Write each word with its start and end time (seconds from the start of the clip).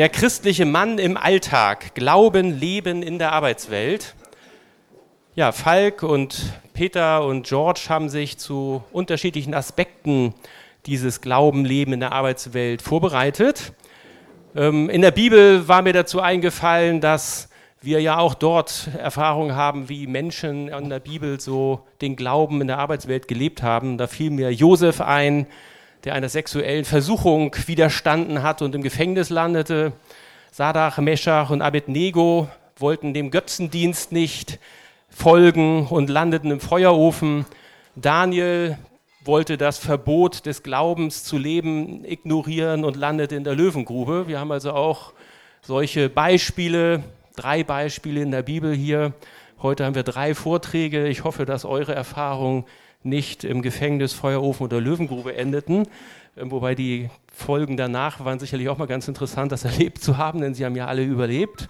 Der 0.00 0.08
christliche 0.08 0.64
Mann 0.64 0.96
im 0.96 1.18
Alltag, 1.18 1.94
Glauben, 1.94 2.58
Leben 2.58 3.02
in 3.02 3.18
der 3.18 3.32
Arbeitswelt. 3.32 4.14
Ja, 5.34 5.52
Falk 5.52 6.02
und 6.02 6.54
Peter 6.72 7.22
und 7.22 7.46
George 7.46 7.82
haben 7.90 8.08
sich 8.08 8.38
zu 8.38 8.82
unterschiedlichen 8.92 9.52
Aspekten 9.52 10.32
dieses 10.86 11.20
Glauben, 11.20 11.66
Leben 11.66 11.92
in 11.92 12.00
der 12.00 12.12
Arbeitswelt 12.12 12.80
vorbereitet. 12.80 13.74
Ähm, 14.56 14.88
in 14.88 15.02
der 15.02 15.10
Bibel 15.10 15.68
war 15.68 15.82
mir 15.82 15.92
dazu 15.92 16.22
eingefallen, 16.22 17.02
dass 17.02 17.50
wir 17.82 18.00
ja 18.00 18.16
auch 18.16 18.32
dort 18.32 18.88
Erfahrungen 18.98 19.54
haben, 19.54 19.90
wie 19.90 20.06
Menschen 20.06 20.68
in 20.68 20.88
der 20.88 21.00
Bibel 21.00 21.38
so 21.40 21.86
den 22.00 22.16
Glauben 22.16 22.62
in 22.62 22.68
der 22.68 22.78
Arbeitswelt 22.78 23.28
gelebt 23.28 23.62
haben. 23.62 23.98
Da 23.98 24.06
fiel 24.06 24.30
mir 24.30 24.50
Josef 24.50 25.02
ein, 25.02 25.46
der 26.04 26.14
einer 26.14 26.28
sexuellen 26.28 26.84
Versuchung 26.84 27.54
widerstanden 27.66 28.42
hat 28.42 28.62
und 28.62 28.74
im 28.74 28.82
Gefängnis 28.82 29.30
landete. 29.30 29.92
Sadach, 30.50 30.98
Meschach 30.98 31.50
und 31.50 31.62
Abednego 31.62 32.48
wollten 32.76 33.14
dem 33.14 33.30
Götzendienst 33.30 34.10
nicht 34.12 34.58
folgen 35.10 35.86
und 35.86 36.08
landeten 36.08 36.50
im 36.50 36.60
Feuerofen. 36.60 37.44
Daniel 37.96 38.78
wollte 39.24 39.58
das 39.58 39.78
Verbot 39.78 40.46
des 40.46 40.62
Glaubens 40.62 41.24
zu 41.24 41.36
leben 41.36 42.04
ignorieren 42.04 42.84
und 42.84 42.96
landete 42.96 43.36
in 43.36 43.44
der 43.44 43.54
Löwengrube. 43.54 44.28
Wir 44.28 44.40
haben 44.40 44.50
also 44.50 44.72
auch 44.72 45.12
solche 45.60 46.08
Beispiele, 46.08 47.02
drei 47.36 47.62
Beispiele 47.62 48.22
in 48.22 48.30
der 48.30 48.42
Bibel 48.42 48.74
hier. 48.74 49.12
Heute 49.60 49.84
haben 49.84 49.94
wir 49.94 50.04
drei 50.04 50.34
Vorträge. 50.34 51.06
Ich 51.06 51.22
hoffe, 51.24 51.44
dass 51.44 51.66
eure 51.66 51.94
Erfahrungen 51.94 52.64
nicht 53.02 53.44
im 53.44 53.62
Gefängnis, 53.62 54.12
Feuerofen 54.12 54.64
oder 54.64 54.80
Löwengrube 54.80 55.36
endeten. 55.36 55.86
Ähm, 56.36 56.50
wobei 56.50 56.74
die 56.74 57.10
Folgen 57.32 57.76
danach 57.76 58.24
waren 58.24 58.38
sicherlich 58.38 58.68
auch 58.68 58.78
mal 58.78 58.86
ganz 58.86 59.08
interessant, 59.08 59.52
das 59.52 59.64
erlebt 59.66 60.02
zu 60.02 60.18
haben, 60.18 60.40
denn 60.40 60.54
sie 60.54 60.64
haben 60.64 60.76
ja 60.76 60.86
alle 60.86 61.02
überlebt. 61.02 61.68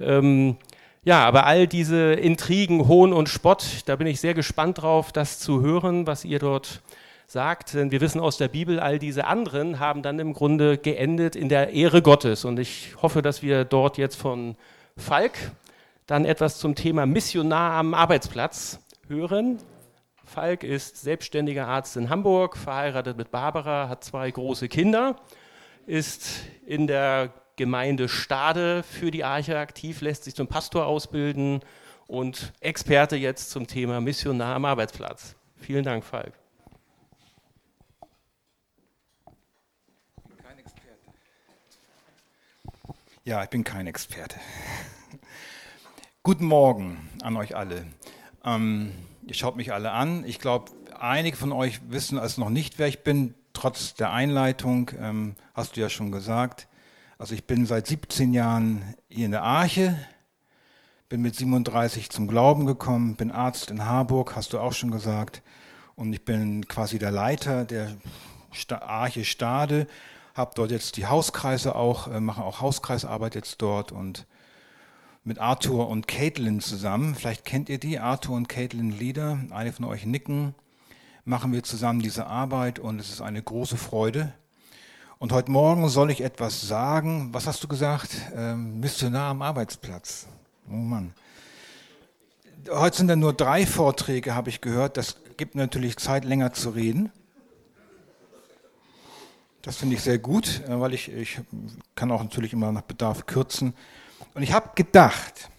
Ähm, 0.00 0.56
ja, 1.04 1.24
aber 1.26 1.46
all 1.46 1.66
diese 1.66 2.12
Intrigen, 2.12 2.86
Hohn 2.86 3.12
und 3.12 3.28
Spott, 3.28 3.82
da 3.86 3.96
bin 3.96 4.06
ich 4.06 4.20
sehr 4.20 4.34
gespannt 4.34 4.82
drauf, 4.82 5.10
das 5.10 5.40
zu 5.40 5.60
hören, 5.60 6.06
was 6.06 6.24
ihr 6.24 6.38
dort 6.38 6.80
sagt. 7.26 7.74
Denn 7.74 7.90
wir 7.90 8.00
wissen 8.00 8.20
aus 8.20 8.36
der 8.36 8.48
Bibel, 8.48 8.78
all 8.78 9.00
diese 9.00 9.26
anderen 9.26 9.80
haben 9.80 10.02
dann 10.02 10.20
im 10.20 10.32
Grunde 10.32 10.78
geendet 10.78 11.34
in 11.34 11.48
der 11.48 11.70
Ehre 11.70 12.02
Gottes. 12.02 12.44
Und 12.44 12.60
ich 12.60 12.94
hoffe, 13.02 13.20
dass 13.20 13.42
wir 13.42 13.64
dort 13.64 13.98
jetzt 13.98 14.16
von 14.16 14.54
Falk 14.96 15.32
dann 16.06 16.24
etwas 16.24 16.58
zum 16.58 16.74
Thema 16.74 17.04
Missionar 17.06 17.72
am 17.72 17.94
Arbeitsplatz 17.94 18.78
hören. 19.08 19.58
Falk 20.24 20.64
ist 20.64 21.00
selbstständiger 21.00 21.66
Arzt 21.66 21.96
in 21.96 22.08
Hamburg, 22.08 22.56
verheiratet 22.56 23.16
mit 23.16 23.30
Barbara, 23.30 23.88
hat 23.88 24.04
zwei 24.04 24.30
große 24.30 24.68
Kinder, 24.68 25.16
ist 25.86 26.42
in 26.64 26.86
der 26.86 27.32
Gemeinde 27.56 28.08
Stade 28.08 28.82
für 28.82 29.10
die 29.10 29.24
Arche 29.24 29.58
aktiv, 29.58 30.00
lässt 30.00 30.24
sich 30.24 30.34
zum 30.34 30.46
Pastor 30.46 30.86
ausbilden 30.86 31.60
und 32.06 32.52
Experte 32.60 33.16
jetzt 33.16 33.50
zum 33.50 33.66
Thema 33.66 34.00
Missionar 34.00 34.56
am 34.56 34.64
Arbeitsplatz. 34.64 35.36
Vielen 35.56 35.84
Dank, 35.84 36.04
Falk. 36.04 36.32
Ja, 43.24 43.44
ich 43.44 43.50
bin 43.50 43.62
kein 43.62 43.86
Experte. 43.86 44.36
Guten 46.24 46.44
Morgen 46.44 47.08
an 47.22 47.36
euch 47.36 47.54
alle. 47.54 47.86
Ähm, 48.44 48.92
ihr 49.26 49.34
schaut 49.34 49.56
mich 49.56 49.72
alle 49.72 49.92
an. 49.92 50.24
Ich 50.24 50.38
glaube, 50.38 50.72
einige 50.98 51.36
von 51.36 51.52
euch 51.52 51.80
wissen 51.88 52.18
es 52.18 52.38
noch 52.38 52.50
nicht, 52.50 52.78
wer 52.78 52.88
ich 52.88 53.02
bin. 53.02 53.34
Trotz 53.52 53.94
der 53.94 54.12
Einleitung 54.12 54.90
ähm, 54.98 55.34
hast 55.54 55.76
du 55.76 55.80
ja 55.80 55.88
schon 55.88 56.10
gesagt. 56.10 56.68
Also 57.18 57.34
ich 57.34 57.44
bin 57.44 57.66
seit 57.66 57.86
17 57.86 58.32
Jahren 58.32 58.94
hier 59.08 59.26
in 59.26 59.30
der 59.30 59.42
Arche, 59.42 59.96
bin 61.08 61.22
mit 61.22 61.36
37 61.36 62.10
zum 62.10 62.26
Glauben 62.26 62.66
gekommen, 62.66 63.16
bin 63.16 63.30
Arzt 63.30 63.70
in 63.70 63.84
Harburg, 63.84 64.34
hast 64.34 64.52
du 64.52 64.58
auch 64.58 64.72
schon 64.72 64.90
gesagt. 64.90 65.42
Und 65.94 66.12
ich 66.12 66.24
bin 66.24 66.66
quasi 66.66 66.98
der 66.98 67.10
Leiter 67.10 67.64
der 67.64 67.96
Arche 68.70 69.24
Stade, 69.24 69.86
habe 70.34 70.52
dort 70.54 70.70
jetzt 70.70 70.96
die 70.96 71.06
Hauskreise 71.06 71.74
auch, 71.74 72.08
äh, 72.08 72.20
mache 72.20 72.42
auch 72.42 72.60
Hauskreisarbeit 72.60 73.34
jetzt 73.34 73.60
dort 73.60 73.92
und 73.92 74.26
mit 75.24 75.38
Arthur 75.38 75.88
und 75.88 76.08
Caitlin 76.08 76.60
zusammen. 76.60 77.14
Vielleicht 77.14 77.44
kennt 77.44 77.68
ihr 77.68 77.78
die, 77.78 77.98
Arthur 77.98 78.36
und 78.36 78.48
Caitlin 78.48 78.90
Lieder. 78.90 79.38
Einige 79.50 79.76
von 79.76 79.84
euch 79.84 80.04
nicken. 80.04 80.54
Machen 81.24 81.52
wir 81.52 81.62
zusammen 81.62 82.00
diese 82.00 82.26
Arbeit 82.26 82.80
und 82.80 83.00
es 83.00 83.10
ist 83.10 83.20
eine 83.20 83.40
große 83.40 83.76
Freude. 83.76 84.32
Und 85.18 85.30
heute 85.30 85.52
Morgen 85.52 85.88
soll 85.88 86.10
ich 86.10 86.22
etwas 86.22 86.62
sagen. 86.62 87.28
Was 87.32 87.46
hast 87.46 87.62
du 87.62 87.68
gesagt? 87.68 88.10
Ähm, 88.34 88.80
Missionar 88.80 89.30
am 89.30 89.42
Arbeitsplatz. 89.42 90.26
Oh 90.68 90.72
Mann. 90.74 91.14
Heute 92.68 92.96
sind 92.96 93.06
dann 93.06 93.20
nur 93.20 93.32
drei 93.32 93.64
Vorträge, 93.64 94.34
habe 94.34 94.50
ich 94.50 94.60
gehört. 94.60 94.96
Das 94.96 95.16
gibt 95.36 95.54
natürlich 95.54 95.96
Zeit, 95.98 96.24
länger 96.24 96.52
zu 96.52 96.70
reden. 96.70 97.12
Das 99.62 99.76
finde 99.76 99.94
ich 99.94 100.02
sehr 100.02 100.18
gut, 100.18 100.62
äh, 100.66 100.80
weil 100.80 100.92
ich, 100.92 101.08
ich 101.12 101.40
kann 101.94 102.10
auch 102.10 102.22
natürlich 102.24 102.52
immer 102.52 102.72
nach 102.72 102.82
Bedarf 102.82 103.26
kürzen. 103.26 103.74
Und 104.34 104.42
ich 104.42 104.52
habe 104.52 104.70
gedacht, 104.74 105.50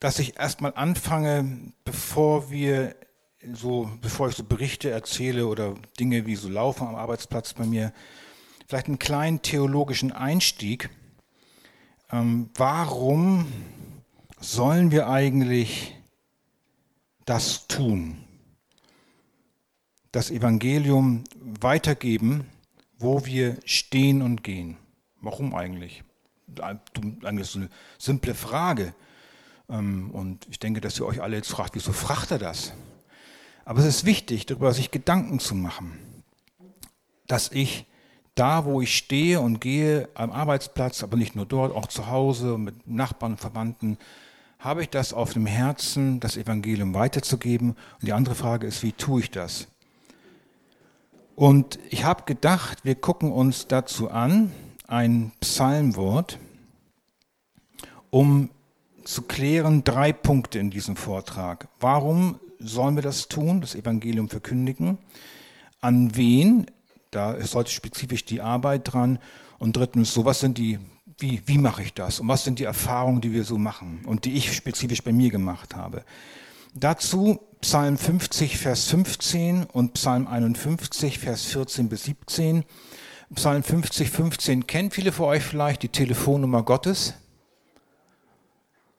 dass 0.00 0.18
ich 0.18 0.38
erstmal 0.38 0.72
anfange, 0.74 1.72
bevor 1.84 2.50
wir 2.50 2.96
so, 3.52 3.90
bevor 4.00 4.28
ich 4.28 4.36
so 4.36 4.44
Berichte 4.44 4.90
erzähle 4.90 5.46
oder 5.46 5.74
Dinge 6.00 6.26
wie 6.26 6.36
so 6.36 6.48
laufen 6.48 6.86
am 6.86 6.94
Arbeitsplatz 6.94 7.54
bei 7.54 7.64
mir, 7.64 7.92
vielleicht 8.66 8.86
einen 8.86 8.98
kleinen 8.98 9.42
theologischen 9.42 10.12
Einstieg. 10.12 10.90
Ähm, 12.10 12.50
warum 12.54 13.52
sollen 14.40 14.90
wir 14.90 15.08
eigentlich 15.08 15.94
das 17.24 17.66
tun? 17.68 18.24
Das 20.12 20.30
Evangelium 20.30 21.24
weitergeben, 21.40 22.46
wo 22.98 23.26
wir 23.26 23.58
stehen 23.64 24.22
und 24.22 24.42
gehen. 24.42 24.76
Warum 25.20 25.54
eigentlich? 25.54 26.02
Eigentlich 26.60 27.48
so 27.48 27.58
eine 27.58 27.68
simple 27.98 28.34
Frage. 28.34 28.94
Ähm, 29.68 30.10
und 30.10 30.46
ich 30.50 30.58
denke, 30.58 30.80
dass 30.80 30.98
ihr 30.98 31.06
euch 31.06 31.22
alle 31.22 31.36
jetzt 31.36 31.50
fragt, 31.50 31.74
wieso 31.74 31.92
fragt 31.92 32.30
er 32.30 32.38
das? 32.38 32.72
Aber 33.64 33.80
es 33.80 33.86
ist 33.86 34.04
wichtig, 34.04 34.46
darüber 34.46 34.72
sich 34.72 34.90
Gedanken 34.90 35.40
zu 35.40 35.54
machen, 35.54 35.98
dass 37.26 37.50
ich 37.50 37.86
da, 38.36 38.64
wo 38.64 38.80
ich 38.80 38.96
stehe 38.96 39.40
und 39.40 39.60
gehe, 39.60 40.08
am 40.14 40.30
Arbeitsplatz, 40.30 41.02
aber 41.02 41.16
nicht 41.16 41.34
nur 41.34 41.46
dort, 41.46 41.74
auch 41.74 41.86
zu 41.86 42.06
Hause, 42.06 42.58
mit 42.58 42.86
Nachbarn 42.86 43.32
und 43.32 43.40
Verwandten, 43.40 43.98
habe 44.58 44.82
ich 44.82 44.90
das 44.90 45.12
auf 45.12 45.32
dem 45.32 45.46
Herzen, 45.46 46.20
das 46.20 46.36
Evangelium 46.36 46.94
weiterzugeben? 46.94 47.70
Und 47.70 48.02
die 48.02 48.12
andere 48.12 48.34
Frage 48.34 48.66
ist, 48.66 48.82
wie 48.82 48.92
tue 48.92 49.20
ich 49.20 49.30
das? 49.30 49.66
Und 51.34 51.78
ich 51.90 52.04
habe 52.04 52.24
gedacht, 52.24 52.84
wir 52.84 52.94
gucken 52.94 53.32
uns 53.32 53.66
dazu 53.66 54.10
an, 54.10 54.52
ein 54.88 55.32
Psalmwort, 55.40 56.38
um 58.10 58.50
zu 59.04 59.22
klären 59.22 59.84
drei 59.84 60.12
Punkte 60.12 60.58
in 60.58 60.70
diesem 60.70 60.96
Vortrag. 60.96 61.68
Warum 61.80 62.40
sollen 62.58 62.96
wir 62.96 63.02
das 63.02 63.28
tun, 63.28 63.60
das 63.60 63.74
Evangelium 63.74 64.28
verkündigen? 64.28 64.98
An 65.80 66.16
wen? 66.16 66.66
Da 67.10 67.32
ist 67.32 67.54
heute 67.54 67.70
spezifisch 67.70 68.24
die 68.24 68.40
Arbeit 68.40 68.92
dran. 68.92 69.18
Und 69.58 69.76
drittens, 69.76 70.12
so 70.12 70.24
was 70.24 70.40
sind 70.40 70.58
die, 70.58 70.78
wie, 71.18 71.42
wie 71.46 71.58
mache 71.58 71.82
ich 71.82 71.94
das? 71.94 72.20
Und 72.20 72.28
was 72.28 72.44
sind 72.44 72.58
die 72.58 72.64
Erfahrungen, 72.64 73.20
die 73.20 73.32
wir 73.32 73.44
so 73.44 73.58
machen 73.58 74.02
und 74.06 74.24
die 74.24 74.34
ich 74.34 74.54
spezifisch 74.54 75.02
bei 75.02 75.12
mir 75.12 75.30
gemacht 75.30 75.76
habe? 75.76 76.04
Dazu 76.74 77.40
Psalm 77.60 77.96
50, 77.96 78.58
Vers 78.58 78.88
15 78.88 79.64
und 79.64 79.94
Psalm 79.94 80.26
51, 80.26 81.18
Vers 81.18 81.44
14 81.44 81.88
bis 81.88 82.04
17. 82.04 82.64
Psalm 83.34 83.62
50, 83.62 84.08
15 84.08 84.66
kennt 84.66 84.94
viele 84.94 85.10
von 85.10 85.26
euch 85.26 85.42
vielleicht 85.42 85.82
die 85.82 85.88
Telefonnummer 85.88 86.62
Gottes. 86.62 87.14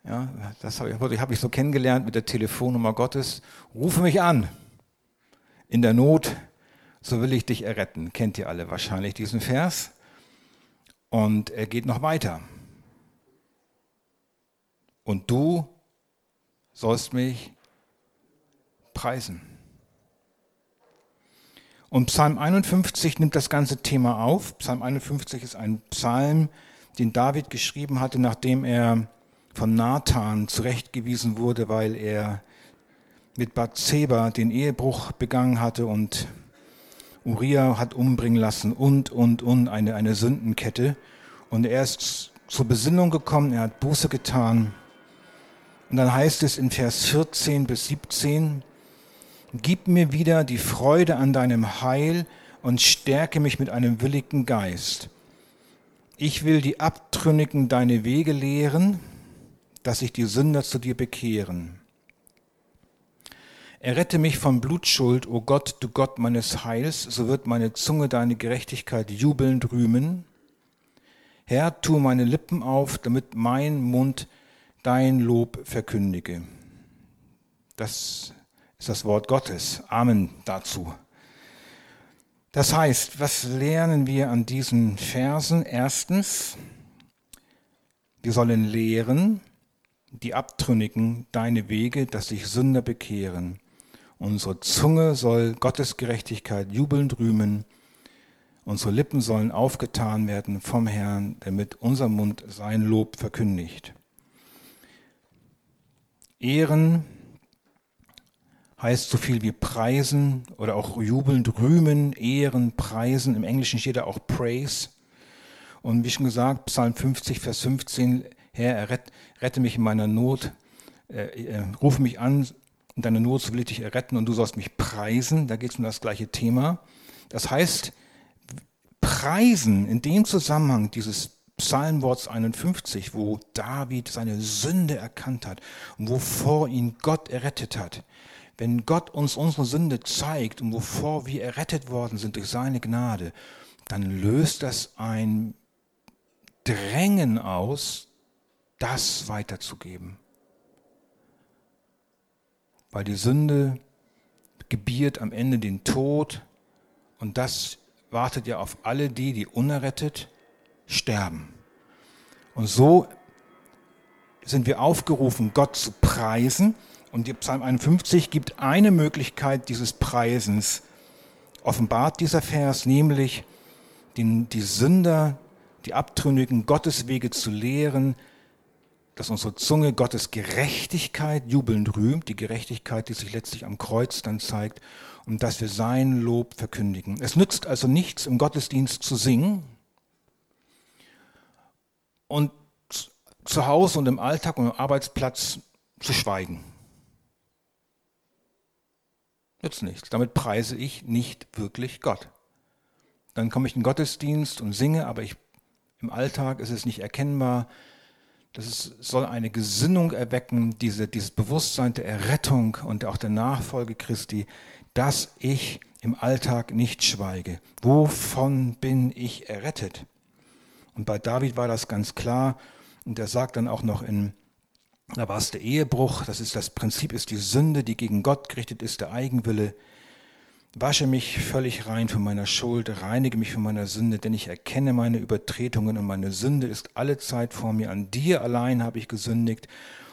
Ja, 0.04 0.28
das 0.62 0.80
habe 0.80 0.92
ich, 1.14 1.20
hab 1.20 1.32
ich 1.32 1.40
so 1.40 1.50
kennengelernt 1.50 2.06
mit 2.06 2.16
der 2.16 2.26
Telefonnummer 2.26 2.94
Gottes. 2.94 3.42
Rufe 3.74 4.02
mich 4.02 4.22
an. 4.22 4.50
In 5.70 5.82
der 5.82 5.94
Not, 5.94 6.36
so 7.02 7.22
will 7.22 7.34
ich 7.34 7.46
dich 7.46 7.64
erretten. 7.64 8.12
Kennt 8.12 8.38
ihr 8.38 8.50
alle 8.50 8.70
wahrscheinlich 8.70 9.14
diesen 9.14 9.40
Vers? 9.40 9.92
Und 11.10 11.50
er 11.50 11.66
geht 11.66 11.86
noch 11.86 12.02
weiter. 12.02 12.42
Und 15.04 15.32
du 15.32 15.68
sollst 16.74 17.14
mich 17.14 17.54
preisen. 18.94 19.42
Und 21.90 22.08
Psalm 22.08 22.38
51 22.38 23.20
nimmt 23.20 23.36
das 23.36 23.50
ganze 23.50 23.78
Thema 23.78 24.22
auf. 24.22 24.58
Psalm 24.58 24.82
51 24.82 25.42
ist 25.42 25.56
ein 25.56 25.82
Psalm, 25.90 26.50
den 27.00 27.14
David 27.14 27.50
geschrieben 27.50 28.00
hatte, 28.00 28.20
nachdem 28.20 28.66
er 28.66 29.08
von 29.54 29.76
Nathan 29.76 30.48
zurechtgewiesen 30.48 31.38
wurde, 31.38 31.70
weil 31.70 31.96
er 31.96 32.44
mit 33.38 33.54
Bathseba 33.54 34.32
den 34.32 34.52
Ehebruch 34.52 35.12
begangen 35.14 35.62
hatte 35.62 35.86
und 35.86 36.28
Uriah 37.24 37.78
hat 37.78 37.94
umbringen 37.94 38.40
lassen 38.40 38.74
und, 38.74 39.12
und, 39.12 39.42
und, 39.42 39.68
eine, 39.68 39.96
eine 39.96 40.16
Sündenkette. 40.16 40.96
Und 41.50 41.66
er 41.66 41.84
ist 41.84 42.32
zur 42.48 42.66
Besinnung 42.66 43.12
gekommen, 43.12 43.54
er 43.54 43.62
hat 43.62 43.80
Buße 43.80 44.10
getan. 44.10 44.74
Und 45.90 45.98
dann 45.98 46.14
heißt 46.14 46.44
es 46.44 46.58
in 46.58 46.72
Vers 46.72 47.06
14 47.06 47.66
bis 47.66 47.88
17, 47.88 48.64
Gib 49.54 49.88
mir 49.88 50.12
wieder 50.12 50.44
die 50.44 50.58
Freude 50.58 51.16
an 51.16 51.32
deinem 51.32 51.82
Heil 51.82 52.26
und 52.62 52.82
stärke 52.82 53.40
mich 53.40 53.60
mit 53.60 53.70
einem 53.70 54.02
willigen 54.02 54.46
Geist. 54.46 55.10
Ich 56.18 56.44
will 56.44 56.60
die 56.60 56.82
Abtrünnigen 56.82 57.70
deine 57.70 58.04
Wege 58.04 58.34
lehren, 58.34 59.00
dass 59.84 60.00
sich 60.00 60.12
die 60.12 60.26
Sünder 60.26 60.64
zu 60.64 60.80
dir 60.80 60.98
bekehren. 60.98 61.80
Errette 63.80 64.18
mich 64.18 64.38
von 64.38 64.60
Blutschuld, 64.60 65.28
o 65.28 65.40
Gott, 65.40 65.78
du 65.80 65.88
Gott 65.88 66.20
meines 66.20 66.66
Heils, 66.66 67.04
so 67.04 67.30
wird 67.30 67.48
meine 67.48 67.72
Zunge 67.72 68.10
deine 68.10 68.36
Gerechtigkeit 68.36 69.12
jubelnd 69.12 69.72
rühmen. 69.72 70.26
Herr, 71.46 71.80
tu 71.80 72.00
meine 72.00 72.26
Lippen 72.26 72.64
auf, 72.64 72.98
damit 72.98 73.36
mein 73.36 73.82
Mund 73.82 74.28
dein 74.84 75.20
Lob 75.22 75.60
verkündige. 75.64 76.42
Das 77.78 78.34
ist 78.80 78.90
das 78.90 79.06
Wort 79.06 79.28
Gottes. 79.28 79.84
Amen 79.90 80.30
dazu. 80.46 80.94
Das 82.52 82.76
heißt, 82.76 83.20
was 83.20 83.44
lernen 83.44 84.08
wir 84.08 84.30
an 84.30 84.46
diesen 84.46 84.98
Versen? 84.98 85.64
Erstens, 85.64 86.58
wir 88.22 88.34
sollen 88.34 88.66
lehren, 88.66 89.42
die 90.12 90.34
Abtrünnigen, 90.34 91.28
deine 91.32 91.70
Wege, 91.70 92.06
dass 92.06 92.30
sich 92.30 92.48
Sünder 92.48 92.82
bekehren. 92.82 93.60
Unsere 94.20 94.60
Zunge 94.60 95.16
soll 95.16 95.54
Gottes 95.54 95.98
Gerechtigkeit 95.98 96.72
jubelnd 96.72 97.20
rühmen. 97.20 97.66
Unsere 98.64 98.92
Lippen 98.92 99.22
sollen 99.22 99.52
aufgetan 99.52 100.28
werden 100.28 100.62
vom 100.62 100.88
Herrn, 100.88 101.38
damit 101.42 101.76
unser 101.76 102.10
Mund 102.10 102.44
sein 102.48 102.82
Lob 102.82 103.18
verkündigt. 103.18 103.94
Ehren 106.40 107.06
heißt 108.82 109.10
so 109.10 109.18
viel 109.18 109.42
wie 109.42 109.52
preisen 109.52 110.44
oder 110.58 110.76
auch 110.76 111.02
jubelnd 111.02 111.60
rühmen, 111.60 112.14
ehren, 112.14 112.74
preisen. 112.74 113.36
Im 113.36 113.44
Englischen 113.44 113.80
steht 113.80 113.98
da 113.98 114.04
auch 114.04 114.20
praise. 114.28 114.90
Und 115.82 116.04
wie 116.04 116.10
schon 116.10 116.26
gesagt, 116.26 116.66
Psalm 116.66 116.94
50, 116.94 117.40
Vers 117.40 117.62
15, 117.62 118.26
Herr, 118.52 118.88
rette 119.42 119.60
mich 119.60 119.76
in 119.76 119.84
meiner 119.84 120.08
Not, 120.08 120.52
äh, 121.10 121.44
äh, 121.44 121.64
rufe 121.82 122.02
mich 122.02 122.20
an, 122.20 122.48
in 122.96 123.04
deiner 123.04 123.20
Not 123.20 123.54
will 123.54 123.60
ich 123.60 123.66
dich 123.66 123.82
erretten 123.82 124.18
und 124.18 124.26
du 124.26 124.34
sollst 124.34 124.58
mich 124.58 124.76
preisen. 124.76 125.48
Da 125.48 125.56
geht 125.56 125.72
es 125.72 125.78
um 125.78 125.84
das 125.84 126.02
gleiche 126.02 126.30
Thema. 126.30 126.80
Das 127.30 127.52
heißt, 127.52 127.94
preisen 129.02 129.88
in 129.88 130.02
dem 130.02 130.26
Zusammenhang 130.26 130.90
dieses 130.90 131.38
Psalmworts 131.58 132.28
51, 132.28 133.14
wo 133.14 133.40
David 133.54 134.08
seine 134.08 134.40
Sünde 134.42 134.98
erkannt 134.98 135.46
hat 135.46 135.62
und 135.98 136.10
wovor 136.10 136.68
ihn 136.68 136.96
Gott 137.02 137.30
errettet 137.30 137.78
hat. 137.78 138.04
Wenn 138.58 138.86
Gott 138.86 139.12
uns 139.12 139.38
unsere 139.38 139.66
Sünde 139.66 140.00
zeigt 140.00 140.62
und 140.62 140.74
wovor 140.74 141.28
wir 141.28 141.44
errettet 141.44 141.90
worden 141.90 142.18
sind 142.18 142.36
durch 142.36 142.48
seine 142.48 142.80
Gnade, 142.80 143.32
dann 143.86 144.02
löst 144.04 144.64
das 144.64 144.94
ein 144.98 145.54
Drängen 146.64 147.38
aus, 147.38 148.08
das 148.80 149.28
weiterzugeben. 149.28 150.18
Weil 152.92 153.04
die 153.04 153.16
Sünde 153.16 153.80
gebiert 154.70 155.22
am 155.22 155.32
Ende 155.32 155.60
den 155.60 155.84
Tod 155.84 156.42
und 157.20 157.38
das 157.38 157.78
wartet 158.10 158.48
ja 158.48 158.58
auf 158.58 158.78
alle 158.84 159.10
die, 159.10 159.34
die 159.34 159.46
unerrettet 159.48 160.30
sterben. 160.88 161.54
Und 162.56 162.68
so 162.68 163.08
sind 164.44 164.66
wir 164.66 164.82
aufgerufen, 164.82 165.52
Gott 165.54 165.76
zu 165.76 165.92
preisen 165.92 166.76
und 167.18 167.26
die 167.26 167.34
Psalm 167.34 167.64
51 167.64 168.30
gibt 168.30 168.60
eine 168.60 168.92
Möglichkeit 168.92 169.70
dieses 169.70 169.92
Preisens. 169.92 170.84
Offenbart 171.64 172.20
dieser 172.20 172.44
Vers 172.44 172.86
nämlich, 172.86 173.44
den, 174.18 174.48
die 174.50 174.62
Sünder, 174.62 175.36
die 175.86 175.96
Abtrünnigen 175.96 176.68
Gottes 176.68 177.08
Wege 177.08 177.32
zu 177.32 177.50
lehren, 177.50 178.16
dass 179.16 179.32
unsere 179.32 179.56
Zunge 179.56 179.94
Gottes 179.94 180.30
Gerechtigkeit 180.30 181.42
jubelnd 181.48 181.98
rühmt, 181.98 182.28
die 182.28 182.36
Gerechtigkeit, 182.36 183.10
die 183.10 183.14
sich 183.14 183.34
letztlich 183.34 183.66
am 183.66 183.80
Kreuz 183.80 184.22
dann 184.22 184.40
zeigt, 184.40 184.80
und 185.26 185.42
dass 185.42 185.60
wir 185.60 185.70
sein 185.70 186.22
Lob 186.22 186.54
verkündigen. 186.54 187.18
Es 187.20 187.36
nützt 187.36 187.66
also 187.66 187.88
nichts, 187.88 188.28
im 188.28 188.38
Gottesdienst 188.38 189.02
zu 189.02 189.16
singen 189.16 189.64
und 192.28 192.52
zu 193.44 193.66
Hause 193.66 193.98
und 193.98 194.08
im 194.08 194.20
Alltag 194.20 194.60
und 194.60 194.68
am 194.68 194.78
Arbeitsplatz 194.78 195.58
zu 196.00 196.14
schweigen. 196.14 196.64
Nützt 199.68 199.84
nichts. 199.84 200.10
Damit 200.10 200.34
preise 200.34 200.78
ich 200.78 201.04
nicht 201.04 201.46
wirklich 201.60 202.00
Gott. 202.00 202.30
Dann 203.34 203.50
komme 203.50 203.68
ich 203.68 203.76
in 203.76 203.82
den 203.82 203.84
Gottesdienst 203.84 204.62
und 204.62 204.72
singe, 204.72 205.08
aber 205.08 205.24
ich, 205.24 205.36
im 206.00 206.10
Alltag 206.10 206.62
ist 206.62 206.70
es 206.70 206.86
nicht 206.86 207.00
erkennbar. 207.00 207.68
Das 208.54 208.66
ist, 208.66 208.96
soll 209.04 209.26
eine 209.26 209.50
Gesinnung 209.50 210.14
erwecken, 210.14 210.80
diese, 210.80 211.10
dieses 211.10 211.32
Bewusstsein 211.32 211.94
der 211.94 212.06
Errettung 212.06 212.78
und 212.82 213.04
auch 213.04 213.18
der 213.18 213.30
Nachfolge 213.30 213.94
Christi, 213.94 214.46
dass 214.94 215.36
ich 215.38 215.82
im 216.00 216.16
Alltag 216.16 216.74
nicht 216.74 217.04
schweige. 217.04 217.60
Wovon 217.82 218.76
bin 218.76 219.12
ich 219.14 219.50
errettet? 219.50 220.06
Und 220.94 221.04
bei 221.04 221.20
David 221.20 221.58
war 221.58 221.68
das 221.68 221.90
ganz 221.90 222.16
klar. 222.16 222.58
Und 223.04 223.20
er 223.20 223.28
sagt 223.28 223.58
dann 223.58 223.68
auch 223.68 223.84
noch 223.84 224.02
in 224.02 224.32
da 225.14 225.28
war 225.30 225.38
es 225.38 225.52
der 225.52 225.62
Ehebruch, 225.62 226.26
das 226.26 226.42
ist 226.42 226.56
das 226.56 226.70
Prinzip, 226.70 227.14
ist 227.14 227.32
die 227.32 227.38
Sünde, 227.38 227.84
die 227.84 227.96
gegen 227.96 228.24
Gott 228.24 228.50
gerichtet 228.50 228.82
ist, 228.82 229.02
der 229.02 229.12
Eigenwille. 229.12 229.74
Wasche 230.76 231.08
mich 231.08 231.40
völlig 231.40 231.88
rein 231.88 232.10
von 232.10 232.22
meiner 232.22 232.46
Schuld, 232.46 233.02
reinige 233.02 233.38
mich 233.38 233.54
von 233.54 233.64
meiner 233.64 233.88
Sünde, 233.88 234.20
denn 234.20 234.34
ich 234.34 234.48
erkenne 234.48 234.94
meine 234.94 235.18
Übertretungen 235.18 235.98
und 235.98 236.06
meine 236.06 236.32
Sünde 236.32 236.68
ist 236.68 236.90
alle 236.96 237.18
Zeit 237.18 237.54
vor 237.54 237.74
mir. 237.74 237.90
An 237.90 238.12
dir 238.12 238.42
allein 238.42 238.84
habe 238.84 239.00
ich 239.00 239.08
gesündigt 239.08 239.68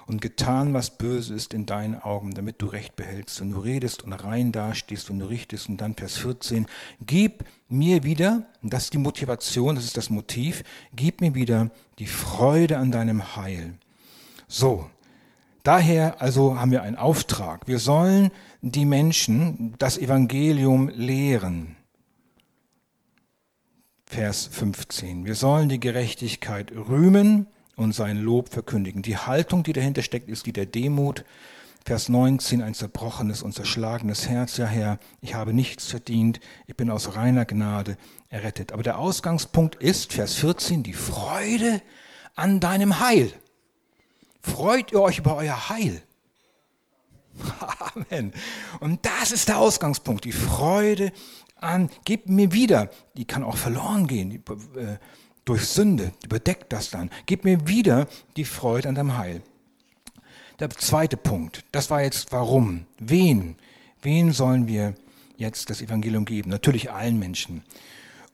und 0.07 0.23
getan, 0.23 0.73
was 0.73 0.97
böse 0.97 1.35
ist 1.35 1.55
in 1.55 1.67
deinen 1.67 2.01
Augen, 2.01 2.33
damit 2.33 2.63
du 2.63 2.67
Recht 2.67 2.95
behältst 2.95 3.41
und 3.41 3.51
du 3.51 3.59
redest 3.59 4.05
und 4.05 4.13
rein 4.13 4.53
dastehst 4.53 5.11
und 5.11 5.19
du 5.19 5.27
richtest. 5.27 5.69
Und 5.69 5.79
dann 5.79 5.97
Vers 5.97 6.19
14, 6.19 6.67
gib 7.05 7.45
mir 7.69 8.05
wieder, 8.05 8.47
das 8.63 8.85
ist 8.85 8.95
die 8.95 8.99
Motivation, 8.99 9.75
das 9.75 9.85
ist 9.85 9.97
das 9.97 10.09
Motiv, 10.09 10.63
gib 10.95 11.21
mir 11.21 11.35
wieder 11.35 11.71
die 11.99 12.07
Freude 12.07 12.79
an 12.79 12.93
deinem 12.93 13.37
Heil 13.37 13.75
so, 14.49 14.89
daher 15.63 16.21
also 16.21 16.59
haben 16.59 16.71
wir 16.71 16.83
einen 16.83 16.97
Auftrag. 16.97 17.67
Wir 17.67 17.79
sollen 17.79 18.31
die 18.63 18.85
Menschen 18.85 19.75
das 19.79 19.99
Evangelium 19.99 20.89
lehren. 20.89 21.77
Vers 24.07 24.49
15. 24.53 25.25
Wir 25.25 25.35
sollen 25.35 25.69
die 25.69 25.81
Gerechtigkeit 25.81 26.73
rühmen 26.73 27.47
und 27.77 27.95
sein 27.95 28.19
Lob 28.19 28.49
verkündigen. 28.49 29.03
Die 29.03 29.17
Haltung, 29.17 29.65
die 29.65 29.73
dahinter 29.73 30.03
steckt, 30.03 30.29
ist 30.29 30.47
die 30.47 30.53
der 30.53 30.67
Demut. 30.67 31.25
Vers 31.85 32.09
19, 32.09 32.63
ein 32.63 32.73
zerbrochenes 32.73 33.43
und 33.43 33.53
zerschlagenes 33.53 34.27
Herz, 34.27 34.57
ja 34.57 34.65
Herr, 34.65 34.99
ich 35.21 35.35
habe 35.35 35.53
nichts 35.53 35.89
verdient, 35.89 36.41
ich 36.67 36.77
bin 36.77 36.89
aus 36.89 37.15
reiner 37.15 37.45
Gnade 37.45 37.99
errettet. 38.31 38.73
Aber 38.73 38.83
der 38.83 38.99
Ausgangspunkt 38.99 39.75
ist, 39.75 40.15
Vers 40.15 40.35
14, 40.35 40.83
die 40.83 40.95
Freude 40.95 41.83
an 42.37 42.59
deinem 42.59 43.01
Heil. 43.01 43.33
Freut 44.45 44.93
ihr 44.93 45.01
euch 45.01 45.19
über 45.19 45.37
euer 45.37 45.71
Heil? 45.71 46.03
Amen. 47.95 48.33
Und 48.79 49.05
das 49.07 49.33
ist 49.33 49.49
der 49.49 49.59
Ausgangspunkt, 49.59 50.25
die 50.25 50.33
Freude 50.33 51.13
an, 51.57 51.91
gebt 52.05 52.29
mir 52.29 52.53
wieder, 52.53 52.91
die 53.17 53.25
kann 53.25 53.43
auch 53.43 53.57
verloren 53.57 54.07
gehen 54.07 54.45
äh, 54.77 54.99
durch 55.47 55.67
Sünde, 55.67 56.13
überdeckt 56.23 56.73
das 56.73 56.91
dann. 56.91 57.11
Gib 57.25 57.45
mir 57.45 57.67
wieder 57.67 58.07
die 58.37 58.45
Freude 58.45 58.89
an 58.91 58.95
deinem 58.95 59.17
Heil. 59.17 59.43
Der 60.61 60.69
zweite 60.71 61.17
Punkt, 61.17 61.65
das 61.73 61.91
war 61.91 62.03
jetzt 62.03 62.31
warum, 62.31 62.87
wen, 62.99 63.57
wen 64.03 64.33
sollen 64.33 64.69
wir 64.69 64.95
jetzt 65.39 65.71
das 65.71 65.81
Evangelium 65.81 66.27
geben? 66.27 66.51
Natürlich 66.51 66.93
allen 66.93 67.19
Menschen. 67.19 67.65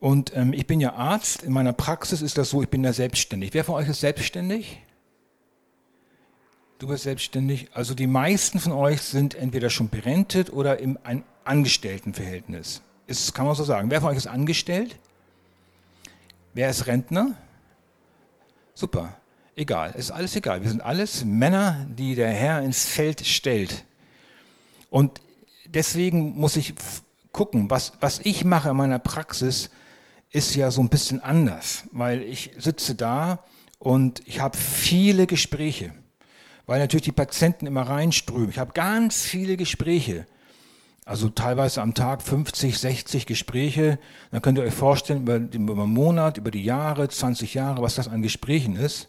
Und 0.00 0.34
ähm, 0.34 0.52
ich 0.52 0.66
bin 0.66 0.80
ja 0.80 0.94
Arzt, 0.94 1.44
in 1.44 1.52
meiner 1.52 1.72
Praxis 1.72 2.20
ist 2.20 2.36
das 2.36 2.50
so, 2.50 2.62
ich 2.62 2.68
bin 2.68 2.82
ja 2.82 2.92
selbstständig. 2.92 3.54
Wer 3.54 3.64
von 3.64 3.76
euch 3.76 3.88
ist 3.88 4.00
selbstständig? 4.00 4.82
Du 6.80 6.86
bist 6.86 7.02
selbstständig. 7.02 7.68
Also 7.74 7.92
die 7.94 8.06
meisten 8.06 8.58
von 8.58 8.72
euch 8.72 9.02
sind 9.02 9.34
entweder 9.34 9.68
schon 9.68 9.90
berentet 9.90 10.50
oder 10.50 10.78
im 10.78 10.98
Angestelltenverhältnis. 11.44 12.80
Ist, 13.06 13.34
kann 13.34 13.44
man 13.44 13.54
so 13.54 13.64
sagen. 13.64 13.90
Wer 13.90 14.00
von 14.00 14.08
euch 14.08 14.16
ist 14.16 14.26
angestellt? 14.26 14.96
Wer 16.54 16.70
ist 16.70 16.86
Rentner? 16.86 17.34
Super. 18.72 19.14
Egal. 19.56 19.92
Ist 19.94 20.10
alles 20.10 20.34
egal. 20.36 20.62
Wir 20.62 20.70
sind 20.70 20.80
alles 20.80 21.22
Männer, 21.22 21.86
die 21.90 22.14
der 22.14 22.30
Herr 22.30 22.62
ins 22.62 22.86
Feld 22.86 23.26
stellt. 23.26 23.84
Und 24.88 25.20
deswegen 25.66 26.38
muss 26.38 26.56
ich 26.56 26.72
gucken, 27.30 27.68
was, 27.68 27.92
was 28.00 28.20
ich 28.20 28.42
mache 28.46 28.70
in 28.70 28.76
meiner 28.76 28.98
Praxis, 28.98 29.68
ist 30.30 30.54
ja 30.54 30.70
so 30.70 30.80
ein 30.80 30.88
bisschen 30.88 31.22
anders, 31.22 31.84
weil 31.92 32.22
ich 32.22 32.52
sitze 32.56 32.94
da 32.94 33.44
und 33.78 34.22
ich 34.26 34.40
habe 34.40 34.56
viele 34.56 35.26
Gespräche, 35.26 35.92
weil 36.70 36.78
natürlich 36.78 37.02
die 37.02 37.10
Patienten 37.10 37.66
immer 37.66 37.82
reinströmen. 37.82 38.50
Ich 38.50 38.60
habe 38.60 38.72
ganz 38.72 39.24
viele 39.24 39.56
Gespräche, 39.56 40.24
also 41.04 41.28
teilweise 41.28 41.82
am 41.82 41.94
Tag 41.94 42.22
50, 42.22 42.78
60 42.78 43.26
Gespräche. 43.26 43.98
Dann 44.30 44.40
könnt 44.40 44.56
ihr 44.56 44.62
euch 44.62 44.72
vorstellen, 44.72 45.22
über, 45.22 45.34
einen 45.34 45.92
Monat, 45.92 46.38
über 46.38 46.52
die 46.52 46.62
Jahre, 46.62 47.08
20 47.08 47.54
Jahre, 47.54 47.82
was 47.82 47.96
das 47.96 48.06
an 48.06 48.22
Gesprächen 48.22 48.76
ist. 48.76 49.08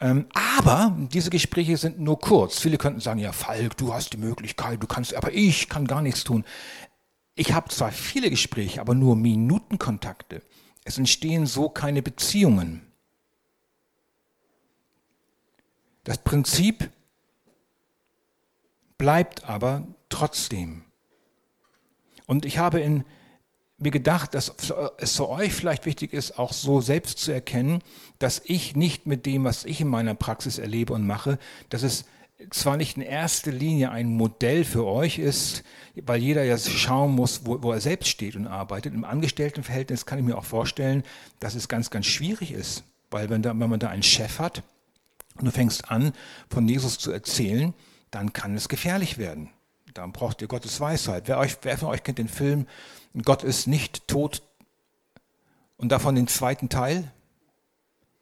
Ähm, 0.00 0.26
aber 0.34 0.96
diese 1.12 1.30
Gespräche 1.30 1.76
sind 1.76 1.98
nur 1.98 2.20
kurz. 2.20 2.60
Viele 2.60 2.78
könnten 2.78 3.00
sagen, 3.00 3.18
ja, 3.18 3.32
Falk, 3.32 3.76
du 3.76 3.92
hast 3.92 4.12
die 4.12 4.18
Möglichkeit, 4.18 4.80
du 4.80 4.86
kannst, 4.86 5.16
aber 5.16 5.32
ich 5.32 5.68
kann 5.68 5.84
gar 5.84 6.00
nichts 6.00 6.22
tun. 6.22 6.44
Ich 7.34 7.54
habe 7.54 7.70
zwar 7.70 7.90
viele 7.90 8.30
Gespräche, 8.30 8.80
aber 8.80 8.94
nur 8.94 9.16
Minutenkontakte. 9.16 10.42
Es 10.84 10.96
entstehen 10.96 11.46
so 11.46 11.70
keine 11.70 12.02
Beziehungen. 12.02 12.87
Das 16.08 16.16
Prinzip 16.16 16.88
bleibt 18.96 19.44
aber 19.44 19.86
trotzdem. 20.08 20.84
Und 22.24 22.46
ich 22.46 22.56
habe 22.56 22.80
in, 22.80 23.04
mir 23.76 23.90
gedacht, 23.90 24.32
dass 24.32 24.54
es 24.96 25.16
für 25.16 25.28
euch 25.28 25.52
vielleicht 25.52 25.84
wichtig 25.84 26.14
ist, 26.14 26.38
auch 26.38 26.54
so 26.54 26.80
selbst 26.80 27.18
zu 27.18 27.30
erkennen, 27.30 27.82
dass 28.18 28.40
ich 28.46 28.74
nicht 28.74 29.04
mit 29.04 29.26
dem, 29.26 29.44
was 29.44 29.66
ich 29.66 29.82
in 29.82 29.88
meiner 29.88 30.14
Praxis 30.14 30.56
erlebe 30.56 30.94
und 30.94 31.06
mache, 31.06 31.38
dass 31.68 31.82
es 31.82 32.06
zwar 32.48 32.78
nicht 32.78 32.96
in 32.96 33.02
erster 33.02 33.52
Linie 33.52 33.90
ein 33.90 34.08
Modell 34.08 34.64
für 34.64 34.86
euch 34.86 35.18
ist, 35.18 35.62
weil 35.94 36.22
jeder 36.22 36.42
ja 36.42 36.56
schauen 36.56 37.14
muss, 37.14 37.44
wo, 37.44 37.62
wo 37.62 37.72
er 37.72 37.82
selbst 37.82 38.08
steht 38.08 38.34
und 38.34 38.46
arbeitet. 38.46 38.94
Im 38.94 39.04
Angestelltenverhältnis 39.04 40.06
kann 40.06 40.18
ich 40.18 40.24
mir 40.24 40.38
auch 40.38 40.46
vorstellen, 40.46 41.02
dass 41.38 41.54
es 41.54 41.68
ganz, 41.68 41.90
ganz 41.90 42.06
schwierig 42.06 42.52
ist, 42.52 42.82
weil 43.10 43.28
wenn, 43.28 43.42
da, 43.42 43.50
wenn 43.50 43.68
man 43.68 43.78
da 43.78 43.90
einen 43.90 44.02
Chef 44.02 44.38
hat 44.38 44.62
und 45.40 45.46
du 45.46 45.52
fängst 45.52 45.90
an, 45.90 46.12
von 46.50 46.68
Jesus 46.68 46.98
zu 46.98 47.12
erzählen, 47.12 47.74
dann 48.10 48.32
kann 48.32 48.56
es 48.56 48.68
gefährlich 48.68 49.18
werden. 49.18 49.50
Dann 49.94 50.12
braucht 50.12 50.42
ihr 50.42 50.48
Gottes 50.48 50.80
Weisheit. 50.80 51.24
Wer, 51.26 51.38
euch, 51.38 51.58
wer 51.62 51.76
von 51.78 51.88
euch 51.88 52.02
kennt 52.02 52.18
den 52.18 52.28
Film 52.28 52.66
Gott 53.24 53.42
ist 53.42 53.66
nicht 53.66 54.06
tot 54.08 54.42
und 55.76 55.90
davon 55.90 56.14
den 56.14 56.28
zweiten 56.28 56.68
Teil? 56.68 57.12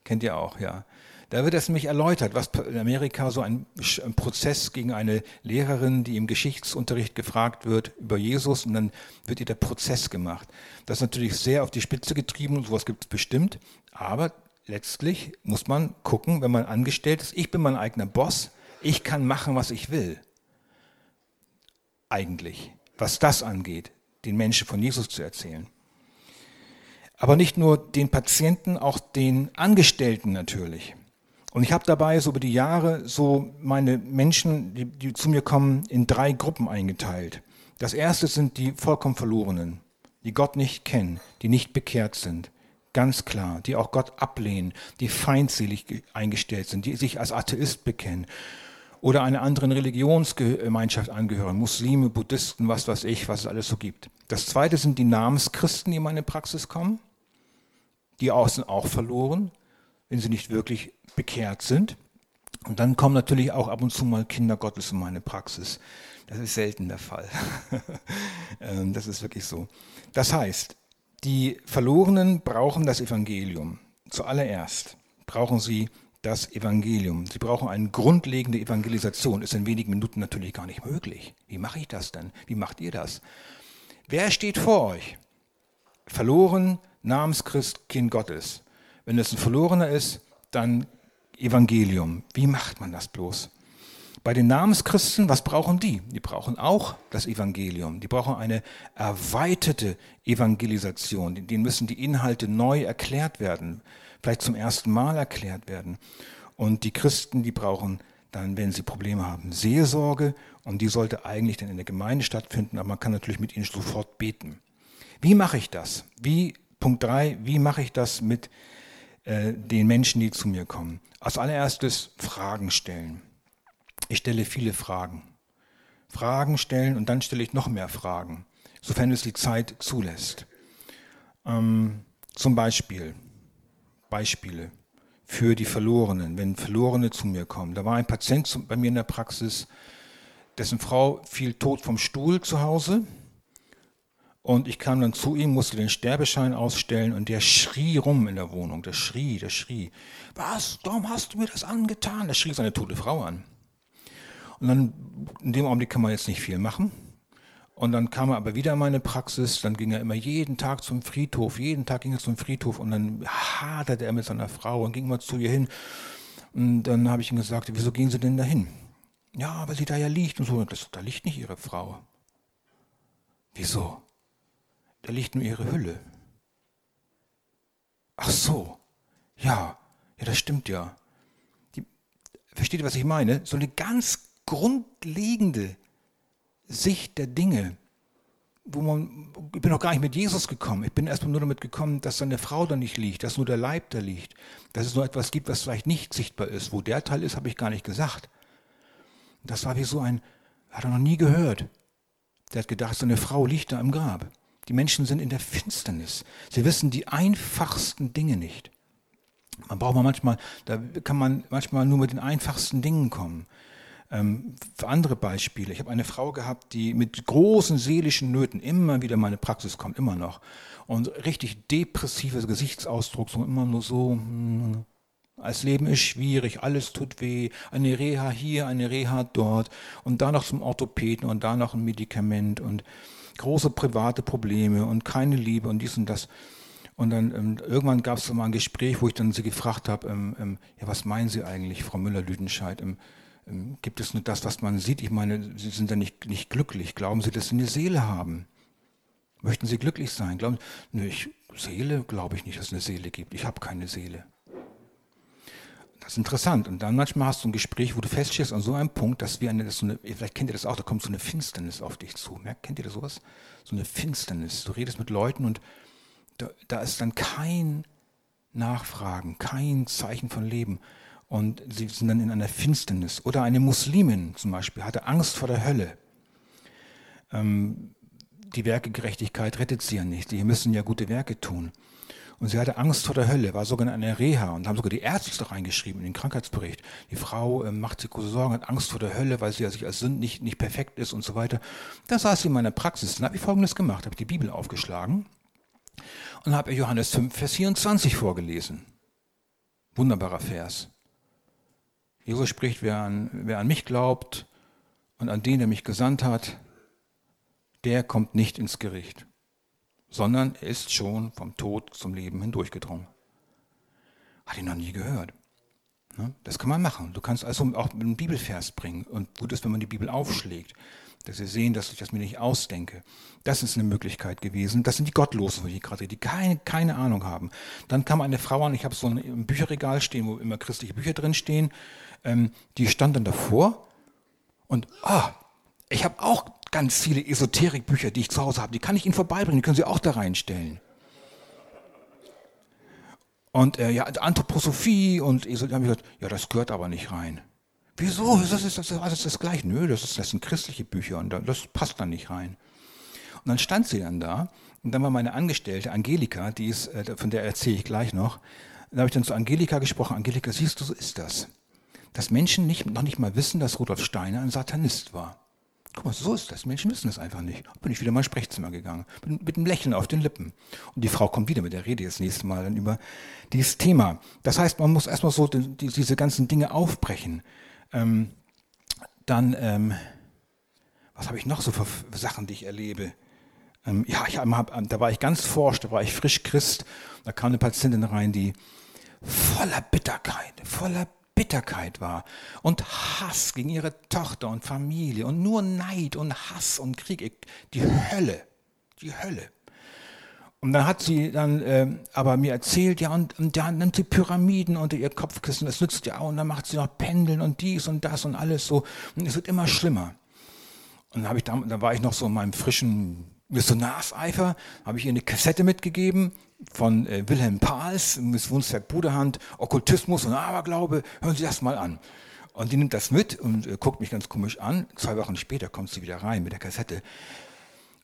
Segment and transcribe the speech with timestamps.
[0.05, 0.85] Kennt ihr auch, ja.
[1.31, 3.67] Da wird das nämlich erläutert, was in Amerika so ein,
[4.15, 8.93] Prozess gegen eine Lehrerin, die im Geschichtsunterricht gefragt wird über Jesus und dann
[9.27, 10.49] wird ihr der Prozess gemacht.
[10.87, 13.59] Das ist natürlich sehr auf die Spitze getrieben und sowas gibt es bestimmt,
[13.91, 14.33] aber
[14.67, 18.51] letztlich muss man gucken, wenn man angestellt ist, ich bin mein eigener Boss,
[18.83, 20.21] ich kann machen, was ich will.
[22.09, 23.93] Eigentlich, was das angeht,
[24.25, 25.67] den Menschen von Jesus zu erzählen.
[27.17, 30.95] Aber nicht nur den Patienten, auch den Angestellten natürlich.
[31.53, 35.41] Und ich habe dabei so über die Jahre so meine Menschen, die, die zu mir
[35.41, 37.43] kommen, in drei Gruppen eingeteilt.
[37.79, 39.81] Das erste sind die vollkommen Verlorenen,
[40.23, 42.51] die Gott nicht kennen, die nicht bekehrt sind.
[42.97, 48.26] Ganz klar, die auch Gott ablehnen, die feindselig eingestellt sind, die sich als Atheist bekennen
[49.03, 54.09] oder einer anderen Religionsgemeinschaft angehören, Muslime, Buddhisten, was weiß ich, was es alles so gibt.
[54.29, 56.99] Das zweite sind die Namenschristen, die in meine Praxis kommen.
[58.21, 59.53] Die sind auch verloren
[60.09, 61.97] wenn sie nicht wirklich bekehrt sind.
[62.67, 65.79] Und dann kommen natürlich auch ab und zu mal Kinder Gottes in meine Praxis.
[66.26, 67.29] Das ist selten der Fall.
[68.59, 69.69] Ähm, das ist wirklich so.
[70.15, 70.76] Das heißt,
[71.26, 73.80] die Verlorenen brauchen das Evangelium.
[74.09, 75.90] Zuallererst brauchen sie
[76.23, 77.26] das Evangelium.
[77.26, 79.42] Sie brauchen eine grundlegende Evangelisation.
[79.42, 81.35] Ist in wenigen Minuten natürlich gar nicht möglich.
[81.49, 82.30] Wie mache ich das denn?
[82.47, 83.23] Wie macht ihr das?
[84.06, 85.18] Wer steht vor euch?
[86.06, 88.62] Verloren, Namenschrist, Kind Gottes.
[89.04, 90.21] Wenn es ein Verlorener ist,
[90.52, 90.87] dann
[91.37, 92.23] Evangelium.
[92.35, 93.50] Wie macht man das bloß?
[94.26, 96.02] Bei den Namenschristen, was brauchen die?
[96.11, 98.00] Die brauchen auch das Evangelium.
[98.00, 98.64] Die brauchen eine
[98.97, 101.47] erweiterte Evangelisation.
[101.47, 103.83] Denen müssen die Inhalte neu erklärt werden,
[104.25, 105.97] vielleicht zum ersten Mal erklärt werden.
[106.56, 108.00] Und die Christen, die brauchen
[108.33, 110.35] dann, wenn sie Probleme haben, Seelsorge.
[110.64, 113.64] Und die sollte eigentlich dann in der Gemeinde stattfinden, aber man kann natürlich mit ihnen
[113.64, 114.59] sofort beten.
[115.21, 116.02] Wie mache ich das?
[116.21, 118.50] Wie, Punkt drei, wie mache ich das mit
[119.23, 120.99] äh, den Menschen, die zu mir kommen.
[121.21, 123.23] Als allererstes Fragen stellen.
[124.09, 125.23] Ich stelle viele Fragen.
[126.09, 128.47] Fragen stellen und dann stelle ich noch mehr Fragen,
[128.81, 130.47] sofern es die Zeit zulässt.
[131.45, 133.15] Ähm, zum Beispiel,
[134.09, 134.71] Beispiele
[135.25, 137.75] für die Verlorenen, wenn Verlorene zu mir kommen.
[137.75, 139.67] Da war ein Patient bei mir in der Praxis,
[140.57, 143.03] dessen Frau fiel tot vom Stuhl zu Hause
[144.47, 148.37] und ich kam dann zu ihm, musste den Sterbeschein ausstellen und der schrie rum in
[148.37, 148.81] der Wohnung.
[148.85, 149.91] Der schrie, der schrie.
[150.37, 150.79] Was?
[150.85, 152.29] Warum hast du mir das angetan?
[152.29, 153.43] Der schrie seine tote Frau an.
[154.61, 154.93] Und dann,
[155.43, 156.91] in dem Augenblick kann man jetzt nicht viel machen.
[157.75, 160.83] Und dann kam er aber wieder in meine Praxis, dann ging er immer jeden Tag
[160.83, 164.83] zum Friedhof, jeden Tag ging er zum Friedhof und dann haderte er mit seiner Frau
[164.83, 165.69] und ging mal zu ihr hin.
[166.55, 168.69] Und dann habe ich ihm gesagt, wieso gehen Sie denn dahin?
[169.35, 170.65] Ja, weil sie da ja liegt und so.
[170.65, 171.99] Das, da liegt nicht Ihre Frau.
[173.53, 174.01] Wieso?
[175.07, 176.01] da liegt nur ihre Hülle.
[178.17, 178.79] Ach so,
[179.37, 179.79] ja,
[180.19, 180.97] ja, das stimmt ja.
[181.75, 181.85] Die,
[182.47, 183.47] versteht ihr, was ich meine?
[183.47, 185.76] So eine ganz grundlegende
[186.69, 187.76] Sicht der Dinge,
[188.65, 190.85] wo man, ich bin noch gar nicht mit Jesus gekommen.
[190.85, 193.57] Ich bin erstmal nur damit gekommen, dass seine Frau da nicht liegt, dass nur der
[193.57, 194.35] Leib da liegt,
[194.73, 196.73] dass es nur etwas gibt, was vielleicht nicht sichtbar ist.
[196.73, 198.29] Wo der Teil ist, habe ich gar nicht gesagt.
[199.45, 200.21] Das war wie so ein,
[200.71, 201.67] hat er noch nie gehört.
[202.53, 204.26] Der hat gedacht, seine Frau liegt da im Grab.
[204.69, 206.25] Die Menschen sind in der Finsternis.
[206.50, 208.73] Sie wissen die einfachsten Dinge nicht.
[209.69, 213.47] Man braucht man manchmal, da kann man manchmal nur mit den einfachsten Dingen kommen.
[214.11, 215.73] Ähm, für andere Beispiele.
[215.73, 219.79] Ich habe eine Frau gehabt, die mit großen seelischen Nöten immer wieder in meine Praxis
[219.79, 220.41] kommt, immer noch.
[220.87, 224.85] Und richtig depressives Gesichtsausdruck, so immer nur so, hm,
[225.37, 229.71] das Leben ist schwierig, alles tut weh, eine Reha hier, eine Reha dort
[230.03, 232.85] und da noch zum Orthopäden und da noch ein Medikament und
[233.37, 236.29] große private Probleme und keine Liebe und dies und das.
[236.97, 240.09] Und dann ähm, irgendwann gab es mal ein Gespräch, wo ich dann sie gefragt habe,
[240.09, 242.83] ähm, ähm, ja, was meinen Sie eigentlich, Frau Müller-Lüdenscheid?
[243.47, 245.03] Ähm, gibt es nur das, was man sieht?
[245.03, 246.95] Ich meine, Sie sind ja nicht, nicht glücklich.
[246.95, 248.47] Glauben Sie, dass Sie eine Seele haben?
[249.43, 250.38] Möchten Sie glücklich sein?
[250.38, 250.59] Glauben
[250.93, 253.35] Sie, nee, ich, Seele glaube ich nicht, dass es eine Seele gibt.
[253.35, 254.25] Ich habe keine Seele.
[256.00, 256.69] Das ist interessant.
[256.69, 259.41] Und dann manchmal hast du ein Gespräch, wo du feststellst an so einem Punkt, dass
[259.41, 261.83] wir eine, dass so eine, vielleicht kennt ihr das auch, da kommt so eine Finsternis
[261.83, 262.35] auf dich zu.
[262.43, 263.21] Merkt, kennt ihr das sowas?
[263.65, 264.65] So eine Finsternis.
[264.65, 265.61] Du redest mit Leuten und
[266.38, 267.85] da, da ist dann kein
[268.53, 270.81] Nachfragen, kein Zeichen von Leben.
[271.28, 273.25] Und sie sind dann in einer Finsternis.
[273.25, 275.99] Oder eine Muslimin zum Beispiel hatte Angst vor der Hölle.
[277.33, 277.95] Ähm,
[278.54, 280.30] die Werkegerechtigkeit rettet sie ja nicht.
[280.30, 281.73] Die müssen ja gute Werke tun.
[282.38, 284.90] Und sie hatte Angst vor der Hölle, war sogar in einer Reha und haben sogar
[284.90, 286.83] die Ärzte reingeschrieben in den Krankheitsbericht.
[287.11, 289.71] Die Frau äh, macht sich große Sorgen, hat Angst vor der Hölle, weil sie ja
[289.71, 291.61] sich als Sünd nicht, nicht perfekt ist und so weiter.
[292.09, 293.16] Da saß sie in meiner Praxis.
[293.16, 295.26] Dann habe ich Folgendes gemacht, habe die Bibel aufgeschlagen
[296.45, 298.85] und habe Johannes 5, Vers 24 vorgelesen.
[299.95, 300.90] Wunderbarer Vers.
[302.26, 304.47] Jesus spricht, wer an, wer an mich glaubt
[305.18, 306.59] und an den, der mich gesandt hat,
[307.85, 309.26] der kommt nicht ins Gericht,
[310.11, 313.06] sondern er ist schon vom Tod zum Leben hindurchgedrungen.
[314.45, 315.33] Hat ihn noch nie gehört.
[316.16, 316.35] Ne?
[316.42, 317.12] Das kann man machen.
[317.12, 319.04] Du kannst also auch einen Bibelvers bringen.
[319.04, 320.75] Und gut ist, wenn man die Bibel aufschlägt
[321.26, 323.02] dass sie sehen, dass ich das mir nicht ausdenke.
[323.42, 324.85] Das ist eine Möglichkeit gewesen.
[324.85, 327.50] Das sind die Gottlosen, ich gerade die keine, keine Ahnung haben.
[327.88, 331.14] Dann kam eine Frau an, ich habe so ein Bücherregal stehen, wo immer christliche Bücher
[331.14, 331.71] drin stehen.
[332.25, 333.87] Ähm, die stand dann davor
[334.67, 335.31] und ah,
[335.89, 338.73] ich habe auch ganz viele Esoterikbücher, die ich zu Hause habe.
[338.73, 340.81] Die kann ich Ihnen vorbeibringen, die können Sie auch da reinstellen.
[343.53, 347.41] Und äh, ja, Anthroposophie und Esoterik, habe ich gesagt, ja, das gehört aber nicht rein.
[347.97, 348.37] Wieso?
[348.37, 349.65] Das ist das, das, das gleich.
[349.65, 352.59] Nö, das, ist, das sind christliche Bücher und das passt da nicht rein.
[353.37, 354.50] Und dann stand sie dann da
[354.83, 358.41] und dann war meine Angestellte Angelika, die ist, äh, von der erzähle ich gleich noch.
[358.91, 360.17] Da habe ich dann zu Angelika gesprochen.
[360.17, 361.49] Angelika, siehst du, so ist das.
[362.17, 365.39] Dass Menschen nicht, noch nicht mal wissen, dass Rudolf Steiner ein Satanist war.
[365.95, 366.65] Guck mal, so ist das.
[366.65, 367.65] Menschen wissen das einfach nicht.
[367.83, 370.55] Bin ich wieder mal ins Sprechzimmer gegangen, mit, mit einem Lächeln auf den Lippen.
[370.95, 372.99] Und die Frau kommt wieder mit der Rede das nächste Mal dann über
[373.52, 374.19] dieses Thema.
[374.43, 377.43] Das heißt, man muss erstmal so die, diese ganzen Dinge aufbrechen.
[377.93, 378.31] Ähm,
[379.26, 379.93] dann, ähm,
[381.15, 383.13] was habe ich noch so für Sachen, die ich erlebe?
[383.85, 386.87] Ähm, ja, ich hab, da war ich ganz forsch, da war ich frisch Christ.
[387.25, 388.55] Da kam eine Patientin rein, die
[389.23, 392.25] voller Bitterkeit, voller Bitterkeit war
[392.63, 392.83] und
[393.21, 397.47] Hass gegen ihre Tochter und Familie und nur Neid und Hass und Krieg.
[397.75, 398.43] Die Hölle,
[399.01, 399.51] die Hölle.
[400.61, 404.03] Und dann hat sie dann äh, aber mir erzählt, ja, und, und da nimmt sie
[404.03, 407.61] Pyramiden unter ihr Kopfkissen, das nützt ja auch, und dann macht sie noch Pendeln und
[407.61, 408.85] dies und das und alles so.
[409.15, 410.15] Und es wird immer schlimmer.
[411.11, 415.05] Und dann, ich da, da war ich noch so in meinem frischen Missionarseifer, habe ich
[415.05, 416.33] ihr eine Kassette mitgegeben
[416.73, 421.99] von äh, Wilhelm Pahls, Miss Wunsberg Budehand, Okkultismus und Aberglaube, hören Sie das mal an.
[422.52, 424.86] Und die nimmt das mit und äh, guckt mich ganz komisch an.
[424.97, 427.02] Zwei Wochen später kommt sie wieder rein mit der Kassette.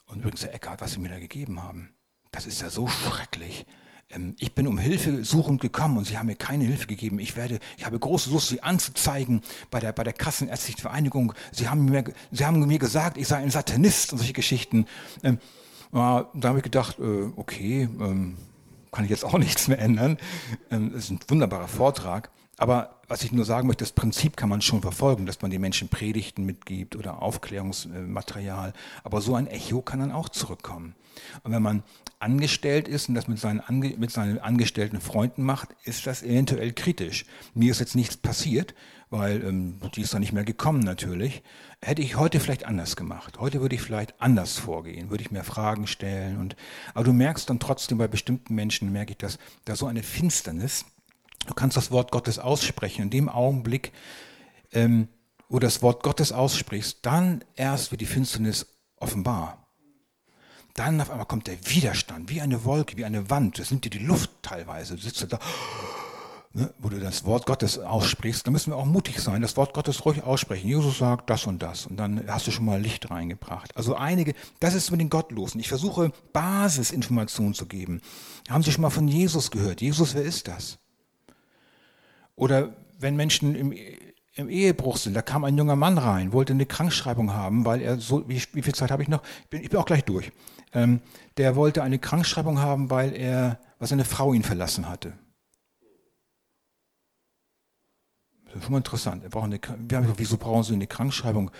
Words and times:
Und 0.06 0.18
übrigens, 0.18 0.44
Herr 0.44 0.52
Eckhardt, 0.52 0.82
was 0.82 0.92
Sie 0.92 0.98
mir 0.98 1.08
da 1.08 1.18
gegeben 1.18 1.62
haben. 1.62 1.94
Das 2.30 2.46
ist 2.46 2.60
ja 2.60 2.68
so 2.68 2.86
schrecklich. 2.86 3.64
Ähm, 4.10 4.36
ich 4.38 4.54
bin 4.54 4.66
um 4.66 4.76
Hilfe 4.76 5.24
suchend 5.24 5.62
gekommen 5.62 5.96
und 5.96 6.04
Sie 6.06 6.18
haben 6.18 6.26
mir 6.26 6.36
keine 6.36 6.64
Hilfe 6.64 6.86
gegeben. 6.86 7.18
Ich 7.18 7.34
werde, 7.34 7.60
ich 7.78 7.86
habe 7.86 7.98
große 7.98 8.28
Lust, 8.30 8.48
Sie 8.48 8.62
anzuzeigen 8.62 9.40
bei 9.70 9.80
der, 9.80 9.92
bei 9.92 10.04
der 10.04 10.12
Kassenärztlichen 10.12 10.82
Vereinigung. 10.82 11.32
Sie 11.50 11.70
haben 11.70 11.86
mir, 11.86 12.04
Sie 12.30 12.44
haben 12.44 12.60
mir 12.66 12.78
gesagt, 12.78 13.16
ich 13.16 13.28
sei 13.28 13.38
ein 13.38 13.50
Satanist 13.50 14.12
und 14.12 14.18
solche 14.18 14.34
Geschichten. 14.34 14.86
Ähm, 15.22 15.38
da 15.92 16.48
habe 16.48 16.58
ich 16.58 16.64
gedacht, 16.64 16.98
äh, 16.98 17.30
okay, 17.36 17.88
ähm, 18.00 18.36
kann 18.90 19.04
ich 19.04 19.10
jetzt 19.10 19.24
auch 19.24 19.38
nichts 19.38 19.68
mehr 19.68 19.78
ändern. 19.78 20.18
Das 20.70 21.04
ist 21.04 21.10
ein 21.10 21.20
wunderbarer 21.28 21.68
Vortrag. 21.68 22.30
Aber 22.58 23.00
was 23.08 23.24
ich 23.24 23.32
nur 23.32 23.44
sagen 23.44 23.66
möchte, 23.66 23.82
das 23.82 23.92
Prinzip 23.92 24.36
kann 24.36 24.48
man 24.48 24.60
schon 24.60 24.82
verfolgen, 24.82 25.26
dass 25.26 25.42
man 25.42 25.50
den 25.50 25.60
Menschen 25.60 25.88
Predigten 25.88 26.44
mitgibt 26.44 26.96
oder 26.96 27.20
Aufklärungsmaterial. 27.20 28.72
Aber 29.02 29.20
so 29.20 29.34
ein 29.34 29.46
Echo 29.46 29.82
kann 29.82 30.00
dann 30.00 30.12
auch 30.12 30.28
zurückkommen. 30.28 30.94
Und 31.42 31.52
wenn 31.52 31.62
man 31.62 31.82
angestellt 32.20 32.88
ist 32.88 33.08
und 33.08 33.16
das 33.16 33.26
mit 33.26 33.38
seinen, 33.38 33.60
Ange 33.60 33.94
mit 33.98 34.10
seinen 34.12 34.38
angestellten 34.38 35.00
Freunden 35.00 35.42
macht, 35.42 35.70
ist 35.84 36.06
das 36.06 36.22
eventuell 36.22 36.72
kritisch. 36.72 37.26
Mir 37.54 37.72
ist 37.72 37.80
jetzt 37.80 37.96
nichts 37.96 38.16
passiert, 38.16 38.74
weil 39.12 39.44
ähm, 39.44 39.78
die 39.94 40.00
ist 40.00 40.14
dann 40.14 40.20
nicht 40.20 40.32
mehr 40.32 40.44
gekommen 40.44 40.80
natürlich. 40.80 41.42
Hätte 41.82 42.00
ich 42.00 42.16
heute 42.16 42.40
vielleicht 42.40 42.64
anders 42.64 42.96
gemacht. 42.96 43.38
Heute 43.38 43.60
würde 43.60 43.74
ich 43.74 43.82
vielleicht 43.82 44.20
anders 44.20 44.56
vorgehen, 44.58 45.10
würde 45.10 45.22
ich 45.22 45.30
mehr 45.30 45.44
Fragen 45.44 45.86
stellen. 45.86 46.38
Und, 46.38 46.56
aber 46.94 47.04
du 47.04 47.12
merkst 47.12 47.48
dann 47.50 47.60
trotzdem 47.60 47.98
bei 47.98 48.08
bestimmten 48.08 48.54
Menschen, 48.54 48.90
merke 48.90 49.12
ich 49.12 49.18
das, 49.18 49.38
da 49.66 49.76
so 49.76 49.86
eine 49.86 50.02
Finsternis. 50.02 50.86
Du 51.46 51.52
kannst 51.52 51.76
das 51.76 51.90
Wort 51.90 52.10
Gottes 52.10 52.38
aussprechen. 52.38 53.02
In 53.02 53.10
dem 53.10 53.28
Augenblick, 53.28 53.92
ähm, 54.72 55.08
wo 55.48 55.58
du 55.58 55.66
das 55.66 55.82
Wort 55.82 56.02
Gottes 56.02 56.32
aussprichst, 56.32 57.00
dann 57.02 57.44
erst 57.54 57.90
wird 57.90 58.00
die 58.00 58.06
Finsternis 58.06 58.66
offenbar. 58.96 59.66
Dann 60.72 60.98
auf 61.02 61.10
einmal 61.10 61.26
kommt 61.26 61.48
der 61.48 61.58
Widerstand, 61.66 62.30
wie 62.30 62.40
eine 62.40 62.64
Wolke, 62.64 62.96
wie 62.96 63.04
eine 63.04 63.28
Wand. 63.28 63.58
Das 63.58 63.70
nimmt 63.70 63.84
dir 63.84 63.90
die 63.90 63.98
Luft 63.98 64.30
teilweise. 64.40 64.94
Du 64.96 65.02
sitzt 65.02 65.30
da, 65.30 65.38
ne, 66.54 66.72
wo 66.78 66.88
du 66.88 66.98
das 67.00 67.24
Wort 67.24 67.46
Gottes 67.46 67.78
aussprichst. 67.78 68.46
Da 68.46 68.50
müssen 68.50 68.72
wir 68.72 68.76
auch 68.76 68.86
mutig 68.86 69.20
sein, 69.20 69.42
das 69.42 69.56
Wort 69.56 69.74
Gottes 69.74 70.04
ruhig 70.04 70.22
aussprechen. 70.22 70.68
Jesus 70.68 70.98
sagt 70.98 71.30
das 71.30 71.46
und 71.46 71.62
das. 71.62 71.86
Und 71.86 71.96
dann 71.96 72.26
hast 72.28 72.46
du 72.46 72.50
schon 72.50 72.64
mal 72.64 72.80
Licht 72.80 73.10
reingebracht. 73.10 73.76
Also 73.76 73.94
einige, 73.94 74.34
das 74.60 74.74
ist 74.74 74.90
mit 74.90 75.00
den 75.00 75.10
Gottlosen. 75.10 75.60
Ich 75.60 75.68
versuche 75.68 76.12
Basisinformationen 76.32 77.54
zu 77.54 77.66
geben. 77.66 78.00
Haben 78.48 78.62
Sie 78.62 78.72
schon 78.72 78.82
mal 78.82 78.90
von 78.90 79.08
Jesus 79.08 79.50
gehört? 79.50 79.80
Jesus, 79.80 80.14
wer 80.14 80.22
ist 80.22 80.48
das? 80.48 80.78
Oder 82.34 82.74
wenn 82.98 83.16
Menschen 83.16 83.54
im 83.54 83.72
im 84.34 84.48
Ehebruch 84.48 84.96
sind. 84.96 85.14
Da 85.14 85.22
kam 85.22 85.44
ein 85.44 85.58
junger 85.58 85.76
Mann 85.76 85.98
rein, 85.98 86.32
wollte 86.32 86.52
eine 86.52 86.66
Krankschreibung 86.66 87.32
haben, 87.32 87.64
weil 87.64 87.82
er 87.82 87.98
so, 87.98 88.28
wie, 88.28 88.42
wie 88.52 88.62
viel 88.62 88.74
Zeit 88.74 88.90
habe 88.90 89.02
ich 89.02 89.08
noch? 89.08 89.22
Ich 89.42 89.50
bin, 89.50 89.62
ich 89.62 89.70
bin 89.70 89.78
auch 89.78 89.84
gleich 89.84 90.04
durch. 90.04 90.32
Ähm, 90.72 91.00
der 91.36 91.54
wollte 91.54 91.82
eine 91.82 91.98
Krankschreibung 91.98 92.58
haben, 92.58 92.88
weil 92.88 93.14
er, 93.14 93.58
weil 93.78 93.88
seine 93.88 94.04
Frau 94.04 94.32
ihn 94.32 94.42
verlassen 94.42 94.88
hatte. 94.88 95.12
Das 98.52 98.58
ist 98.58 98.64
schon 98.64 98.72
mal 98.72 98.78
interessant. 98.78 99.24
Er 99.24 99.30
braucht 99.30 99.44
eine, 99.44 99.58
haben 99.92 100.14
wieso 100.16 100.36
brauchen 100.36 100.62
Sie 100.62 100.74
eine 100.74 100.86
Krankschreibung? 100.86 101.50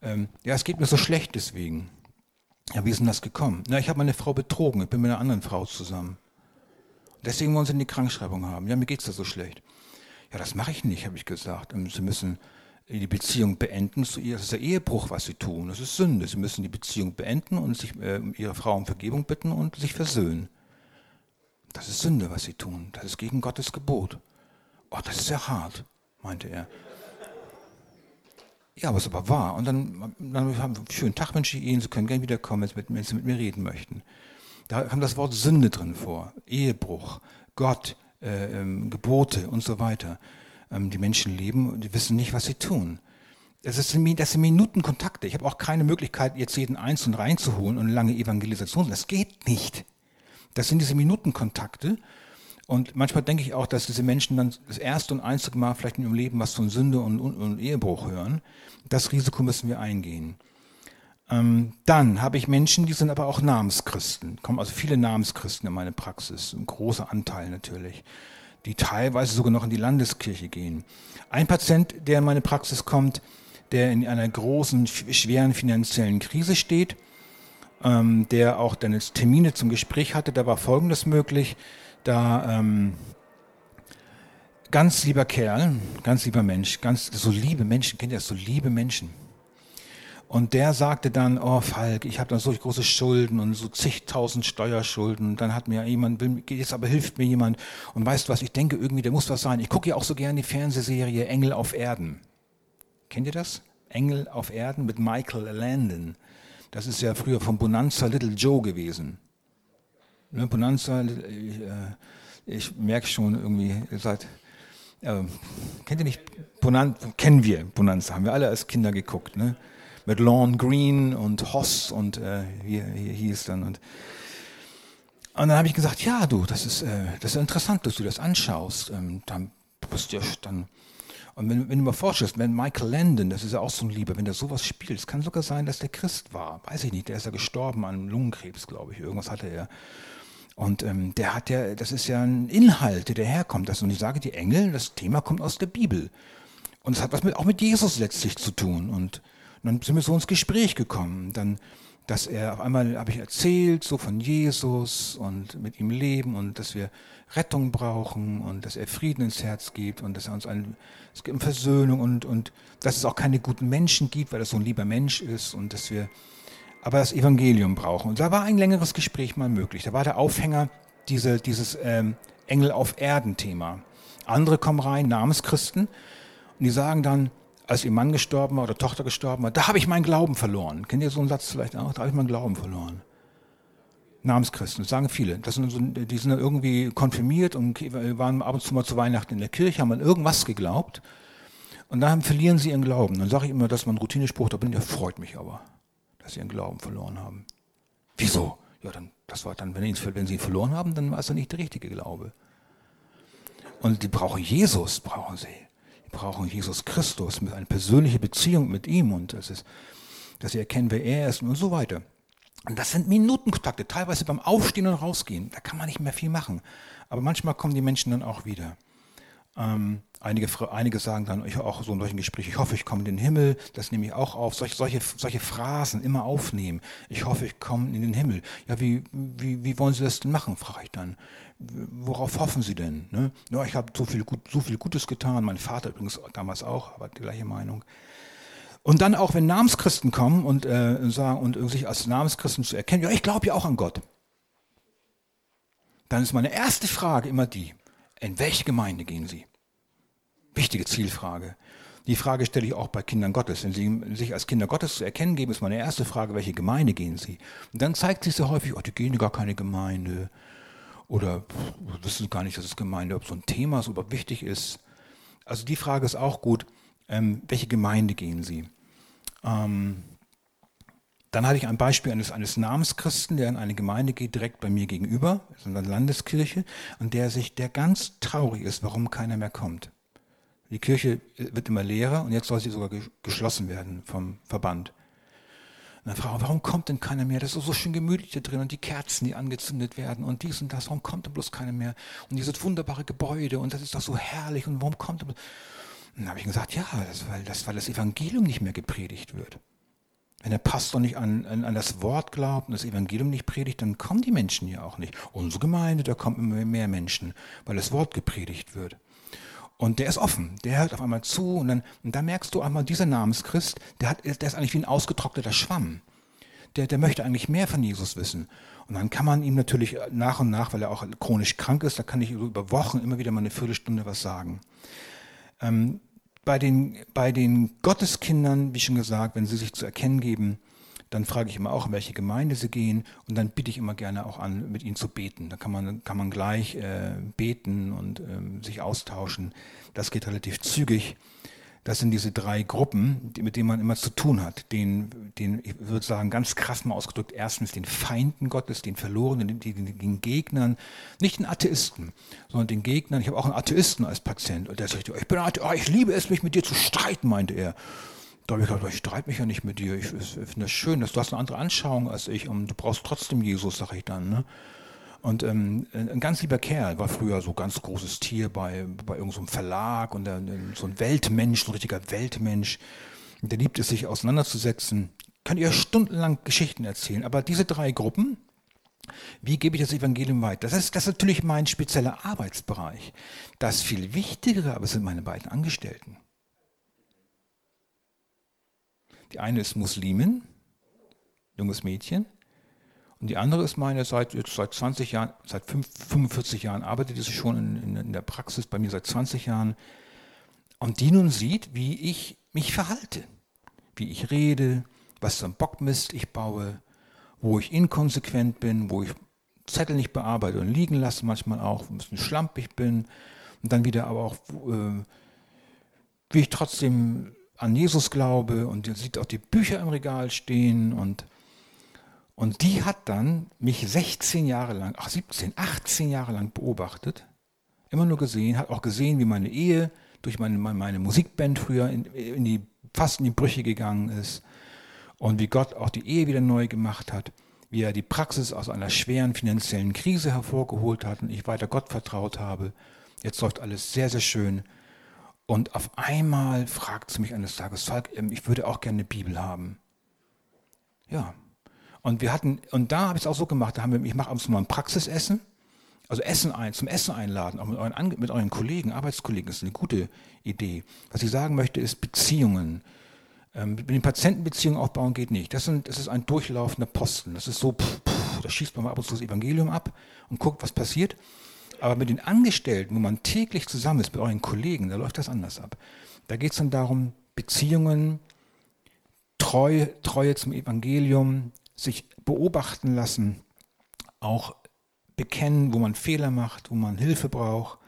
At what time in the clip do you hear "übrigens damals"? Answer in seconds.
235.90-236.62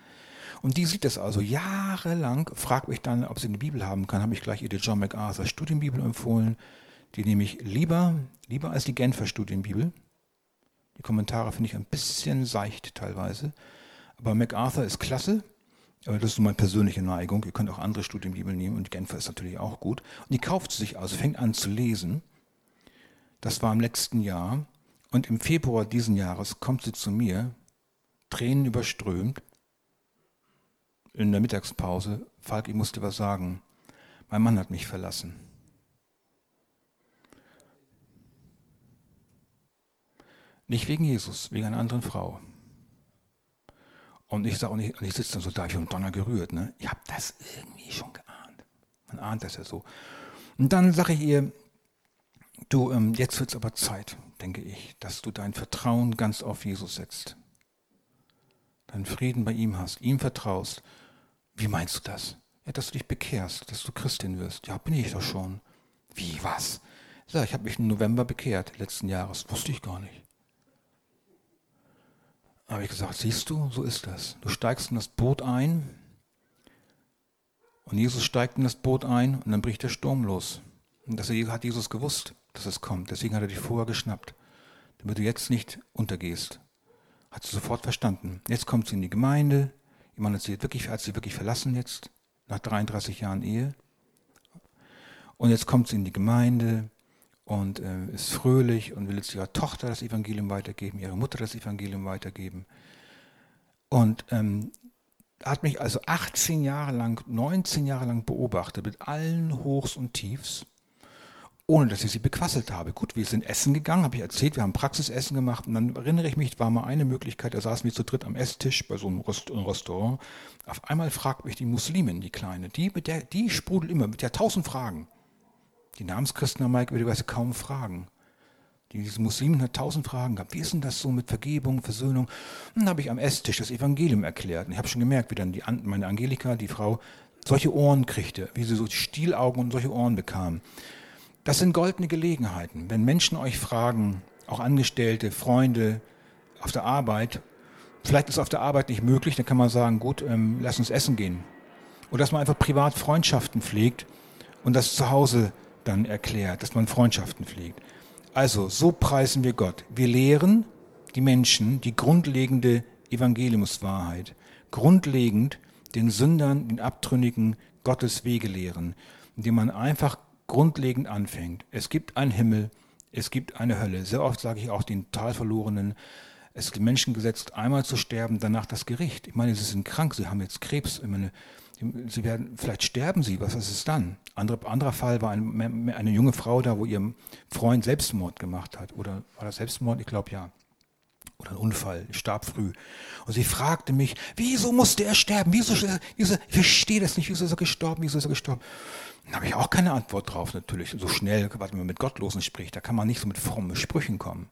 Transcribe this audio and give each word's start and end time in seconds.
Und 0.62 0.76
die 0.76 0.86
sieht 0.86 1.04
das 1.04 1.18
also 1.18 1.40
jahrelang, 1.40 2.50
fragt 2.54 2.88
mich 2.88 3.00
dann, 3.00 3.24
ob 3.24 3.40
sie 3.40 3.48
eine 3.48 3.58
Bibel 3.58 3.84
haben 3.84 4.06
kann, 4.06 4.22
habe 4.22 4.34
ich 4.34 4.40
gleich 4.40 4.62
ihr 4.62 4.68
die 4.68 4.76
John 4.76 4.98
MacArthur 4.98 5.46
Studienbibel 5.46 6.00
empfohlen. 6.00 6.56
Die 7.14 7.24
nehme 7.24 7.42
ich 7.42 7.60
lieber, 7.60 8.14
lieber 8.48 8.70
als 8.70 8.84
die 8.84 8.94
Genfer 8.94 9.26
Studienbibel. 9.26 9.92
Die 10.96 11.02
Kommentare 11.02 11.52
finde 11.52 11.68
ich 11.68 11.76
ein 11.76 11.84
bisschen 11.84 12.44
seicht 12.46 12.94
teilweise. 12.94 13.52
Aber 14.22 14.34
MacArthur 14.34 14.84
ist 14.84 14.98
klasse. 14.98 15.44
Aber 16.06 16.18
das 16.18 16.32
ist 16.32 16.38
meine 16.38 16.54
persönliche 16.54 17.02
Neigung. 17.02 17.44
Ihr 17.44 17.52
könnt 17.52 17.70
auch 17.70 17.78
andere 17.78 18.02
Studienbibeln 18.02 18.56
nehmen 18.56 18.76
und 18.76 18.90
Genfer 18.90 19.18
ist 19.18 19.28
natürlich 19.28 19.58
auch 19.58 19.78
gut. 19.78 20.02
Und 20.20 20.32
die 20.32 20.38
kauft 20.38 20.72
sich 20.72 20.98
also, 20.98 21.16
fängt 21.16 21.38
an 21.38 21.54
zu 21.54 21.70
lesen 21.70 22.22
das 23.42 23.60
war 23.60 23.72
im 23.72 23.80
letzten 23.80 24.22
Jahr. 24.22 24.64
Und 25.10 25.28
im 25.28 25.38
Februar 25.38 25.84
diesen 25.84 26.16
Jahres 26.16 26.60
kommt 26.60 26.82
sie 26.82 26.92
zu 26.92 27.10
mir, 27.10 27.54
Tränen 28.30 28.64
überströmt, 28.64 29.42
in 31.12 31.32
der 31.32 31.42
Mittagspause. 31.42 32.24
Falk, 32.40 32.68
ich 32.68 32.74
musste 32.74 33.02
was 33.02 33.16
sagen. 33.16 33.60
Mein 34.30 34.40
Mann 34.40 34.58
hat 34.58 34.70
mich 34.70 34.86
verlassen. 34.86 35.34
Nicht 40.68 40.88
wegen 40.88 41.04
Jesus, 41.04 41.52
wegen 41.52 41.66
einer 41.66 41.78
anderen 41.78 42.00
Frau. 42.00 42.40
Und 44.32 44.46
ich 44.46 44.64
und 44.64 44.80
ich, 44.80 44.98
ich 45.00 45.12
sitze 45.12 45.34
dann 45.34 45.42
so 45.42 45.50
da, 45.50 45.66
ich 45.66 45.74
bin 45.74 45.86
Donner 45.86 46.10
gerührt. 46.10 46.52
Ne? 46.52 46.72
Ich 46.78 46.88
habe 46.88 47.00
das 47.06 47.34
irgendwie 47.54 47.92
schon 47.92 48.12
geahnt. 48.12 48.64
Man 49.08 49.18
ahnt 49.18 49.44
das 49.44 49.56
ja 49.56 49.64
so. 49.64 49.84
Und 50.56 50.72
dann 50.72 50.92
sage 50.92 51.12
ich 51.12 51.20
ihr, 51.20 51.52
Du, 52.68 52.90
ähm, 52.92 53.12
jetzt 53.14 53.38
wird 53.40 53.50
es 53.50 53.56
aber 53.56 53.74
Zeit, 53.74 54.16
denke 54.40 54.62
ich, 54.62 54.96
dass 55.00 55.20
du 55.20 55.30
dein 55.30 55.52
Vertrauen 55.52 56.16
ganz 56.16 56.42
auf 56.42 56.64
Jesus 56.64 56.94
setzt. 56.94 57.36
Deinen 58.86 59.04
Frieden 59.04 59.44
bei 59.44 59.52
ihm 59.52 59.76
hast, 59.78 60.00
ihm 60.00 60.18
vertraust. 60.18 60.82
Wie 61.54 61.68
meinst 61.68 61.96
du 61.96 62.00
das? 62.10 62.38
Ja, 62.64 62.72
dass 62.72 62.86
du 62.86 62.92
dich 62.92 63.06
bekehrst, 63.06 63.70
dass 63.70 63.82
du 63.82 63.92
Christin 63.92 64.38
wirst. 64.38 64.68
Ja, 64.68 64.78
bin 64.78 64.94
ich 64.94 65.12
doch 65.12 65.20
schon. 65.20 65.60
Wie, 66.14 66.38
was? 66.42 66.80
Ja, 67.28 67.44
ich 67.44 67.52
habe 67.52 67.64
mich 67.64 67.78
im 67.78 67.88
November 67.88 68.24
bekehrt, 68.24 68.78
letzten 68.78 69.08
Jahres. 69.08 69.44
Wusste 69.50 69.72
ich 69.72 69.82
gar 69.82 70.00
nicht. 70.00 70.21
Habe 72.72 72.84
ich 72.84 72.90
gesagt, 72.90 73.14
siehst 73.14 73.50
du, 73.50 73.70
so 73.70 73.82
ist 73.82 74.06
das. 74.06 74.38
Du 74.40 74.48
steigst 74.48 74.90
in 74.90 74.96
das 74.96 75.06
Boot 75.06 75.42
ein 75.42 75.90
und 77.84 77.98
Jesus 77.98 78.24
steigt 78.24 78.56
in 78.56 78.64
das 78.64 78.76
Boot 78.76 79.04
ein 79.04 79.42
und 79.42 79.50
dann 79.50 79.60
bricht 79.60 79.82
der 79.82 79.90
Sturm 79.90 80.24
los. 80.24 80.62
Und 81.06 81.20
das 81.20 81.28
hat 81.28 81.64
Jesus 81.64 81.90
gewusst 81.90 82.34
dass 82.52 82.66
es 82.66 82.80
kommt. 82.80 83.10
Deswegen 83.10 83.34
hat 83.34 83.42
er 83.42 83.48
dich 83.48 83.58
vorher 83.58 83.86
geschnappt, 83.86 84.34
damit 84.98 85.18
du 85.18 85.22
jetzt 85.22 85.50
nicht 85.50 85.78
untergehst. 85.92 86.60
Hat 87.30 87.44
sie 87.44 87.54
sofort 87.54 87.82
verstanden. 87.82 88.42
Jetzt 88.48 88.66
kommt 88.66 88.88
sie 88.88 88.94
in 88.94 89.02
die 89.02 89.10
Gemeinde. 89.10 89.72
Jemand 90.16 90.36
hat 90.36 90.42
sie 90.42 90.60
wirklich, 90.62 90.88
hat 90.88 91.00
sie 91.00 91.14
wirklich 91.14 91.34
verlassen 91.34 91.74
jetzt. 91.74 92.10
nach 92.46 92.58
33 92.58 93.20
Jahren 93.20 93.42
Ehe. 93.42 93.74
Und 95.38 95.50
jetzt 95.50 95.66
kommt 95.66 95.88
sie 95.88 95.96
in 95.96 96.04
die 96.04 96.12
Gemeinde 96.12 96.90
und 97.44 97.80
äh, 97.80 98.06
ist 98.14 98.32
fröhlich 98.32 98.94
und 98.94 99.08
will 99.08 99.16
jetzt 99.16 99.34
ihrer 99.34 99.52
Tochter 99.52 99.88
das 99.88 100.02
Evangelium 100.02 100.50
weitergeben, 100.50 100.98
ihrer 100.98 101.16
Mutter 101.16 101.38
das 101.38 101.54
Evangelium 101.54 102.04
weitergeben. 102.04 102.66
Und 103.88 104.24
ähm, 104.30 104.72
hat 105.44 105.62
mich 105.62 105.80
also 105.80 106.00
18 106.06 106.62
Jahre 106.62 106.92
lang, 106.92 107.22
19 107.26 107.86
Jahre 107.86 108.06
lang 108.06 108.24
beobachtet 108.24 108.86
mit 108.86 109.02
allen 109.02 109.64
Hochs 109.64 109.96
und 109.96 110.14
Tiefs 110.14 110.66
ohne 111.66 111.88
dass 111.88 112.04
ich 112.04 112.10
sie 112.10 112.18
bequasselt 112.18 112.70
habe. 112.70 112.92
Gut, 112.92 113.16
wir 113.16 113.24
sind 113.24 113.44
essen 113.44 113.72
gegangen, 113.72 114.04
habe 114.04 114.16
ich 114.16 114.22
erzählt, 114.22 114.56
wir 114.56 114.62
haben 114.62 114.72
Praxisessen 114.72 115.34
gemacht 115.34 115.66
und 115.66 115.74
dann 115.74 115.94
erinnere 115.94 116.26
ich 116.28 116.36
mich, 116.36 116.58
war 116.58 116.70
mal 116.70 116.84
eine 116.84 117.04
Möglichkeit, 117.04 117.54
da 117.54 117.60
saßen 117.60 117.84
wir 117.84 117.94
zu 117.94 118.04
dritt 118.04 118.24
am 118.24 118.34
Esstisch 118.34 118.86
bei 118.88 118.96
so 118.96 119.06
einem 119.06 119.20
Restaurant. 119.20 120.20
Auf 120.66 120.84
einmal 120.84 121.10
fragt 121.10 121.44
mich 121.44 121.56
die 121.56 121.64
Muslimin, 121.64 122.20
die 122.20 122.30
Kleine, 122.30 122.68
die, 122.68 122.90
mit 122.94 123.06
der, 123.06 123.22
die 123.22 123.48
sprudelt 123.48 123.92
immer, 123.92 124.08
mit 124.08 124.22
der 124.22 124.32
tausend 124.32 124.66
Fragen. 124.66 125.08
Die 126.02 126.08
Namenschristen 126.08 126.64
haben 126.64 126.72
möglicherweise 126.72 127.22
kaum 127.22 127.54
Fragen. 127.54 128.08
Diese 128.92 129.22
Muslimen 129.22 129.62
hat 129.62 129.74
tausend 129.74 130.04
Fragen 130.04 130.34
gehabt. 130.34 130.52
Wie 130.52 130.58
ist 130.58 130.72
denn 130.72 130.80
das 130.80 130.98
so 130.98 131.12
mit 131.12 131.28
Vergebung, 131.28 131.80
Versöhnung? 131.80 132.28
Dann 132.74 132.88
habe 132.88 133.00
ich 133.00 133.08
am 133.08 133.20
Esstisch 133.20 133.58
das 133.58 133.70
Evangelium 133.70 134.24
erklärt. 134.24 134.66
Und 134.66 134.72
ich 134.72 134.78
habe 134.78 134.88
schon 134.88 134.98
gemerkt, 134.98 135.30
wie 135.30 135.36
dann 135.36 135.52
die, 135.52 135.62
meine 135.84 136.08
Angelika, 136.08 136.56
die 136.56 136.66
Frau, 136.66 136.98
solche 137.46 137.72
Ohren 137.72 138.04
kriegte, 138.04 138.48
wie 138.54 138.64
sie 138.64 138.74
so 138.74 138.84
Stielaugen 138.88 139.62
und 139.62 139.70
solche 139.70 139.92
Ohren 139.92 140.16
bekam. 140.16 140.60
Das 141.44 141.60
sind 141.60 141.72
goldene 141.72 142.08
Gelegenheiten. 142.08 142.90
Wenn 142.90 143.04
Menschen 143.04 143.38
euch 143.38 143.56
fragen, 143.56 144.22
auch 144.48 144.58
Angestellte, 144.58 145.30
Freunde 145.30 146.00
auf 146.60 146.72
der 146.72 146.82
Arbeit, 146.82 147.42
vielleicht 148.02 148.28
ist 148.28 148.40
auf 148.40 148.48
der 148.48 148.60
Arbeit 148.60 148.88
nicht 148.88 149.04
möglich, 149.04 149.36
dann 149.36 149.46
kann 149.46 149.56
man 149.56 149.68
sagen, 149.68 150.00
gut, 150.00 150.20
ähm, 150.20 150.58
lass 150.60 150.80
uns 150.80 150.90
essen 150.90 151.14
gehen. 151.14 151.44
Oder 152.10 152.18
dass 152.18 152.32
man 152.32 152.40
einfach 152.40 152.58
privat 152.58 152.94
Freundschaften 152.94 153.62
pflegt 153.62 154.04
und 154.64 154.74
das 154.74 154.96
zu 154.96 155.08
Hause 155.08 155.52
dann 155.84 156.04
erklärt, 156.04 156.62
dass 156.62 156.74
man 156.74 156.86
Freundschaften 156.86 157.46
pflegt. 157.46 157.80
Also, 158.34 158.68
so 158.68 158.92
preisen 158.92 159.44
wir 159.44 159.52
Gott. 159.52 159.84
Wir 159.94 160.08
lehren 160.08 160.64
die 161.14 161.20
Menschen 161.20 161.80
die 161.80 161.94
grundlegende 161.94 162.84
Evangeliumswahrheit. 163.10 164.34
Grundlegend 164.70 165.58
den 165.94 166.10
Sündern, 166.10 166.68
den 166.68 166.80
Abtrünnigen 166.80 167.56
Gottes 167.84 168.24
Wege 168.24 168.48
lehren, 168.48 168.94
indem 169.36 169.56
man 169.56 169.70
einfach 169.70 170.18
grundlegend 170.46 171.06
anfängt. 171.08 171.64
Es 171.70 171.88
gibt 171.88 172.16
einen 172.16 172.30
Himmel, 172.30 172.70
es 173.10 173.30
gibt 173.30 173.60
eine 173.60 173.80
Hölle. 173.80 174.04
Sehr 174.04 174.22
oft 174.22 174.40
sage 174.40 174.60
ich 174.60 174.70
auch 174.70 174.82
den 174.82 175.10
Talverlorenen, 175.12 175.94
es 176.54 176.66
ist 176.66 176.80
Menschen 176.80 177.14
gesetzt, 177.14 177.54
einmal 177.54 177.84
zu 177.84 177.96
sterben, 177.96 178.38
danach 178.38 178.66
das 178.66 178.84
Gericht. 178.84 179.26
Ich 179.26 179.34
meine, 179.34 179.54
sie 179.54 179.64
sind 179.64 179.84
krank, 179.84 180.14
sie 180.14 180.26
haben 180.26 180.40
jetzt 180.42 180.60
Krebs. 180.60 180.98
Ich 180.98 181.08
meine, 181.08 181.32
sie 182.08 182.24
werden, 182.24 182.56
vielleicht 182.56 182.82
sterben 182.82 183.22
sie, 183.22 183.40
was 183.40 183.54
ist 183.54 183.70
es 183.70 183.84
dann? 183.84 184.16
Andere, 184.34 184.66
anderer 184.66 184.92
Fall 184.92 185.20
war 185.22 185.30
eine, 185.30 185.94
eine 185.96 186.10
junge 186.10 186.32
Frau 186.32 186.62
da, 186.62 186.78
wo 186.78 186.84
ihr 186.84 187.14
Freund 187.50 187.84
Selbstmord 187.84 188.38
gemacht 188.38 188.78
hat. 188.78 188.92
Oder 188.94 189.22
war 189.36 189.44
das 189.44 189.56
Selbstmord? 189.56 190.00
Ich 190.00 190.06
glaube 190.06 190.30
ja. 190.30 190.50
Oder 191.38 191.50
ein 191.50 191.56
Unfall, 191.56 192.06
starb 192.12 192.44
früh. 192.44 192.72
Und 193.26 193.32
sie 193.32 193.44
fragte 193.44 193.92
mich, 193.92 194.14
wieso 194.36 194.72
musste 194.72 195.04
er 195.04 195.14
sterben? 195.14 195.52
Wieso, 195.52 195.74
wieso 196.16 196.34
ich 196.48 196.54
verstehe 196.54 197.00
das 197.00 197.16
nicht, 197.16 197.28
wieso 197.30 197.44
ist 197.44 197.52
er 197.52 197.56
gestorben? 197.56 198.02
Wieso 198.02 198.18
ist 198.18 198.26
er 198.26 198.30
gestorben? 198.30 198.60
Da 199.28 199.36
habe 199.36 199.46
ich 199.46 199.54
auch 199.54 199.70
keine 199.70 199.92
Antwort 199.92 200.32
drauf, 200.32 200.54
natürlich. 200.54 200.94
So 200.98 201.08
schnell, 201.08 201.50
was 201.58 201.72
man 201.72 201.86
mit 201.86 201.98
Gottlosen 201.98 202.42
spricht, 202.42 202.76
da 202.76 202.80
kann 202.80 202.94
man 202.94 203.06
nicht 203.06 203.20
so 203.20 203.26
mit 203.26 203.38
frommen 203.38 203.76
Sprüchen 203.76 204.18
kommen. 204.18 204.48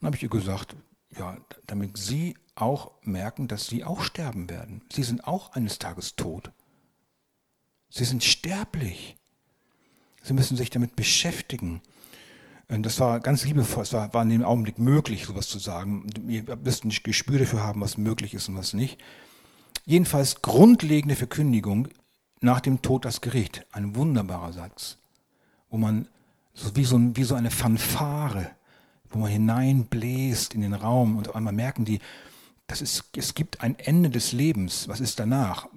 Dann 0.00 0.08
habe 0.08 0.16
ich 0.16 0.22
ihr 0.22 0.28
gesagt, 0.28 0.76
ja, 1.16 1.36
damit 1.66 1.96
Sie 1.96 2.36
auch 2.54 2.92
merken, 3.02 3.48
dass 3.48 3.66
Sie 3.66 3.84
auch 3.84 4.02
sterben 4.02 4.50
werden. 4.50 4.82
Sie 4.92 5.02
sind 5.02 5.26
auch 5.26 5.52
eines 5.52 5.78
Tages 5.78 6.16
tot. 6.16 6.52
Sie 7.90 8.04
sind 8.04 8.24
sterblich. 8.24 9.16
Sie 10.22 10.34
müssen 10.34 10.56
sich 10.56 10.70
damit 10.70 10.96
beschäftigen. 10.96 11.80
Und 12.68 12.82
das 12.84 13.00
war 13.00 13.20
ganz 13.20 13.44
liebevoll, 13.44 13.84
es 13.84 13.92
war, 13.94 14.12
war 14.12 14.22
in 14.22 14.28
dem 14.28 14.44
Augenblick 14.44 14.78
möglich, 14.78 15.24
sowas 15.24 15.48
zu 15.48 15.58
sagen. 15.58 16.06
Ihr 16.28 16.44
müsst 16.56 16.84
ein 16.84 16.90
Gespür 16.90 17.38
dafür 17.38 17.62
haben, 17.62 17.80
was 17.80 17.96
möglich 17.96 18.34
ist 18.34 18.48
und 18.48 18.56
was 18.56 18.74
nicht. 18.74 19.00
Jedenfalls 19.86 20.42
grundlegende 20.42 21.16
Verkündigung 21.16 21.88
nach 22.40 22.60
dem 22.60 22.82
Tod 22.82 23.06
das 23.06 23.22
Gericht. 23.22 23.64
Ein 23.72 23.96
wunderbarer 23.96 24.52
Satz, 24.52 24.98
wo 25.70 25.78
man 25.78 26.08
so 26.52 26.76
wie 26.76 26.84
so, 26.84 27.00
wie 27.16 27.24
so 27.24 27.34
eine 27.34 27.50
Fanfare, 27.50 28.50
wo 29.10 29.18
man 29.18 29.30
hineinbläst 29.30 30.54
in 30.54 30.60
den 30.60 30.74
Raum 30.74 31.16
und 31.16 31.28
auf 31.28 31.36
einmal 31.36 31.52
merken 31.52 31.84
die, 31.84 32.00
das 32.66 32.82
ist, 32.82 33.04
es 33.16 33.34
gibt 33.34 33.62
ein 33.62 33.78
Ende 33.78 34.10
des 34.10 34.32
Lebens. 34.32 34.88
Was 34.88 35.00
ist 35.00 35.18
danach? 35.18 35.68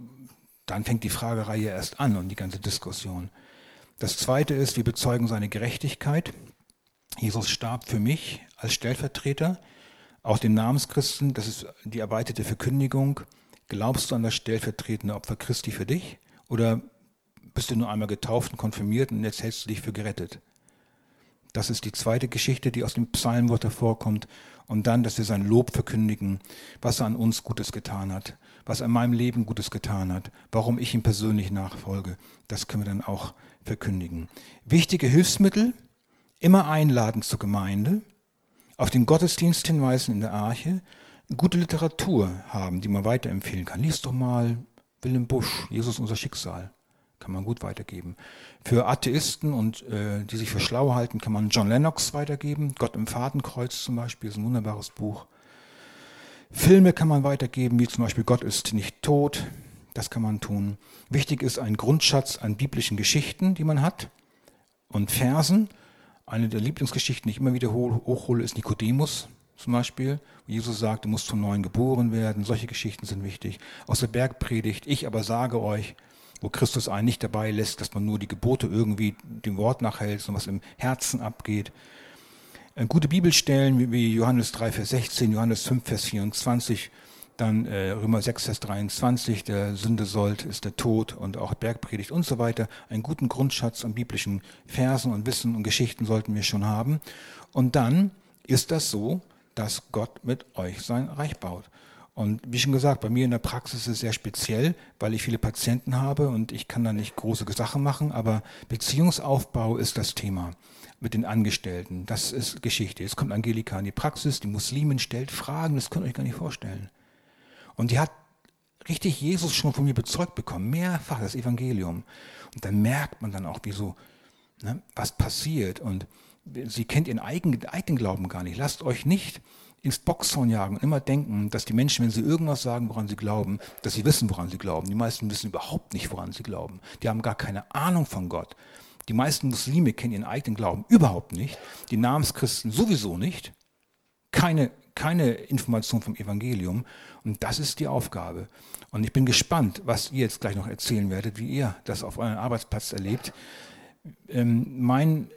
Dann 0.65 0.83
fängt 0.83 1.03
die 1.03 1.09
Fragereihe 1.09 1.69
erst 1.69 1.99
an 1.99 2.17
und 2.17 2.29
die 2.29 2.35
ganze 2.35 2.59
Diskussion. 2.59 3.29
Das 3.99 4.17
zweite 4.17 4.53
ist, 4.53 4.77
wir 4.77 4.83
bezeugen 4.83 5.27
seine 5.27 5.47
Gerechtigkeit. 5.47 6.33
Jesus 7.17 7.49
starb 7.49 7.87
für 7.87 7.99
mich 7.99 8.41
als 8.57 8.73
Stellvertreter. 8.73 9.59
Auch 10.23 10.37
den 10.37 10.53
Namenschristen, 10.53 11.33
das 11.33 11.47
ist 11.47 11.65
die 11.83 11.99
erweiterte 11.99 12.43
Verkündigung. 12.43 13.21
Glaubst 13.67 14.11
du 14.11 14.15
an 14.15 14.23
das 14.23 14.33
stellvertretende 14.35 15.15
Opfer 15.15 15.35
Christi 15.35 15.71
für 15.71 15.85
dich? 15.85 16.17
Oder 16.49 16.81
bist 17.53 17.71
du 17.71 17.75
nur 17.75 17.89
einmal 17.89 18.07
getauft 18.07 18.51
und 18.51 18.57
konfirmiert 18.57 19.11
und 19.11 19.23
jetzt 19.23 19.43
hältst 19.43 19.65
du 19.65 19.69
dich 19.69 19.81
für 19.81 19.93
gerettet? 19.93 20.39
Das 21.53 21.69
ist 21.69 21.85
die 21.85 21.91
zweite 21.91 22.27
Geschichte, 22.27 22.71
die 22.71 22.83
aus 22.83 22.93
dem 22.93 23.11
Psalmwort 23.11 23.63
hervorkommt. 23.63 24.27
Und 24.67 24.87
dann, 24.87 25.03
dass 25.03 25.17
wir 25.17 25.25
sein 25.25 25.45
Lob 25.45 25.71
verkündigen, 25.71 26.39
was 26.81 27.01
er 27.01 27.07
an 27.07 27.17
uns 27.17 27.43
Gutes 27.43 27.73
getan 27.73 28.13
hat, 28.13 28.37
was 28.65 28.79
er 28.79 28.85
in 28.85 28.91
meinem 28.91 29.11
Leben 29.11 29.45
Gutes 29.45 29.69
getan 29.69 30.13
hat, 30.13 30.31
warum 30.51 30.79
ich 30.79 30.93
ihm 30.93 31.03
persönlich 31.03 31.51
nachfolge. 31.51 32.17
Das 32.47 32.67
können 32.67 32.83
wir 32.83 32.89
dann 32.89 33.01
auch 33.01 33.33
verkündigen. 33.65 34.29
Wichtige 34.63 35.07
Hilfsmittel, 35.07 35.73
immer 36.39 36.69
einladen 36.69 37.21
zur 37.21 37.39
Gemeinde, 37.39 38.01
auf 38.77 38.89
den 38.89 39.05
Gottesdienst 39.05 39.67
hinweisen 39.67 40.13
in 40.13 40.21
der 40.21 40.33
Arche, 40.33 40.81
gute 41.35 41.57
Literatur 41.57 42.31
haben, 42.47 42.81
die 42.81 42.87
man 42.87 43.05
weiterempfehlen 43.05 43.65
kann. 43.65 43.81
Lies 43.81 44.01
doch 44.01 44.11
mal 44.11 44.57
Willem 45.01 45.27
Busch, 45.27 45.67
Jesus 45.69 45.99
unser 45.99 46.15
Schicksal, 46.15 46.73
kann 47.21 47.31
man 47.31 47.45
gut 47.45 47.63
weitergeben. 47.63 48.17
Für 48.65 48.87
Atheisten 48.87 49.53
und 49.53 49.83
äh, 49.83 50.25
die 50.25 50.35
sich 50.35 50.49
für 50.49 50.59
schlau 50.59 50.93
halten, 50.93 51.21
kann 51.21 51.31
man 51.31 51.49
John 51.49 51.69
Lennox 51.69 52.13
weitergeben. 52.13 52.75
Gott 52.77 52.95
im 52.95 53.07
Fadenkreuz 53.07 53.83
zum 53.83 53.95
Beispiel 53.95 54.29
ist 54.29 54.37
ein 54.37 54.43
wunderbares 54.43 54.89
Buch. 54.89 55.25
Filme 56.51 56.91
kann 56.91 57.07
man 57.07 57.23
weitergeben, 57.23 57.79
wie 57.79 57.87
zum 57.87 58.03
Beispiel 58.03 58.25
Gott 58.25 58.43
ist 58.43 58.73
nicht 58.73 59.01
tot. 59.01 59.45
Das 59.93 60.09
kann 60.09 60.21
man 60.21 60.41
tun. 60.41 60.77
Wichtig 61.09 61.41
ist 61.41 61.59
ein 61.59 61.77
Grundschatz 61.77 62.37
an 62.37 62.57
biblischen 62.57 62.97
Geschichten, 62.97 63.55
die 63.55 63.63
man 63.63 63.81
hat 63.81 64.09
und 64.89 65.11
Versen. 65.11 65.69
Eine 66.25 66.49
der 66.49 66.59
Lieblingsgeschichten, 66.59 67.29
die 67.29 67.31
ich 67.31 67.39
immer 67.39 67.53
wieder 67.53 67.71
hochhole, 67.71 68.43
ist 68.43 68.55
Nikodemus 68.55 69.27
zum 69.61 69.73
Beispiel, 69.73 70.19
Jesus 70.47 70.79
sagt, 70.79 71.05
du 71.05 71.09
musst 71.09 71.27
zum 71.27 71.39
Neuen 71.39 71.61
geboren 71.61 72.11
werden. 72.11 72.43
Solche 72.43 72.65
Geschichten 72.65 73.05
sind 73.05 73.23
wichtig. 73.23 73.59
Aus 73.85 73.99
der 73.99 74.07
Bergpredigt, 74.07 74.87
ich 74.87 75.05
aber 75.05 75.23
sage 75.23 75.61
euch, 75.61 75.95
wo 76.41 76.49
Christus 76.49 76.89
einen 76.89 77.05
nicht 77.05 77.23
dabei 77.23 77.51
lässt, 77.51 77.79
dass 77.79 77.93
man 77.93 78.05
nur 78.05 78.19
die 78.19 78.27
Gebote 78.27 78.67
irgendwie 78.67 79.15
dem 79.23 79.57
Wort 79.57 79.81
nachhält, 79.81 80.21
sondern 80.21 80.41
was 80.41 80.47
im 80.47 80.61
Herzen 80.77 81.21
abgeht. 81.21 81.71
Äh, 82.75 82.87
gute 82.87 83.07
Bibelstellen 83.07 83.91
wie 83.91 84.13
Johannes 84.13 84.51
3, 84.51 84.71
Vers 84.71 84.89
16, 84.89 85.31
Johannes 85.31 85.63
5, 85.67 85.83
Vers 85.87 86.05
24, 86.05 86.89
dann 87.37 87.65
äh, 87.65 87.91
Römer 87.91 88.21
6, 88.21 88.45
Vers 88.45 88.59
23, 88.59 89.43
der 89.43 89.75
Sünde 89.75 90.05
sollt, 90.05 90.43
ist 90.43 90.65
der 90.65 90.75
Tod 90.75 91.13
und 91.13 91.37
auch 91.37 91.53
Bergpredigt 91.53 92.11
und 92.11 92.25
so 92.25 92.39
weiter. 92.39 92.67
Einen 92.89 93.03
guten 93.03 93.29
Grundschatz 93.29 93.85
an 93.85 93.93
biblischen 93.93 94.41
Versen 94.65 95.13
und 95.13 95.25
Wissen 95.25 95.55
und 95.55 95.63
Geschichten 95.63 96.05
sollten 96.05 96.35
wir 96.35 96.43
schon 96.43 96.65
haben. 96.65 97.01
Und 97.51 97.75
dann 97.75 98.11
ist 98.47 98.71
das 98.71 98.89
so, 98.89 99.21
dass 99.55 99.83
Gott 99.91 100.23
mit 100.23 100.45
euch 100.55 100.81
sein 100.81 101.07
Reich 101.07 101.37
baut. 101.37 101.65
Und 102.21 102.41
wie 102.45 102.59
schon 102.59 102.71
gesagt, 102.71 103.01
bei 103.01 103.09
mir 103.09 103.25
in 103.25 103.31
der 103.31 103.39
Praxis 103.39 103.81
ist 103.81 103.87
es 103.87 103.99
sehr 104.01 104.13
speziell, 104.13 104.75
weil 104.99 105.15
ich 105.15 105.23
viele 105.23 105.39
Patienten 105.39 105.99
habe 105.99 106.29
und 106.29 106.51
ich 106.51 106.67
kann 106.67 106.83
da 106.83 106.93
nicht 106.93 107.15
große 107.15 107.45
Sachen 107.51 107.81
machen, 107.81 108.11
aber 108.11 108.43
Beziehungsaufbau 108.69 109.77
ist 109.77 109.97
das 109.97 110.13
Thema 110.13 110.51
mit 110.99 111.15
den 111.15 111.25
Angestellten. 111.25 112.05
Das 112.05 112.31
ist 112.31 112.61
Geschichte. 112.61 113.01
Jetzt 113.01 113.15
kommt 113.15 113.31
Angelika 113.31 113.79
in 113.79 113.85
die 113.85 113.91
Praxis, 113.91 114.39
die 114.39 114.47
Muslimin 114.47 114.99
stellt 114.99 115.31
Fragen, 115.31 115.73
das 115.73 115.89
könnt 115.89 116.05
ihr 116.05 116.09
euch 116.09 116.13
gar 116.13 116.21
nicht 116.21 116.35
vorstellen. 116.35 116.91
Und 117.75 117.89
die 117.89 117.97
hat 117.97 118.11
richtig 118.87 119.19
Jesus 119.19 119.55
schon 119.55 119.73
von 119.73 119.85
mir 119.85 119.95
bezeugt 119.95 120.35
bekommen, 120.35 120.69
mehrfach 120.69 121.19
das 121.19 121.33
Evangelium. 121.33 122.03
Und 122.53 122.63
dann 122.63 122.83
merkt 122.83 123.23
man 123.23 123.31
dann 123.31 123.47
auch, 123.47 123.61
wie 123.63 123.71
so, 123.71 123.95
ne, 124.61 124.79
was 124.95 125.17
passiert. 125.17 125.79
Und 125.79 126.05
sie 126.65 126.85
kennt 126.85 127.07
ihren 127.07 127.17
eigenen, 127.17 127.65
eigenen 127.65 127.97
Glauben 127.97 128.27
gar 128.27 128.43
nicht. 128.43 128.57
Lasst 128.57 128.83
euch 128.83 129.07
nicht 129.07 129.41
ins 129.81 129.99
Boxhorn 129.99 130.49
jagen 130.49 130.75
und 130.75 130.83
immer 130.83 130.99
denken, 130.99 131.49
dass 131.49 131.65
die 131.65 131.73
Menschen, 131.73 132.03
wenn 132.03 132.11
sie 132.11 132.21
irgendwas 132.21 132.61
sagen, 132.61 132.89
woran 132.89 133.07
sie 133.07 133.15
glauben, 133.15 133.59
dass 133.81 133.93
sie 133.93 134.05
wissen, 134.05 134.29
woran 134.29 134.49
sie 134.49 134.57
glauben. 134.57 134.87
Die 134.87 134.95
meisten 134.95 135.29
wissen 135.31 135.47
überhaupt 135.47 135.93
nicht, 135.93 136.11
woran 136.11 136.31
sie 136.31 136.43
glauben. 136.43 136.79
Die 137.01 137.09
haben 137.09 137.21
gar 137.21 137.35
keine 137.35 137.73
Ahnung 137.73 138.05
von 138.05 138.29
Gott. 138.29 138.55
Die 139.09 139.13
meisten 139.13 139.49
Muslime 139.49 139.93
kennen 139.93 140.13
ihren 140.13 140.23
eigenen 140.23 140.55
Glauben 140.55 140.85
überhaupt 140.87 141.31
nicht. 141.31 141.57
Die 141.89 141.97
Namenschristen 141.97 142.71
sowieso 142.71 143.17
nicht. 143.17 143.53
Keine 144.31 144.71
keine 144.95 145.31
Information 145.31 146.01
vom 146.01 146.15
Evangelium. 146.15 146.85
Und 147.23 147.43
das 147.43 147.59
ist 147.59 147.79
die 147.79 147.87
Aufgabe. 147.87 148.47
Und 148.91 149.03
ich 149.03 149.13
bin 149.13 149.25
gespannt, 149.25 149.81
was 149.85 150.11
ihr 150.11 150.19
jetzt 150.19 150.41
gleich 150.41 150.55
noch 150.55 150.67
erzählen 150.67 151.09
werdet, 151.09 151.39
wie 151.39 151.47
ihr 151.47 151.75
das 151.85 152.03
auf 152.03 152.17
eurem 152.17 152.37
Arbeitsplatz 152.37 152.93
erlebt. 152.93 153.33
Ähm, 154.27 154.79
mein 154.79 155.29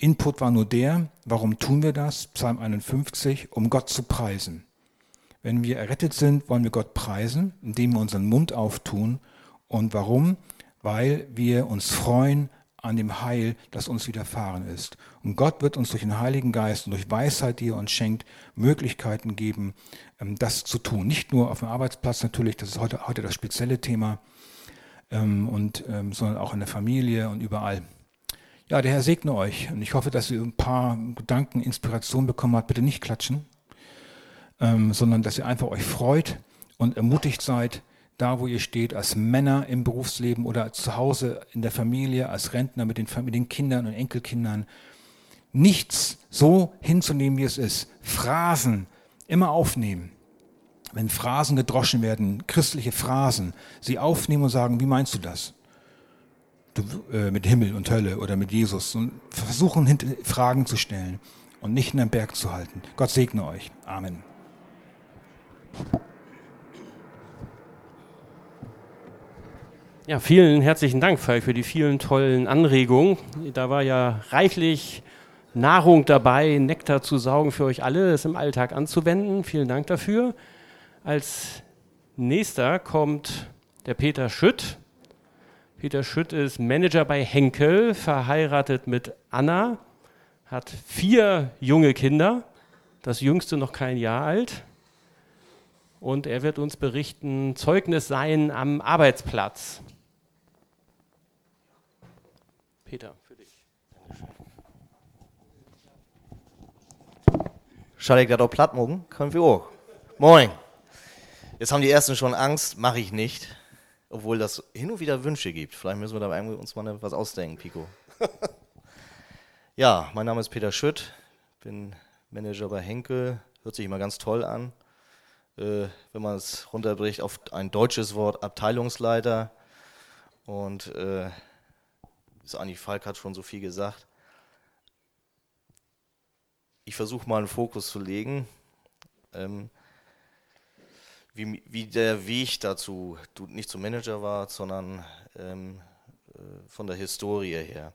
Input 0.00 0.40
war 0.40 0.50
nur 0.50 0.64
der, 0.64 1.08
warum 1.24 1.58
tun 1.58 1.82
wir 1.82 1.92
das? 1.92 2.28
Psalm 2.28 2.58
51, 2.58 3.52
um 3.52 3.70
Gott 3.70 3.88
zu 3.88 4.02
preisen. 4.02 4.64
Wenn 5.42 5.62
wir 5.62 5.78
errettet 5.78 6.14
sind, 6.14 6.48
wollen 6.48 6.64
wir 6.64 6.70
Gott 6.70 6.94
preisen, 6.94 7.54
indem 7.62 7.94
wir 7.94 8.00
unseren 8.00 8.26
Mund 8.26 8.52
auftun. 8.52 9.20
Und 9.68 9.94
warum? 9.94 10.36
Weil 10.82 11.26
wir 11.34 11.68
uns 11.68 11.90
freuen 11.90 12.50
an 12.80 12.96
dem 12.96 13.22
Heil, 13.22 13.56
das 13.70 13.88
uns 13.88 14.06
widerfahren 14.06 14.66
ist. 14.66 14.96
Und 15.22 15.36
Gott 15.36 15.62
wird 15.62 15.76
uns 15.76 15.90
durch 15.90 16.02
den 16.02 16.20
Heiligen 16.20 16.52
Geist 16.52 16.86
und 16.86 16.92
durch 16.92 17.10
Weisheit, 17.10 17.60
die 17.60 17.68
er 17.68 17.76
uns 17.76 17.90
schenkt, 17.90 18.24
Möglichkeiten 18.54 19.36
geben, 19.36 19.74
ähm, 20.20 20.36
das 20.36 20.64
zu 20.64 20.78
tun. 20.78 21.06
Nicht 21.06 21.32
nur 21.32 21.50
auf 21.50 21.60
dem 21.60 21.68
Arbeitsplatz 21.68 22.22
natürlich, 22.22 22.56
das 22.56 22.70
ist 22.70 22.78
heute, 22.78 23.06
heute 23.06 23.22
das 23.22 23.34
spezielle 23.34 23.80
Thema, 23.80 24.20
ähm, 25.10 25.48
und, 25.48 25.84
ähm, 25.88 26.12
sondern 26.12 26.36
auch 26.38 26.52
in 26.52 26.60
der 26.60 26.68
Familie 26.68 27.28
und 27.28 27.40
überall. 27.40 27.82
Ja, 28.70 28.82
der 28.82 28.92
Herr 28.92 29.02
segne 29.02 29.34
euch 29.34 29.70
und 29.72 29.80
ich 29.80 29.94
hoffe, 29.94 30.10
dass 30.10 30.30
ihr 30.30 30.42
ein 30.42 30.52
paar 30.52 30.98
Gedanken, 31.14 31.62
Inspiration 31.62 32.26
bekommen 32.26 32.54
habt. 32.54 32.66
Bitte 32.66 32.82
nicht 32.82 33.00
klatschen, 33.00 33.46
sondern 34.58 35.22
dass 35.22 35.38
ihr 35.38 35.46
einfach 35.46 35.68
euch 35.68 35.82
freut 35.82 36.38
und 36.76 36.98
ermutigt 36.98 37.40
seid, 37.40 37.82
da 38.18 38.40
wo 38.40 38.46
ihr 38.46 38.58
steht, 38.58 38.92
als 38.92 39.16
Männer 39.16 39.66
im 39.68 39.84
Berufsleben 39.84 40.44
oder 40.44 40.70
zu 40.74 40.96
Hause 40.96 41.40
in 41.52 41.62
der 41.62 41.70
Familie, 41.70 42.28
als 42.28 42.52
Rentner 42.52 42.84
mit 42.84 42.98
den, 42.98 43.06
mit 43.24 43.34
den 43.34 43.48
Kindern 43.48 43.86
und 43.86 43.94
Enkelkindern, 43.94 44.66
nichts 45.50 46.18
so 46.28 46.74
hinzunehmen, 46.80 47.38
wie 47.38 47.44
es 47.44 47.56
ist. 47.56 47.90
Phrasen 48.02 48.86
immer 49.28 49.50
aufnehmen. 49.50 50.12
Wenn 50.92 51.08
Phrasen 51.08 51.56
gedroschen 51.56 52.02
werden, 52.02 52.46
christliche 52.46 52.92
Phrasen, 52.92 53.54
sie 53.80 53.98
aufnehmen 53.98 54.42
und 54.42 54.50
sagen, 54.50 54.78
wie 54.78 54.86
meinst 54.86 55.14
du 55.14 55.18
das? 55.18 55.54
Äh, 57.12 57.30
mit 57.30 57.46
Himmel 57.46 57.74
und 57.74 57.90
Hölle 57.90 58.18
oder 58.18 58.36
mit 58.36 58.52
Jesus 58.52 58.94
und 58.94 59.12
versuchen, 59.30 59.98
Fragen 60.22 60.66
zu 60.66 60.76
stellen 60.76 61.20
und 61.60 61.74
nicht 61.74 61.92
in 61.92 61.98
den 61.98 62.10
Berg 62.10 62.36
zu 62.36 62.52
halten. 62.52 62.82
Gott 62.96 63.10
segne 63.10 63.46
euch. 63.46 63.70
Amen. 63.84 64.22
Ja, 70.06 70.20
vielen 70.20 70.62
herzlichen 70.62 71.00
Dank, 71.00 71.18
Falk, 71.18 71.44
für 71.44 71.52
die 71.52 71.62
vielen 71.62 71.98
tollen 71.98 72.46
Anregungen. 72.46 73.18
Da 73.52 73.68
war 73.68 73.82
ja 73.82 74.20
reichlich 74.30 75.02
Nahrung 75.54 76.04
dabei, 76.04 76.58
Nektar 76.58 77.02
zu 77.02 77.18
saugen 77.18 77.52
für 77.52 77.64
euch 77.64 77.82
alle, 77.82 78.12
es 78.12 78.24
im 78.24 78.36
Alltag 78.36 78.72
anzuwenden. 78.72 79.44
Vielen 79.44 79.68
Dank 79.68 79.86
dafür. 79.88 80.34
Als 81.04 81.62
nächster 82.16 82.78
kommt 82.78 83.50
der 83.86 83.94
Peter 83.94 84.28
Schütt. 84.28 84.78
Peter 85.78 86.02
Schütt 86.02 86.32
ist 86.32 86.58
Manager 86.58 87.04
bei 87.04 87.24
Henkel, 87.24 87.94
verheiratet 87.94 88.88
mit 88.88 89.14
Anna, 89.30 89.78
hat 90.46 90.68
vier 90.68 91.52
junge 91.60 91.94
Kinder, 91.94 92.42
das 93.02 93.20
jüngste 93.20 93.56
noch 93.56 93.70
kein 93.70 93.96
Jahr 93.96 94.24
alt. 94.24 94.64
Und 96.00 96.26
er 96.26 96.42
wird 96.42 96.58
uns 96.58 96.76
berichten, 96.76 97.54
Zeugnis 97.54 98.08
sein 98.08 98.50
am 98.50 98.80
Arbeitsplatz. 98.80 99.80
Peter, 102.84 103.14
für 103.22 103.36
dich. 103.36 103.64
Schall 107.96 108.18
ich 108.18 108.28
das 108.28 108.40
auch 108.40 108.50
platt 108.50 108.74
morgen? 108.74 109.08
Können 109.10 109.32
wir 109.32 109.42
auch. 109.42 109.68
Moin. 110.18 110.50
Jetzt 111.60 111.70
haben 111.70 111.82
die 111.82 111.90
Ersten 111.90 112.16
schon 112.16 112.34
Angst, 112.34 112.78
mache 112.78 112.98
ich 112.98 113.12
nicht. 113.12 113.57
Obwohl 114.10 114.38
das 114.38 114.62
hin 114.74 114.90
und 114.90 115.00
wieder 115.00 115.24
Wünsche 115.24 115.52
gibt. 115.52 115.74
Vielleicht 115.74 115.98
müssen 115.98 116.14
wir 116.14 116.20
da 116.20 116.40
uns 116.40 116.74
mal 116.74 117.02
was 117.02 117.12
ausdenken, 117.12 117.58
Pico. 117.58 117.86
ja, 119.76 120.10
mein 120.14 120.26
Name 120.26 120.40
ist 120.40 120.48
Peter 120.48 120.72
Schütt, 120.72 121.12
bin 121.60 121.94
Manager 122.30 122.68
bei 122.68 122.80
Henkel. 122.80 123.40
Hört 123.62 123.74
sich 123.74 123.84
immer 123.84 123.98
ganz 123.98 124.16
toll 124.16 124.44
an. 124.44 124.72
Äh, 125.58 125.88
wenn 126.12 126.22
man 126.22 126.36
es 126.36 126.72
runterbricht 126.72 127.20
auf 127.20 127.40
ein 127.52 127.70
deutsches 127.70 128.14
Wort, 128.14 128.42
Abteilungsleiter. 128.42 129.50
Und 130.46 130.86
äh, 130.94 131.30
ist 132.44 132.54
eigentlich, 132.54 132.78
Falk 132.78 133.04
hat 133.04 133.18
schon 133.18 133.34
so 133.34 133.42
viel 133.42 133.60
gesagt. 133.60 134.06
Ich 136.86 136.96
versuche 136.96 137.28
mal 137.28 137.38
einen 137.38 137.46
Fokus 137.46 137.88
zu 137.88 137.98
legen, 137.98 138.48
ähm, 139.34 139.68
wie, 141.38 141.62
wie 141.66 141.86
der 141.86 142.26
Weg 142.26 142.58
dazu, 142.60 143.16
du 143.34 143.46
nicht 143.46 143.70
zum 143.70 143.80
Manager 143.80 144.20
war, 144.22 144.48
sondern 144.48 145.04
ähm, 145.38 145.80
äh, 146.34 146.40
von 146.66 146.88
der 146.88 146.96
Historie 146.96 147.54
her. 147.54 147.92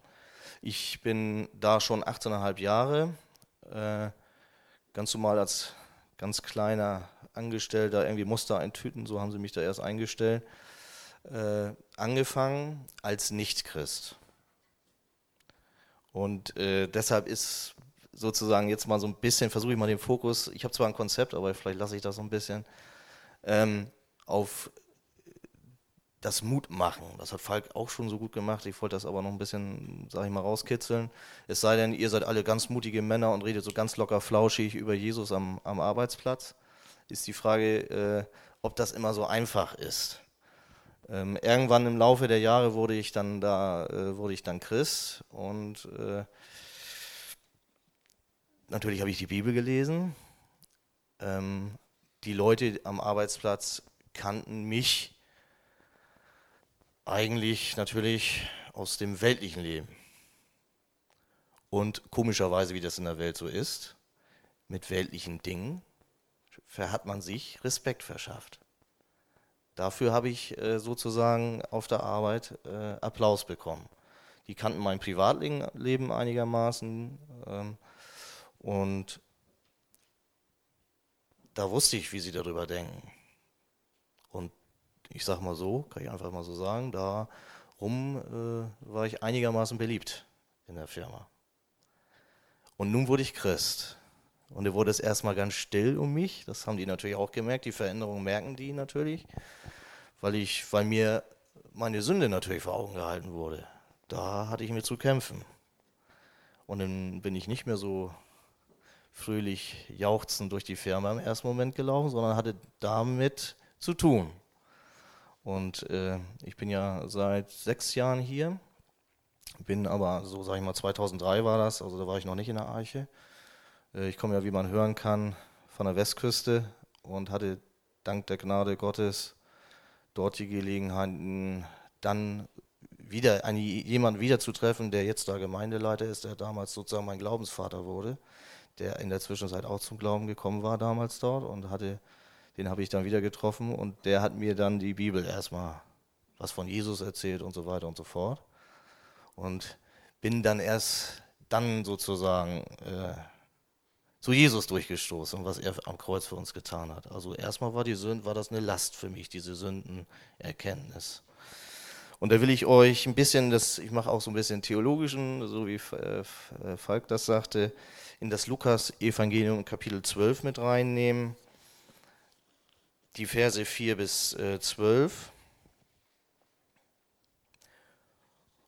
Ich 0.62 1.02
bin 1.02 1.50
da 1.54 1.82
schon 1.82 2.06
18,5 2.06 2.60
Jahre, 2.62 3.14
äh, 3.70 4.10
ganz 4.94 5.14
normal 5.14 5.40
als 5.40 5.74
ganz 6.18 6.42
kleiner 6.42 7.10
Angestellter, 7.34 8.06
irgendwie 8.06 8.24
musste 8.24 8.58
eintüten, 8.58 9.06
so 9.06 9.20
haben 9.20 9.34
sie 9.34 9.40
mich 9.40 9.52
da 9.52 9.62
erst 9.62 9.82
eingestellt, 9.82 10.44
äh, 11.30 11.72
angefangen 11.98 12.86
als 13.02 13.32
Nicht-Christ. 13.32 14.16
Und 16.14 16.56
äh, 16.56 16.88
deshalb 16.88 17.28
ist 17.28 17.76
sozusagen 18.14 18.70
jetzt 18.70 18.88
mal 18.88 19.02
so 19.02 19.08
ein 19.08 19.16
bisschen, 19.16 19.50
versuche 19.50 19.74
ich 19.74 19.78
mal 19.78 19.88
den 19.88 20.00
Fokus, 20.00 20.48
ich 20.54 20.64
habe 20.64 20.74
zwar 20.74 20.88
ein 20.88 20.94
Konzept, 20.94 21.34
aber 21.34 21.54
vielleicht 21.54 21.80
lasse 21.80 21.98
ich 21.98 22.02
das 22.02 22.16
so 22.16 22.22
ein 22.22 22.30
bisschen, 22.30 22.64
ähm, 23.44 23.88
auf 24.26 24.72
das 26.22 26.42
Mut 26.42 26.70
machen. 26.70 27.04
Das 27.18 27.34
hat 27.34 27.42
Falk 27.42 27.76
auch 27.76 27.90
schon 27.90 28.10
so 28.10 28.18
gut 28.18 28.32
gemacht. 28.32 28.66
Ich 28.66 28.82
wollte 28.82 28.96
das 28.96 29.06
aber 29.06 29.22
noch 29.22 29.32
ein 29.32 29.38
bisschen, 29.38 30.08
sage 30.10 30.28
ich 30.28 30.34
mal, 30.34 30.40
rauskitzeln. 30.40 31.12
Es 31.48 31.60
sei 31.62 31.76
denn, 31.76 31.94
ihr 31.94 32.10
seid 32.10 32.24
alle 32.24 32.44
ganz 32.44 32.70
mutige 32.70 33.02
Männer 33.02 33.34
und 33.34 33.44
redet 33.44 33.64
so 33.64 33.72
ganz 33.72 33.98
locker 33.98 34.22
flauschig 34.22 34.76
über 34.76 34.94
Jesus 34.94 35.32
am, 35.32 35.60
am 35.64 35.82
Arbeitsplatz. 35.82 36.56
Ist 37.10 37.28
die 37.28 37.34
Frage, 37.34 37.80
äh, 37.90 38.26
ob 38.62 38.78
das 38.78 38.94
immer 38.94 39.14
so 39.14 39.26
einfach 39.26 39.76
ist. 39.76 40.22
Ähm, 41.10 41.38
irgendwann 41.42 41.86
im 41.86 41.98
Laufe 41.98 42.30
der 42.30 42.40
Jahre 42.40 42.74
wurde 42.74 42.94
ich 42.94 43.12
dann 43.12 43.42
da, 43.42 43.86
äh, 43.88 44.16
wurde 44.16 44.34
ich 44.34 44.44
dann 44.44 44.62
Christ 44.62 45.26
und 45.30 45.90
äh, 46.00 46.24
natürlich 48.70 49.02
habe 49.02 49.10
ich 49.10 49.18
die 49.18 49.28
Bibel 49.28 49.54
gelesen. 49.54 50.16
Ähm, 51.20 51.72
die 52.24 52.34
Leute 52.34 52.80
am 52.84 53.02
Arbeitsplatz 53.02 53.82
kannten 54.14 54.64
mich 54.64 55.14
eigentlich 57.06 57.76
natürlich 57.76 58.48
aus 58.74 58.98
dem 58.98 59.22
weltlichen 59.22 59.62
Leben. 59.62 59.88
Und 61.70 62.10
komischerweise, 62.12 62.74
wie 62.74 62.82
das 62.82 62.98
in 62.98 63.06
der 63.06 63.18
Welt 63.18 63.36
so 63.36 63.48
ist, 63.48 63.96
mit 64.68 64.90
weltlichen 64.90 65.42
Dingen 65.42 65.82
hat 66.78 67.06
man 67.06 67.22
sich 67.22 67.64
Respekt 67.64 68.04
verschafft. 68.04 68.60
Dafür 69.76 70.14
habe 70.14 70.30
ich 70.30 70.58
äh, 70.58 70.80
sozusagen 70.80 71.64
auf 71.72 71.88
der 71.88 72.04
Arbeit 72.04 72.58
äh, 72.66 72.94
Applaus 73.02 73.46
bekommen. 73.46 73.88
Die 74.48 74.56
kannten 74.56 74.80
mein 74.80 75.00
Privatleben 75.00 76.12
einigermaßen 76.12 77.18
ähm, 77.48 77.78
und 78.60 79.20
da 81.54 81.70
wusste 81.70 81.98
ich, 81.98 82.12
wie 82.14 82.20
sie 82.20 82.32
darüber 82.32 82.68
denken. 82.68 83.12
Und 84.32 84.52
ich 85.10 85.24
sage 85.24 85.42
mal 85.42 85.56
so, 85.56 85.84
kann 85.84 86.04
ich 86.04 86.10
einfach 86.10 86.32
mal 86.32 86.44
so 86.44 86.56
sagen, 86.56 86.92
darum 86.92 88.18
äh, 88.18 88.92
war 88.92 89.06
ich 89.06 89.22
einigermaßen 89.22 89.78
beliebt 89.78 90.26
in 90.68 90.76
der 90.76 90.88
Firma. 90.88 91.28
Und 92.78 92.92
nun 92.92 93.08
wurde 93.08 93.22
ich 93.22 93.34
Christ. 93.34 93.98
Und 94.50 94.66
da 94.66 94.74
wurde 94.74 94.92
es 94.92 95.00
erstmal 95.00 95.36
ganz 95.36 95.54
still 95.54 95.98
um 95.98 96.14
mich. 96.14 96.46
Das 96.46 96.68
haben 96.68 96.78
die 96.78 96.86
natürlich 96.86 97.16
auch 97.16 97.32
gemerkt. 97.32 97.66
Die 97.66 97.72
Veränderungen 97.72 98.24
merken 98.24 98.56
die 98.56 98.74
natürlich, 98.74 99.26
weil 100.22 100.36
ich, 100.36 100.72
weil 100.72 100.86
mir 100.86 101.24
meine 101.74 102.02
Sünde 102.02 102.30
natürlich 102.30 102.64
vor 102.64 102.74
Augen 102.74 102.94
gehalten 102.94 103.34
wurde. 103.34 103.68
Da 104.08 104.48
hatte 104.50 104.64
ich 104.64 104.72
mir 104.72 104.84
zu 104.84 104.98
kämpfen. 104.98 105.44
Und 106.66 106.80
dann 106.80 107.22
bin 107.22 107.36
ich 107.36 107.48
nicht 107.48 107.66
mehr 107.66 107.78
so 107.78 108.14
fröhlich 109.14 109.88
jauchzend 109.96 110.52
durch 110.52 110.64
die 110.64 110.76
Firma 110.76 111.12
im 111.12 111.20
ersten 111.20 111.48
Moment 111.48 111.76
gelaufen, 111.76 112.10
sondern 112.10 112.36
hatte 112.36 112.56
damit 112.80 113.56
zu 113.80 113.94
tun. 113.94 114.30
Und 115.44 115.90
äh, 115.90 116.20
ich 116.44 116.58
bin 116.58 116.70
ja 116.70 117.08
seit 117.08 117.52
sechs 117.52 117.96
Jahren 117.96 118.20
hier, 118.20 118.60
bin 119.60 119.88
aber, 119.88 120.26
so 120.26 120.44
sage 120.44 120.58
ich 120.58 120.64
mal, 120.64 120.74
2003 120.74 121.44
war 121.44 121.58
das, 121.58 121.82
also 121.82 122.00
da 122.00 122.08
war 122.08 122.18
ich 122.18 122.26
noch 122.26 122.36
nicht 122.36 122.50
in 122.50 122.56
der 122.56 122.68
Arche. 122.68 123.08
Äh, 123.94 124.10
ich 124.10 124.18
komme 124.18 124.34
ja, 124.34 124.44
wie 124.44 124.52
man 124.52 124.70
hören 124.70 124.96
kann, 124.96 125.36
von 125.68 125.86
der 125.86 125.96
Westküste 125.96 126.66
und 127.04 127.30
hatte 127.30 127.60
dank 128.04 128.28
der 128.28 128.38
Gnade 128.38 128.78
Gottes 128.78 129.36
dort 130.14 130.38
die 130.40 130.48
Gelegenheit, 130.48 131.10
dann 132.02 132.48
wieder 132.98 133.46
einen, 133.46 133.58
jemanden 133.58 134.20
wiederzutreffen, 134.20 134.92
der 134.92 135.04
jetzt 135.06 135.28
da 135.28 135.38
Gemeindeleiter 135.38 136.06
ist, 136.06 136.24
der 136.24 136.36
damals 136.36 136.74
sozusagen 136.74 137.06
mein 137.06 137.20
Glaubensvater 137.20 137.86
wurde, 137.86 138.18
der 138.80 139.00
in 139.00 139.10
der 139.10 139.20
Zwischenzeit 139.20 139.66
auch 139.66 139.80
zum 139.80 139.98
Glauben 139.98 140.28
gekommen 140.28 140.64
war 140.64 140.78
damals 140.78 141.20
dort 141.20 141.44
und 141.44 141.70
hatte, 141.70 142.00
den 142.58 142.70
habe 142.70 142.84
ich 142.84 142.90
dann 142.90 143.06
wieder 143.06 143.22
getroffen 143.22 143.74
und 143.74 144.06
der 144.06 144.22
hat 144.22 144.36
mir 144.36 144.56
dann 144.56 144.80
die 144.80 144.94
Bibel 144.94 145.26
erstmal 145.26 145.82
was 146.38 146.52
von 146.52 146.68
Jesus 146.68 147.02
erzählt 147.02 147.42
und 147.42 147.54
so 147.54 147.66
weiter 147.66 147.88
und 147.88 147.98
so 147.98 148.04
fort. 148.04 148.42
Und 149.36 149.78
bin 150.22 150.44
dann 150.44 150.60
erst 150.60 151.24
dann 151.50 151.86
sozusagen 151.86 152.64
äh, 152.86 153.16
zu 154.20 154.32
Jesus 154.32 154.68
durchgestoßen 154.68 155.44
was 155.44 155.58
er 155.58 155.76
am 155.86 155.98
Kreuz 155.98 156.26
für 156.26 156.36
uns 156.36 156.54
getan 156.54 156.96
hat. 156.96 157.12
Also 157.12 157.36
erstmal 157.36 157.74
war 157.74 157.84
die 157.84 157.96
Sünde, 157.96 158.26
war 158.26 158.34
das 158.34 158.52
eine 158.52 158.62
Last 158.62 158.96
für 158.96 159.10
mich, 159.10 159.30
diese 159.30 159.54
Sündenerkenntnis. 159.54 161.24
Und 162.20 162.32
da 162.32 162.40
will 162.40 162.50
ich 162.50 162.66
euch 162.66 163.06
ein 163.06 163.16
bisschen, 163.16 163.50
das, 163.50 163.80
ich 163.80 163.92
mache 163.92 164.10
auch 164.10 164.22
so 164.22 164.32
ein 164.32 164.34
bisschen 164.34 164.62
theologischen, 164.62 165.46
so 165.46 165.68
wie 165.68 165.76
äh, 165.76 166.24
Falk 166.78 167.10
das 167.10 167.26
sagte, 167.26 167.74
in 168.24 168.30
das 168.30 168.48
Lukas-Evangelium 168.48 169.66
Kapitel 169.66 170.02
12 170.02 170.44
mit 170.44 170.58
reinnehmen. 170.58 171.36
Die 173.18 173.26
Verse 173.26 173.66
4 173.66 173.98
bis 173.98 174.30
12. 174.62 175.12
Äh, 175.12 175.32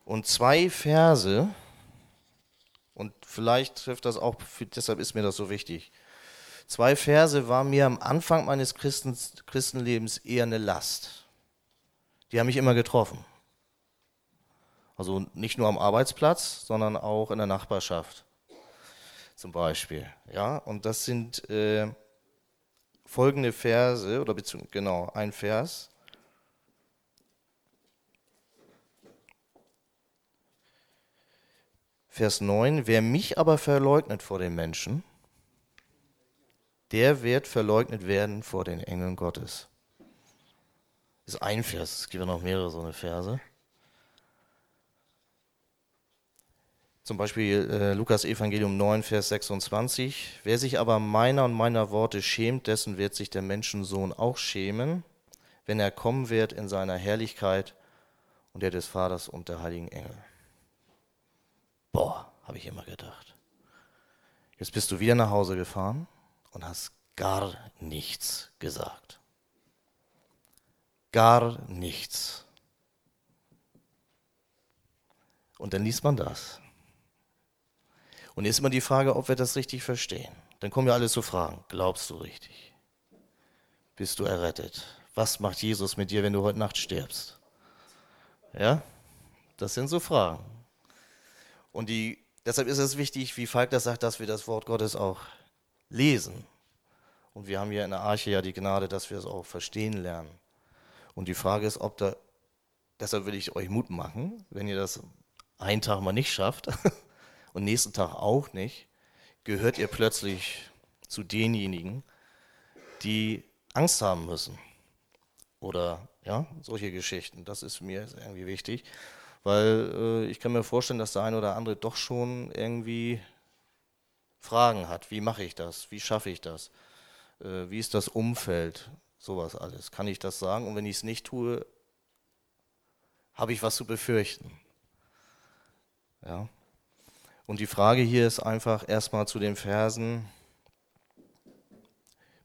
und 0.03 0.27
zwei 0.27 0.69
Verse, 0.69 1.47
und 2.95 3.13
vielleicht 3.25 3.77
trifft 3.77 4.03
das 4.03 4.17
auch, 4.17 4.35
deshalb 4.75 4.99
ist 4.99 5.13
mir 5.13 5.23
das 5.23 5.37
so 5.37 5.49
wichtig. 5.49 5.93
Zwei 6.67 6.97
Verse 6.97 7.47
waren 7.47 7.69
mir 7.69 7.85
am 7.85 7.99
Anfang 7.99 8.43
meines 8.43 8.75
Christen, 8.75 9.17
Christenlebens 9.45 10.17
eher 10.17 10.43
eine 10.43 10.57
Last. 10.57 11.27
Die 12.33 12.41
haben 12.41 12.47
mich 12.47 12.57
immer 12.57 12.73
getroffen. 12.73 13.23
Also 14.97 15.25
nicht 15.33 15.57
nur 15.57 15.69
am 15.69 15.77
Arbeitsplatz, 15.77 16.65
sondern 16.67 16.97
auch 16.97 17.31
in 17.31 17.37
der 17.37 17.47
Nachbarschaft 17.47 18.24
zum 19.35 19.51
Beispiel. 19.51 20.05
Ja, 20.31 20.57
und 20.57 20.85
das 20.85 21.05
sind 21.05 21.47
äh, 21.49 21.93
folgende 23.05 23.51
Verse, 23.51 24.19
oder 24.19 24.33
beziehungsweise 24.33 24.71
genau, 24.71 25.09
ein 25.13 25.31
Vers. 25.31 25.89
Vers 32.07 32.39
9, 32.39 32.87
wer 32.87 33.01
mich 33.01 33.37
aber 33.37 33.57
verleugnet 33.57 34.23
vor 34.23 34.39
den 34.39 34.55
Menschen, 34.55 35.03
der 36.91 37.23
wird 37.23 37.45
verleugnet 37.45 38.07
werden 38.07 38.41
vor 38.41 38.63
den 38.63 38.79
Engeln 38.79 39.17
Gottes. 39.17 39.67
Das 41.25 41.35
ist 41.35 41.41
ein 41.41 41.63
Vers, 41.63 41.99
es 41.99 42.09
gibt 42.09 42.21
ja 42.21 42.25
noch 42.25 42.41
mehrere 42.41 42.69
so 42.69 42.79
eine 42.79 42.93
Verse. 42.93 43.41
Zum 47.05 47.17
Beispiel 47.17 47.69
äh, 47.69 47.93
Lukas 47.93 48.25
Evangelium 48.25 48.77
9, 48.77 49.03
Vers 49.03 49.29
26. 49.29 50.39
Wer 50.43 50.57
sich 50.57 50.79
aber 50.79 50.97
meiner 50.97 51.45
und 51.45 51.53
meiner 51.53 51.91
Worte 51.91 52.23
schämt, 52.23 52.65
dessen 52.65 52.97
wird 52.97 53.13
sich 53.13 53.29
der 53.29 53.43
Menschensohn 53.43 54.11
auch 54.11 54.37
schämen, 54.39 55.03
wenn 55.67 55.79
er 55.79 55.91
kommen 55.91 56.29
wird 56.29 56.51
in 56.51 56.67
seiner 56.67 56.97
Herrlichkeit 56.97 57.75
und 58.53 58.63
der 58.63 58.71
des 58.71 58.87
Vaters 58.87 59.29
und 59.29 59.49
der 59.49 59.61
heiligen 59.61 59.87
Engel. 59.89 60.17
Boah, 61.91 62.33
habe 62.41 62.57
ich 62.57 62.65
immer 62.65 62.83
gedacht. 62.85 63.35
Jetzt 64.57 64.73
bist 64.73 64.89
du 64.89 64.99
wieder 64.99 65.13
nach 65.13 65.29
Hause 65.29 65.55
gefahren 65.55 66.07
und 66.53 66.65
hast 66.65 66.91
gar 67.15 67.53
nichts 67.79 68.49
gesagt. 68.57 69.19
Gar 71.11 71.59
nichts. 71.69 72.45
Und 75.59 75.75
dann 75.75 75.83
liest 75.83 76.03
man 76.03 76.17
das. 76.17 76.59
Und 78.35 78.45
jetzt 78.45 78.55
ist 78.55 78.59
immer 78.59 78.69
die 78.69 78.81
Frage, 78.81 79.15
ob 79.15 79.29
wir 79.29 79.35
das 79.35 79.55
richtig 79.55 79.83
verstehen. 79.83 80.31
Dann 80.59 80.69
kommen 80.69 80.87
ja 80.87 80.93
alle 80.93 81.09
zu 81.09 81.21
Fragen. 81.21 81.63
Glaubst 81.69 82.09
du 82.09 82.15
richtig? 82.15 82.73
Bist 83.95 84.19
du 84.19 84.25
errettet? 84.25 84.85
Was 85.15 85.39
macht 85.39 85.61
Jesus 85.63 85.95
mit 85.95 86.11
dir, 86.11 86.21
wenn 86.21 86.33
du 86.33 86.43
heute 86.43 86.59
Nacht 86.59 86.77
stirbst? 86.77 87.39
Ja? 88.57 88.81
Das 89.57 89.73
sind 89.73 89.87
so 89.87 90.01
Fragen. 90.01 90.43
Und 91.71 91.89
die, 91.89 92.17
deshalb 92.45 92.67
ist 92.67 92.77
es 92.77 92.97
wichtig, 92.97 93.37
wie 93.37 93.47
Falk 93.47 93.69
das 93.69 93.85
sagt, 93.85 94.03
dass 94.03 94.19
wir 94.19 94.27
das 94.27 94.47
Wort 94.47 94.65
Gottes 94.65 94.97
auch 94.97 95.21
lesen. 95.89 96.45
Und 97.33 97.47
wir 97.47 97.59
haben 97.59 97.71
ja 97.71 97.85
in 97.85 97.91
der 97.91 98.01
Arche 98.01 98.31
ja 98.31 98.41
die 98.41 98.53
Gnade, 98.53 98.89
dass 98.89 99.09
wir 99.09 99.17
es 99.17 99.25
auch 99.25 99.45
verstehen 99.45 99.93
lernen. 99.93 100.29
Und 101.13 101.29
die 101.29 101.33
Frage 101.33 101.65
ist, 101.65 101.79
ob 101.79 101.97
da, 101.97 102.15
deshalb 102.99 103.25
will 103.25 103.35
ich 103.35 103.55
euch 103.55 103.69
Mut 103.69 103.89
machen, 103.89 104.45
wenn 104.49 104.67
ihr 104.67 104.75
das 104.75 105.01
einen 105.57 105.81
Tag 105.81 106.01
mal 106.01 106.11
nicht 106.11 106.33
schafft 106.33 106.67
und 107.55 107.63
nächsten 107.63 107.93
Tag 107.93 108.13
auch 108.13 108.51
nicht, 108.51 108.85
gehört 109.45 109.77
ihr 109.77 109.87
plötzlich 109.87 110.69
zu 111.07 111.23
denjenigen, 111.23 112.03
die 113.01 113.45
Angst 113.73 114.01
haben 114.01 114.25
müssen. 114.25 114.59
Oder 115.61 116.05
ja, 116.25 116.45
solche 116.61 116.91
Geschichten. 116.91 117.45
Das 117.45 117.63
ist 117.63 117.79
mir 117.79 118.07
irgendwie 118.17 118.45
wichtig. 118.45 118.83
Weil 119.43 119.93
äh, 119.95 120.25
ich 120.25 120.41
kann 120.41 120.51
mir 120.51 120.63
vorstellen, 120.63 120.99
dass 120.99 121.13
der 121.13 121.21
eine 121.21 121.37
oder 121.37 121.55
andere 121.55 121.77
doch 121.77 121.95
schon 121.95 122.51
irgendwie 122.51 123.21
Fragen 124.41 124.89
hat. 124.89 125.09
Wie 125.09 125.21
mache 125.21 125.43
ich 125.43 125.55
das? 125.55 125.89
Wie 125.91 126.01
schaffe 126.01 126.29
ich 126.29 126.41
das? 126.41 126.71
Äh, 127.39 127.69
wie 127.69 127.79
ist 127.79 127.93
das 127.93 128.09
Umfeld? 128.09 128.91
Sowas 129.17 129.55
alles. 129.55 129.91
Kann 129.91 130.07
ich 130.07 130.19
das 130.19 130.39
sagen? 130.39 130.67
Und 130.67 130.75
wenn 130.75 130.85
ich 130.85 130.97
es 130.97 131.03
nicht 131.03 131.25
tue, 131.25 131.65
habe 133.33 133.53
ich 133.53 133.63
was 133.63 133.77
zu 133.77 133.85
befürchten. 133.85 134.51
Ja. 136.25 136.49
Und 137.47 137.59
die 137.59 137.67
Frage 137.67 138.01
hier 138.01 138.25
ist 138.25 138.39
einfach 138.39 138.87
erstmal 138.87 139.27
zu 139.27 139.39
den 139.39 139.55
Versen, 139.55 140.27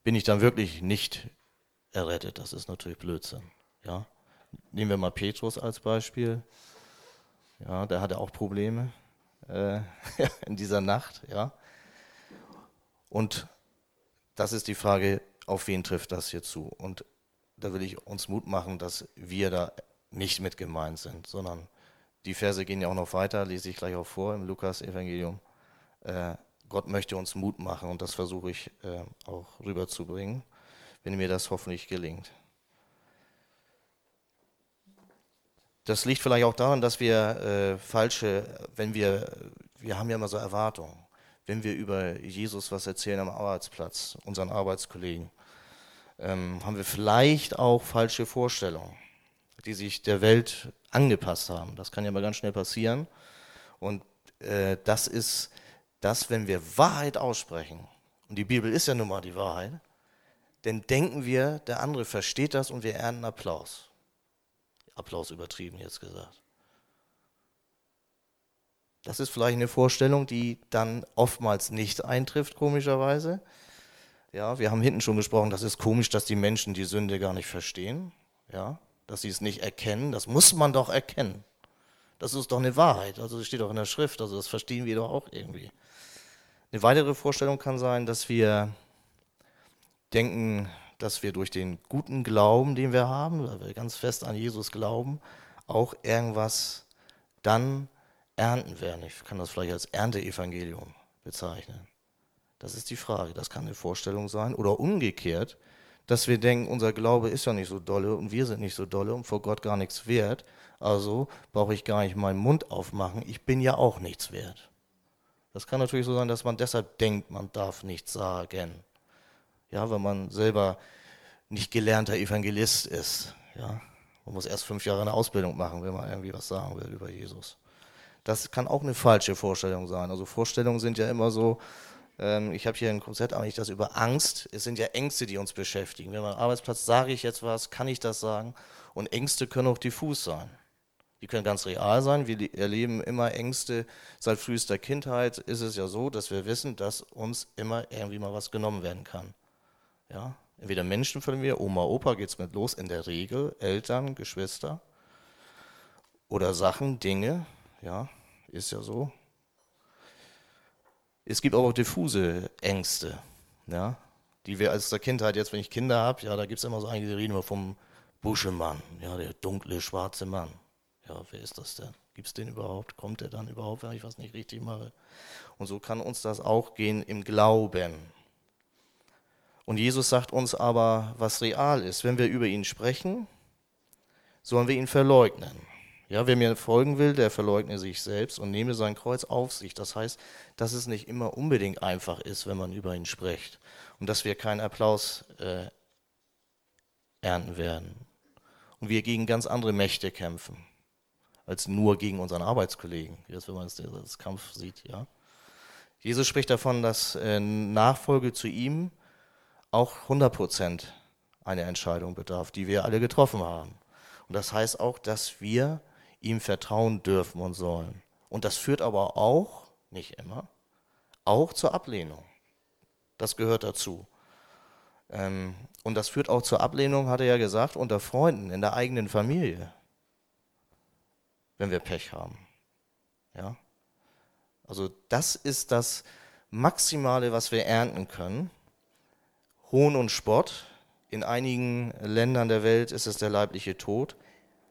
bin 0.03 0.15
ich 0.15 0.25
dann 0.25 0.41
wirklich 0.41 0.83
nicht 0.83 1.29
errettet? 1.93 2.39
Das 2.39 2.53
ist 2.53 2.69
natürlich 2.69 2.99
Blödsinn. 2.99 3.43
Ja? 3.85 4.07
Nehmen 4.73 4.91
wir 4.91 4.97
mal 4.97 5.11
Petrus 5.11 5.59
als 5.59 5.81
Beispiel. 5.81 6.43
Ja, 7.59 7.87
der 7.87 8.01
hatte 8.01 8.19
auch 8.19 8.33
Probleme 8.33 8.93
äh, 9.49 9.81
in 10.47 10.57
dieser 10.57 10.81
Nacht, 10.81 11.23
ja. 11.29 11.53
Und 13.09 13.47
das 14.35 14.53
ist 14.53 14.69
die 14.69 14.75
Frage, 14.75 15.21
auf 15.47 15.67
wen 15.67 15.83
trifft 15.83 16.13
das 16.13 16.31
hier 16.31 16.43
zu? 16.43 16.67
Und 16.67 17.05
da 17.57 17.73
will 17.73 17.83
ich 17.83 18.07
uns 18.07 18.29
Mut 18.29 18.47
machen, 18.47 18.79
dass 18.79 19.09
wir 19.15 19.51
da 19.51 19.73
nicht 20.11 20.41
mit 20.41 20.57
gemeint 20.57 20.99
sind, 20.99 21.27
sondern 21.27 21.69
die 22.25 22.35
Verse 22.35 22.65
gehen 22.65 22.81
ja 22.81 22.89
auch 22.89 22.95
noch 22.95 23.13
weiter, 23.13 23.45
lese 23.47 23.71
ich 23.71 23.77
gleich 23.77 23.95
auch 23.95 24.07
vor 24.07 24.35
im 24.35 24.47
Lukas-Evangelium. 24.47 25.39
Äh, 26.03 26.35
Gott 26.69 26.87
möchte 26.87 27.17
uns 27.17 27.35
Mut 27.35 27.59
machen 27.59 27.91
und 27.91 28.01
das 28.01 28.15
versuche 28.15 28.51
ich 28.51 28.71
äh, 28.83 29.03
auch 29.27 29.59
rüberzubringen, 29.61 30.43
wenn 31.03 31.17
mir 31.17 31.29
das 31.29 31.51
hoffentlich 31.51 31.89
gelingt. 31.89 32.31
Das 35.85 36.05
liegt 36.05 36.23
vielleicht 36.23 36.45
auch 36.45 36.55
daran, 36.55 36.81
dass 36.81 37.01
wir 37.01 37.41
äh, 37.41 37.79
falsche, 37.79 38.45
wenn 38.77 38.95
wir, 38.95 39.29
wir 39.79 39.99
haben 39.99 40.09
ja 40.11 40.17
immer 40.17 40.29
so 40.29 40.37
Erwartungen, 40.37 40.97
wenn 41.47 41.65
wir 41.65 41.75
über 41.75 42.21
Jesus 42.21 42.71
was 42.71 42.87
erzählen 42.87 43.19
am 43.19 43.29
Arbeitsplatz, 43.31 44.17
unseren 44.25 44.51
Arbeitskollegen, 44.51 45.31
ähm, 46.21 46.65
haben 46.65 46.77
wir 46.77 46.85
vielleicht 46.85 47.59
auch 47.59 47.83
falsche 47.83 48.27
Vorstellungen, 48.27 48.95
die 49.65 49.75
sich 49.75 50.03
der 50.03 50.21
Welt 50.21 50.73
angepasst 50.91 51.51
haben. 51.51 51.77
Das 51.77 51.93
kann 51.93 52.05
ja 52.05 52.11
mal 52.11 52.23
ganz 52.23 52.37
schnell 52.37 52.53
passieren. 52.53 53.07
Und 53.79 54.03
äh, 54.41 54.77
das 54.85 55.07
ist 55.07 55.51
das, 56.01 56.31
wenn 56.31 56.47
wir 56.47 56.79
Wahrheit 56.79 57.17
aussprechen, 57.17 57.87
und 58.29 58.37
die 58.37 58.45
Bibel 58.45 58.73
ist 58.73 58.87
ja 58.87 58.95
nun 58.95 59.09
mal 59.09 59.21
die 59.21 59.35
Wahrheit, 59.35 59.73
dann 60.63 60.83
denken 60.83 61.25
wir, 61.25 61.59
der 61.61 61.81
andere 61.81 62.05
versteht 62.05 62.55
das 62.55 62.71
und 62.71 62.85
wir 62.85 62.95
ernten 62.95 63.25
Applaus. 63.25 63.91
Applaus 64.95 65.31
übertrieben 65.31 65.79
jetzt 65.79 66.01
gesagt. 66.01 66.41
Das 69.03 69.19
ist 69.19 69.31
vielleicht 69.31 69.57
eine 69.57 69.69
Vorstellung, 69.69 70.27
die 70.27 70.59
dann 70.69 71.05
oftmals 71.15 71.71
nicht 71.71 72.05
eintrifft, 72.05 72.55
komischerweise. 72.55 73.41
Ja, 74.33 74.59
wir 74.59 74.71
haben 74.71 74.83
hinten 74.83 75.01
schon 75.01 75.17
gesprochen, 75.17 75.51
das 75.51 75.63
ist 75.63 75.79
komisch, 75.79 76.11
dass 76.11 76.27
die 76.27 76.37
Menschen 76.37 76.75
die 76.75 76.85
Sünde 76.85 77.19
gar 77.19 77.33
nicht 77.33 77.47
verstehen, 77.47 78.13
ja, 78.53 78.79
dass 79.11 79.23
sie 79.23 79.29
es 79.29 79.41
nicht 79.41 79.61
erkennen. 79.61 80.13
Das 80.13 80.29
muss 80.29 80.53
man 80.53 80.73
doch 80.73 80.89
erkennen. 80.89 81.43
Das 82.21 82.33
ist 82.33 82.53
doch 82.53 82.59
eine 82.59 82.77
Wahrheit. 82.77 83.19
Also 83.19 83.39
das 83.39 83.47
steht 83.49 83.61
doch 83.61 83.71
in 83.71 83.75
der 83.75 83.85
Schrift, 83.85 84.21
also 84.21 84.37
das 84.37 84.47
verstehen 84.47 84.85
wir 84.85 84.95
doch 84.95 85.11
auch 85.11 85.27
irgendwie. 85.33 85.69
Eine 86.71 86.85
weitere 86.85 87.15
Vorstellung 87.17 87.59
kann 87.59 87.81
sein, 87.81 88.07
dass 88.07 88.29
wir 88.29 88.73
denken, 90.13 90.71
dass 90.99 91.25
wir 91.25 91.33
durch 91.33 91.51
den 91.51 91.81
guten 91.89 92.23
Glauben, 92.23 92.77
den 92.77 92.93
wir 92.93 93.09
haben, 93.09 93.49
weil 93.49 93.61
wir 93.61 93.75
ganz 93.75 93.97
fest 93.97 94.23
an 94.23 94.37
Jesus 94.37 94.71
glauben, 94.71 95.21
auch 95.67 95.95
irgendwas 96.05 96.87
dann 97.43 97.89
ernten 98.37 98.81
werden. 98.81 99.03
Ich 99.03 99.25
kann 99.25 99.39
das 99.39 99.51
vielleicht 99.51 99.73
als 99.73 99.87
Ernteevangelium 99.87 100.95
bezeichnen. 101.25 101.89
Das 102.61 102.77
ist 102.77 102.91
die 102.91 102.97
Frage. 102.97 103.35
Das 103.35 103.51
kann 103.51 103.65
eine 103.65 103.75
Vorstellung 103.75 104.29
sein. 104.29 104.55
Oder 104.55 104.79
umgekehrt, 104.79 105.57
dass 106.11 106.27
wir 106.27 106.39
denken, 106.39 106.67
unser 106.67 106.93
Glaube 106.93 107.29
ist 107.29 107.45
ja 107.45 107.53
nicht 107.53 107.69
so 107.69 107.79
dolle 107.79 108.17
und 108.17 108.33
wir 108.33 108.45
sind 108.45 108.61
nicht 108.61 108.75
so 108.75 108.85
dolle 108.85 109.15
und 109.15 109.29
vor 109.29 109.41
Gott 109.43 109.63
gar 109.63 109.77
nichts 109.77 110.09
wert. 110.09 110.45
Also 110.81 111.29
brauche 111.53 111.73
ich 111.73 111.85
gar 111.85 112.03
nicht 112.03 112.17
meinen 112.17 112.41
Mund 112.41 112.73
aufmachen. 112.73 113.23
Ich 113.29 113.43
bin 113.43 113.61
ja 113.61 113.77
auch 113.77 114.01
nichts 114.01 114.33
wert. 114.33 114.71
Das 115.53 115.69
kann 115.69 115.79
natürlich 115.79 116.07
so 116.07 116.15
sein, 116.17 116.27
dass 116.27 116.43
man 116.43 116.57
deshalb 116.57 116.99
denkt, 116.99 117.31
man 117.31 117.53
darf 117.53 117.85
nichts 117.85 118.13
sagen. 118.13 118.73
Ja, 119.71 119.89
wenn 119.89 120.03
man 120.03 120.31
selber 120.31 120.79
nicht 121.49 121.71
gelernter 121.71 122.15
Evangelist 122.15 122.89
ist. 122.89 123.37
Ja, 123.55 123.81
man 124.25 124.35
muss 124.35 124.47
erst 124.47 124.65
fünf 124.65 124.85
Jahre 124.85 125.03
eine 125.03 125.13
Ausbildung 125.13 125.57
machen, 125.57 125.85
wenn 125.85 125.95
man 125.95 126.11
irgendwie 126.11 126.35
was 126.35 126.49
sagen 126.49 126.75
will 126.75 126.89
über 126.93 127.09
Jesus. 127.09 127.57
Das 128.25 128.51
kann 128.51 128.67
auch 128.67 128.83
eine 128.83 128.95
falsche 128.95 129.37
Vorstellung 129.37 129.87
sein. 129.87 130.11
Also 130.11 130.25
Vorstellungen 130.25 130.81
sind 130.81 130.99
ja 130.99 131.09
immer 131.09 131.31
so, 131.31 131.61
ähm, 132.21 132.53
ich 132.53 132.67
habe 132.67 132.77
hier 132.77 132.91
ein 132.91 133.01
Konzept 133.01 133.33
eigentlich 133.33 133.55
das 133.55 133.71
über 133.71 133.97
Angst. 133.97 134.49
Es 134.53 134.63
sind 134.63 134.79
ja 134.79 134.87
Ängste, 134.89 135.27
die 135.27 135.39
uns 135.39 135.53
beschäftigen. 135.53 136.13
Wenn 136.13 136.23
man 136.23 136.35
am 136.35 136.39
Arbeitsplatz 136.39 136.85
sage 136.85 137.13
ich 137.13 137.23
jetzt 137.23 137.43
was, 137.43 137.71
kann 137.71 137.89
ich 137.89 137.99
das 137.99 138.21
sagen? 138.21 138.55
Und 138.95 139.13
Ängste 139.13 139.47
können 139.47 139.69
auch 139.69 139.79
diffus 139.79 140.23
sein. 140.23 140.51
Die 141.23 141.27
können 141.27 141.45
ganz 141.45 141.67
real 141.67 142.03
sein. 142.03 142.27
Wir 142.27 142.55
erleben 142.55 143.03
immer 143.03 143.35
Ängste. 143.35 143.87
Seit 144.19 144.39
frühester 144.39 144.79
Kindheit 144.79 145.39
ist 145.39 145.61
es 145.61 145.77
ja 145.77 145.87
so, 145.87 146.11
dass 146.11 146.31
wir 146.31 146.45
wissen, 146.45 146.77
dass 146.77 147.03
uns 147.03 147.49
immer 147.57 147.91
irgendwie 147.91 148.19
mal 148.19 148.33
was 148.33 148.51
genommen 148.51 148.83
werden 148.83 149.05
kann. 149.05 149.35
Ja? 150.11 150.37
Entweder 150.59 150.85
Menschen 150.85 151.23
verlieren 151.23 151.43
wir, 151.43 151.61
Oma, 151.61 151.83
Opa 151.85 152.15
geht 152.15 152.29
es 152.29 152.39
mit 152.39 152.55
los, 152.55 152.75
in 152.75 152.89
der 152.89 153.07
Regel, 153.07 153.57
Eltern, 153.61 154.15
Geschwister. 154.15 154.81
Oder 156.29 156.55
Sachen, 156.55 157.01
Dinge, 157.01 157.47
ja, 157.83 158.09
ist 158.49 158.71
ja 158.71 158.83
so. 158.83 159.11
Es 161.31 161.41
gibt 161.41 161.55
auch 161.55 161.73
diffuse 161.73 162.51
Ängste, 162.61 163.17
ja, 163.69 163.97
die 164.47 164.59
wir 164.59 164.73
als 164.73 164.91
der 164.91 164.99
Kindheit, 164.99 165.37
jetzt 165.37 165.53
wenn 165.53 165.61
ich 165.61 165.71
Kinder 165.71 165.97
habe, 165.97 166.23
ja, 166.23 166.35
da 166.35 166.45
gibt 166.45 166.59
es 166.59 166.65
immer 166.65 166.81
so 166.81 166.89
einige, 166.89 167.07
die 167.07 167.15
reden 167.15 167.31
immer 167.31 167.45
vom 167.45 167.77
Buschemann, 168.21 168.83
ja, 169.01 169.17
der 169.17 169.33
dunkle, 169.35 169.81
schwarze 169.81 170.27
Mann. 170.27 170.51
Ja, 171.09 171.23
wer 171.31 171.41
ist 171.41 171.57
das 171.57 171.77
denn? 171.77 171.91
Gibt 172.15 172.27
es 172.27 172.35
den 172.35 172.49
überhaupt? 172.49 172.97
Kommt 172.97 173.21
der 173.21 173.29
dann 173.29 173.47
überhaupt, 173.47 173.85
wenn 173.85 173.93
ich 173.93 174.03
was 174.03 174.19
nicht 174.19 174.35
richtig 174.35 174.61
mache? 174.61 174.91
Und 175.57 175.69
so 175.69 175.79
kann 175.79 176.01
uns 176.01 176.21
das 176.21 176.41
auch 176.41 176.75
gehen 176.75 177.01
im 177.01 177.23
Glauben. 177.23 177.95
Und 179.67 179.79
Jesus 179.79 180.09
sagt 180.09 180.33
uns 180.33 180.57
aber, 180.57 181.15
was 181.17 181.43
real 181.43 181.81
ist. 181.81 182.03
Wenn 182.03 182.19
wir 182.19 182.27
über 182.27 182.47
ihn 182.47 182.65
sprechen, 182.65 183.29
sollen 184.43 184.67
wir 184.67 184.75
ihn 184.75 184.89
verleugnen. 184.89 185.70
Ja, 186.11 186.27
wer 186.27 186.35
mir 186.35 186.57
folgen 186.57 186.99
will, 186.99 187.13
der 187.13 187.31
verleugne 187.31 187.79
sich 187.79 188.03
selbst 188.03 188.41
und 188.41 188.51
nehme 188.51 188.75
sein 188.75 188.97
Kreuz 188.97 189.23
auf 189.23 189.53
sich. 189.53 189.75
Das 189.75 189.95
heißt, 189.95 190.19
dass 190.57 190.73
es 190.73 190.89
nicht 190.89 191.07
immer 191.07 191.37
unbedingt 191.37 191.85
einfach 191.85 192.19
ist, 192.19 192.49
wenn 192.49 192.57
man 192.57 192.73
über 192.73 192.97
ihn 192.97 193.07
spricht. 193.07 193.61
Und 194.01 194.09
dass 194.09 194.25
wir 194.25 194.35
keinen 194.35 194.61
Applaus 194.61 195.25
äh, 195.39 195.67
ernten 197.21 197.57
werden. 197.57 197.95
Und 198.81 198.89
wir 198.89 199.03
gegen 199.03 199.25
ganz 199.25 199.47
andere 199.47 199.73
Mächte 199.73 200.11
kämpfen, 200.11 200.57
als 201.47 201.69
nur 201.69 201.97
gegen 201.97 202.19
unseren 202.19 202.43
Arbeitskollegen, 202.43 203.17
jetzt 203.29 203.47
wenn 203.47 203.55
man 203.55 203.69
das, 203.69 204.19
Kampf 204.19 204.53
sieht. 204.53 204.83
Ja. 204.89 205.07
Jesus 206.01 206.27
spricht 206.27 206.51
davon, 206.51 206.83
dass 206.83 207.15
äh, 207.15 207.39
Nachfolge 207.39 208.33
zu 208.33 208.49
ihm 208.49 208.91
auch 209.71 210.03
100 210.03 210.35
Prozent 210.35 210.93
eine 211.45 211.63
Entscheidung 211.63 212.17
bedarf, 212.17 212.51
die 212.51 212.67
wir 212.67 212.85
alle 212.85 212.99
getroffen 212.99 213.45
haben. 213.45 213.79
Und 214.27 214.35
das 214.35 214.53
heißt 214.53 214.81
auch, 214.81 214.99
dass 214.99 215.41
wir 215.41 215.81
ihm 216.21 216.41
vertrauen 216.41 217.03
dürfen 217.03 217.41
und 217.41 217.55
sollen. 217.55 218.03
Und 218.29 218.45
das 218.45 218.57
führt 218.57 218.83
aber 218.83 219.17
auch, 219.17 219.71
nicht 219.91 220.19
immer, 220.19 220.49
auch 221.25 221.53
zur 221.53 221.75
Ablehnung. 221.75 222.25
Das 223.19 223.37
gehört 223.37 223.65
dazu. 223.65 224.07
Ähm, 225.11 225.55
und 225.83 225.95
das 225.95 226.09
führt 226.09 226.29
auch 226.29 226.43
zur 226.43 226.61
Ablehnung, 226.61 227.09
hat 227.09 227.21
er 227.21 227.27
ja 227.27 227.37
gesagt, 227.37 227.77
unter 227.77 228.01
Freunden, 228.01 228.51
in 228.51 228.61
der 228.61 228.75
eigenen 228.75 229.09
Familie, 229.09 229.73
wenn 231.59 231.71
wir 231.71 231.81
Pech 231.81 232.13
haben. 232.13 232.39
Ja? 233.35 233.57
Also 234.67 234.91
das 235.09 235.35
ist 235.35 235.73
das 235.73 236.05
Maximale, 236.51 237.33
was 237.33 237.51
wir 237.53 237.65
ernten 237.67 238.09
können. 238.09 238.51
Hohn 239.73 239.97
und 239.97 240.11
Spott. 240.11 240.67
In 241.11 241.25
einigen 241.25 241.93
Ländern 242.01 242.49
der 242.49 242.63
Welt 242.63 242.93
ist 242.93 243.07
es 243.07 243.17
der 243.17 243.31
leibliche 243.31 243.77
Tod. 243.77 244.15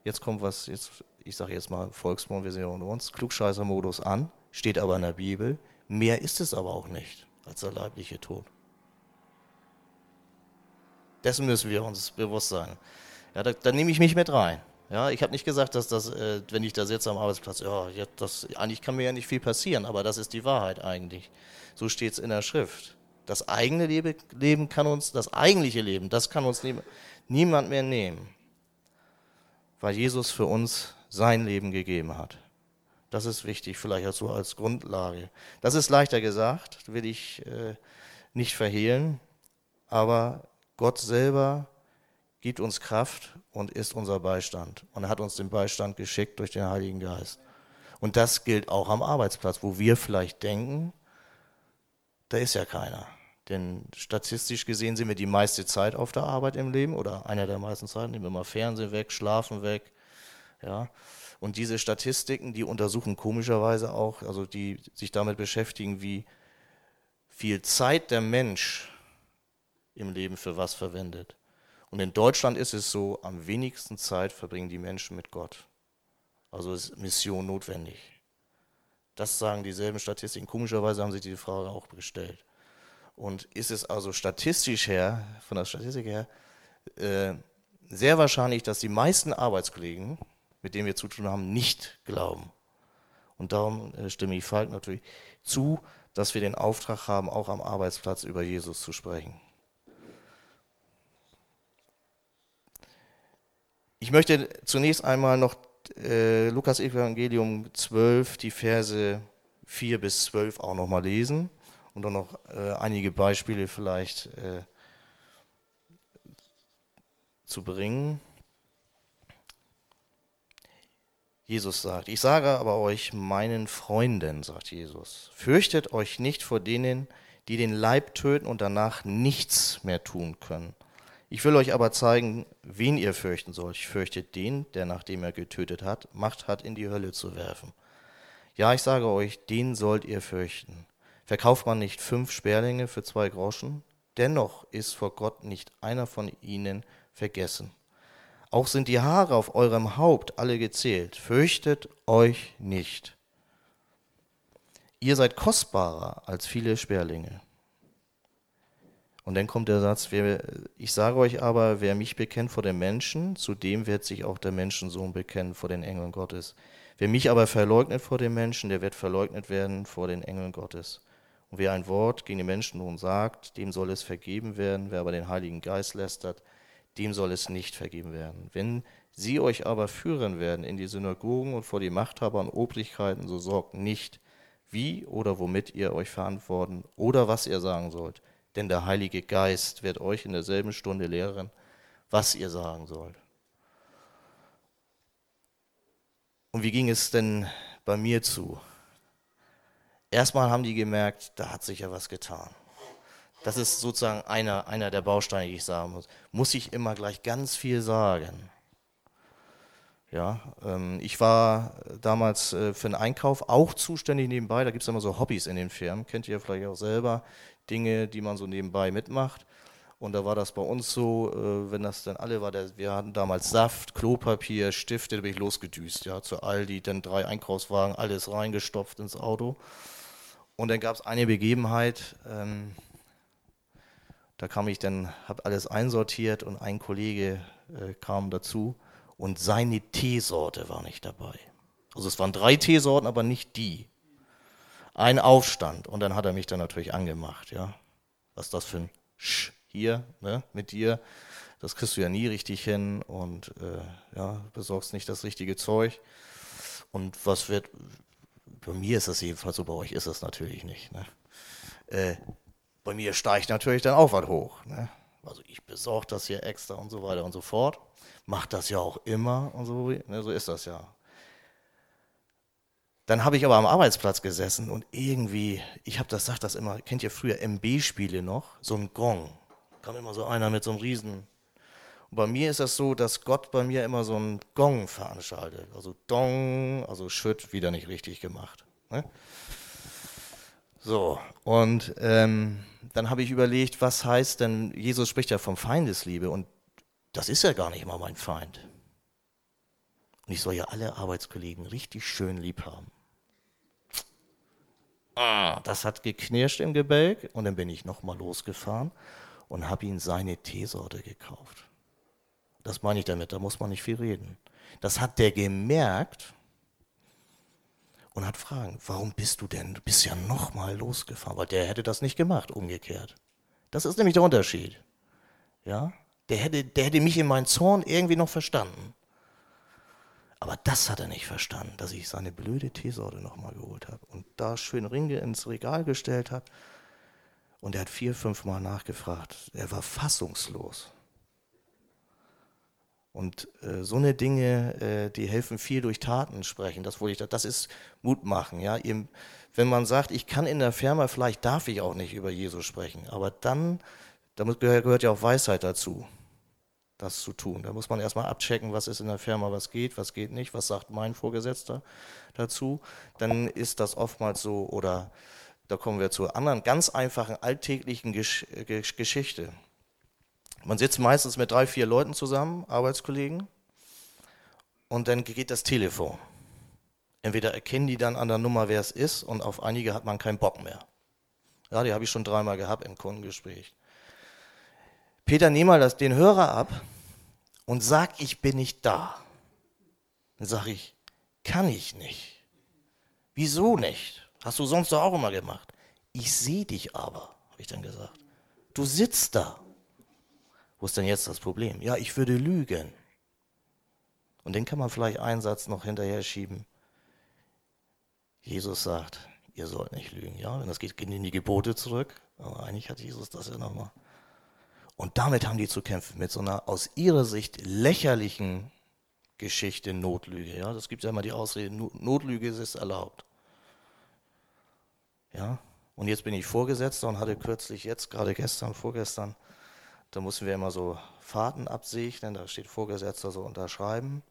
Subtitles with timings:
[0.06, 4.32] Jetzt kommt was, jetzt ich sage jetzt mal Volksmund, wir ja unter uns, Klugscheißer-Modus an,
[4.52, 5.58] steht aber in der Bibel.
[5.88, 8.46] Mehr ist es aber auch nicht als der leibliche Tod.
[11.24, 12.78] Dessen müssen wir uns bewusst sein.
[13.36, 14.60] Ja, da, da nehme ich mich mit rein.
[14.90, 17.88] Ja, ich habe nicht gesagt, dass das, äh, wenn ich da sitze am Arbeitsplatz, ja,
[18.16, 21.30] das, eigentlich kann mir ja nicht viel passieren, aber das ist die Wahrheit eigentlich.
[21.76, 22.96] So steht es in der Schrift.
[23.28, 26.64] Das eigene Leben kann uns, das eigentliche Leben, das kann uns
[27.28, 28.28] niemand mehr nehmen,
[29.80, 32.38] weil Jesus für uns sein Leben gegeben hat.
[33.10, 35.30] Das ist wichtig, vielleicht so als Grundlage.
[35.62, 37.76] Das ist leichter gesagt, will ich äh,
[38.34, 39.20] nicht verhehlen,
[39.88, 40.48] aber
[40.78, 41.68] Gott selber
[42.42, 44.86] gibt uns Kraft und ist unser Beistand.
[44.94, 47.40] Und er hat uns den Beistand geschickt durch den Heiligen Geist.
[48.00, 50.94] Und das gilt auch am Arbeitsplatz, wo wir vielleicht denken,
[52.30, 53.08] da ist ja keiner.
[53.50, 57.48] Denn statistisch gesehen sind wir die meiste Zeit auf der Arbeit im Leben oder einer
[57.48, 59.92] der meisten Zeiten, nehmen wir mal Fernsehen weg, Schlafen weg,
[60.62, 60.90] ja?
[61.40, 66.26] Und diese Statistiken, die untersuchen komischerweise auch, also die sich damit beschäftigen, wie
[67.30, 68.90] viel Zeit der Mensch
[69.96, 71.36] im Leben für was verwendet.
[71.90, 75.68] Und in Deutschland ist es so, am wenigsten Zeit verbringen die Menschen mit Gott.
[76.52, 77.98] Also ist Mission notwendig.
[79.16, 80.48] Das sagen dieselben Statistiken.
[80.48, 82.46] Komischerweise haben sie diese Frage auch gestellt.
[83.16, 86.28] Und ist es also statistisch her, von der Statistik her,
[86.96, 87.34] äh,
[87.90, 90.20] sehr wahrscheinlich, dass die meisten Arbeitskollegen
[90.62, 92.52] mit dem wir zu tun haben, nicht glauben.
[93.38, 95.02] Und darum äh, stimme ich Falk natürlich
[95.44, 95.80] zu,
[96.14, 99.40] dass wir den Auftrag haben, auch am Arbeitsplatz über Jesus zu sprechen.
[104.00, 105.56] Ich möchte zunächst einmal noch
[105.98, 109.22] äh, Lukas Evangelium 12, die Verse
[109.66, 111.50] 4 bis 12 auch nochmal lesen
[111.94, 114.64] und dann noch äh, einige Beispiele vielleicht äh,
[117.46, 118.22] zu bringen.
[121.50, 127.08] Jesus sagt, ich sage aber euch, meinen Freunden, sagt Jesus, fürchtet euch nicht vor denen,
[127.48, 130.76] die den Leib töten und danach nichts mehr tun können.
[131.28, 133.78] Ich will euch aber zeigen, wen ihr fürchten sollt.
[133.78, 137.74] Fürchtet den, der nachdem er getötet hat, Macht hat, in die Hölle zu werfen.
[138.54, 140.86] Ja, ich sage euch, den sollt ihr fürchten.
[141.26, 143.82] Verkauft man nicht fünf Sperlinge für zwei Groschen?
[144.18, 147.72] Dennoch ist vor Gott nicht einer von ihnen vergessen.
[148.52, 151.16] Auch sind die Haare auf eurem Haupt alle gezählt.
[151.16, 153.16] Fürchtet euch nicht.
[155.00, 157.42] Ihr seid kostbarer als viele Sperlinge.
[159.24, 160.10] Und dann kommt der Satz,
[160.78, 164.40] ich sage euch aber, wer mich bekennt vor den Menschen, zu dem wird sich auch
[164.40, 166.56] der Menschensohn bekennen vor den Engeln Gottes.
[166.98, 171.02] Wer mich aber verleugnet vor den Menschen, der wird verleugnet werden vor den Engeln Gottes.
[171.52, 174.88] Und wer ein Wort gegen den Menschen nun sagt, dem soll es vergeben werden.
[174.90, 176.42] Wer aber den Heiligen Geist lästert,
[176.98, 178.50] dem soll es nicht vergeben werden.
[178.52, 183.28] Wenn sie euch aber führen werden in die Synagogen und vor die Machthaber und Obrigkeiten,
[183.28, 184.20] so sorgt nicht,
[184.70, 188.22] wie oder womit ihr euch verantworten oder was ihr sagen sollt.
[188.56, 191.52] Denn der Heilige Geist wird euch in derselben Stunde lehren,
[192.10, 193.16] was ihr sagen sollt.
[196.52, 197.48] Und wie ging es denn
[197.86, 198.60] bei mir zu?
[200.12, 202.50] Erstmal haben die gemerkt, da hat sich ja was getan.
[203.44, 206.08] Das ist sozusagen einer, einer der Bausteine, die ich sagen muss.
[206.32, 208.50] Muss ich immer gleich ganz viel sagen?
[210.12, 214.64] Ja, ähm, ich war damals äh, für den Einkauf auch zuständig nebenbei.
[214.64, 216.06] Da gibt es immer so Hobbys in den Firmen.
[216.06, 217.24] Kennt ihr vielleicht auch selber
[217.70, 219.46] Dinge, die man so nebenbei mitmacht.
[220.00, 222.94] Und da war das bei uns so, äh, wenn das dann alle war, der, wir
[222.94, 227.96] hatten damals Saft, Klopapier, Stifte, da bin ich losgedüst, ja, zu Aldi, dann drei Einkaufswagen,
[227.96, 229.58] alles reingestopft ins Auto.
[230.56, 232.76] Und dann gab es eine Begebenheit, ähm,
[234.40, 237.42] da kam ich dann, habe alles einsortiert und ein Kollege
[237.78, 238.76] äh, kam dazu
[239.18, 241.38] und seine Teesorte war nicht dabei.
[241.94, 243.86] Also es waren drei Teesorten, aber nicht die.
[244.94, 247.76] Ein Aufstand und dann hat er mich dann natürlich angemacht, ja.
[248.34, 251.02] Was ist das für ein Sch hier ne, mit dir?
[251.60, 256.00] Das kriegst du ja nie richtig hin und äh, ja, besorgst nicht das richtige Zeug.
[256.92, 257.70] Und was wird,
[258.46, 260.94] bei mir ist das jedenfalls so, bei euch ist das natürlich nicht.
[260.94, 261.06] Ne?
[261.88, 262.16] Äh,
[262.90, 264.66] bei mir steigt natürlich dann auch was hoch.
[264.66, 264.90] Ne?
[265.24, 267.80] Also ich besorge das hier extra und so weiter und so fort.
[268.26, 270.88] Macht das ja auch immer und so, ne, so ist das ja.
[273.06, 276.82] Dann habe ich aber am Arbeitsplatz gesessen und irgendwie, ich habe das, sagt das immer,
[276.82, 278.58] kennt ihr früher MB-Spiele noch?
[278.60, 279.38] So ein Gong.
[279.84, 281.28] Kam immer so einer mit so einem Riesen.
[282.10, 285.68] Und bei mir ist das so, dass Gott bei mir immer so einen Gong veranstaltet.
[285.76, 288.66] Also Dong, also Schütt wieder nicht richtig gemacht.
[288.90, 289.04] Ne?
[290.80, 292.64] So, und ähm,
[292.94, 296.48] dann habe ich überlegt, was heißt denn, Jesus spricht ja vom Feindesliebe und
[297.14, 298.68] das ist ja gar nicht mal mein Feind.
[300.28, 302.88] Und ich soll ja alle Arbeitskollegen richtig schön lieb haben.
[305.16, 308.92] Ah, das hat geknirscht im Gebälk und dann bin ich nochmal losgefahren
[309.50, 311.66] und habe ihm seine Teesorte gekauft.
[312.64, 314.38] Das meine ich damit, da muss man nicht viel reden.
[314.82, 316.34] Das hat der gemerkt
[318.20, 318.78] und hat Fragen.
[318.86, 319.74] Warum bist du denn?
[319.74, 323.16] Du bist ja nochmal losgefahren, weil der hätte das nicht gemacht, umgekehrt.
[323.72, 324.78] Das ist nämlich der Unterschied.
[325.64, 325.94] Ja?
[326.28, 328.94] Der hätte, der hätte mich in meinen Zorn irgendwie noch verstanden.
[330.42, 334.26] Aber das hat er nicht verstanden, dass ich seine blöde Teesorte nochmal geholt habe und
[334.36, 336.46] da schön Ringe ins Regal gestellt habe.
[337.62, 339.52] Und er hat vier, fünf Mal nachgefragt.
[339.54, 340.92] Er war fassungslos.
[343.20, 346.84] Und äh, so eine Dinge, äh, die helfen viel durch Taten sprechen.
[346.84, 347.68] Das, ich, das ist
[348.02, 348.62] Mut machen.
[348.62, 348.78] Ja?
[349.54, 352.66] wenn man sagt, ich kann in der Firma, vielleicht darf ich auch nicht über Jesus
[352.66, 353.82] sprechen, aber dann,
[354.38, 356.08] gehört, gehört ja auch Weisheit dazu,
[356.98, 357.62] das zu tun.
[357.64, 360.54] Da muss man erstmal abchecken, was ist in der Firma, was geht, was geht nicht,
[360.54, 361.82] was sagt mein Vorgesetzter
[362.36, 362.80] dazu.
[363.18, 365.12] Dann ist das oftmals so, oder
[365.68, 369.52] da kommen wir zur anderen ganz einfachen alltäglichen Gesch Gesch Geschichte.
[370.64, 373.48] Man sitzt meistens mit drei, vier Leuten zusammen, Arbeitskollegen,
[374.88, 376.18] und dann geht das Telefon.
[377.22, 380.18] Entweder erkennen die dann an der Nummer, wer es ist, und auf einige hat man
[380.18, 380.80] keinen Bock mehr.
[381.72, 383.74] Ja, die habe ich schon dreimal gehabt im Kundengespräch.
[385.26, 386.82] Peter, nimm mal das, den Hörer ab
[387.66, 389.16] und sag, ich bin nicht da.
[390.38, 390.96] Dann sage ich,
[391.44, 392.44] kann ich nicht.
[393.36, 394.28] Wieso nicht?
[394.44, 395.72] Hast du sonst doch auch immer gemacht.
[396.14, 398.18] Ich sehe dich aber, habe ich dann gesagt.
[398.74, 399.60] Du sitzt da.
[400.80, 401.82] Wo ist denn jetzt das Problem?
[401.82, 402.94] Ja, ich würde lügen.
[404.44, 406.66] Und den kann man vielleicht einen Satz noch hinterher schieben.
[408.42, 410.38] Jesus sagt, ihr sollt nicht lügen.
[410.38, 412.16] Ja, wenn das geht, gehen in die Gebote zurück.
[412.38, 413.92] Aber eigentlich hat Jesus das ja nochmal.
[414.96, 418.72] Und damit haben die zu kämpfen, mit so einer aus ihrer Sicht lächerlichen
[419.38, 420.58] Geschichte Notlüge.
[420.58, 423.26] Ja, das gibt ja immer die Ausrede, Notlüge ist erlaubt.
[425.34, 425.60] Ja,
[425.96, 429.36] und jetzt bin ich Vorgesetzter und hatte kürzlich jetzt, gerade gestern, vorgestern,
[430.12, 434.24] da mussten wir immer so Fahrten absegnen, da steht Vorgesetzter so unterschreiben.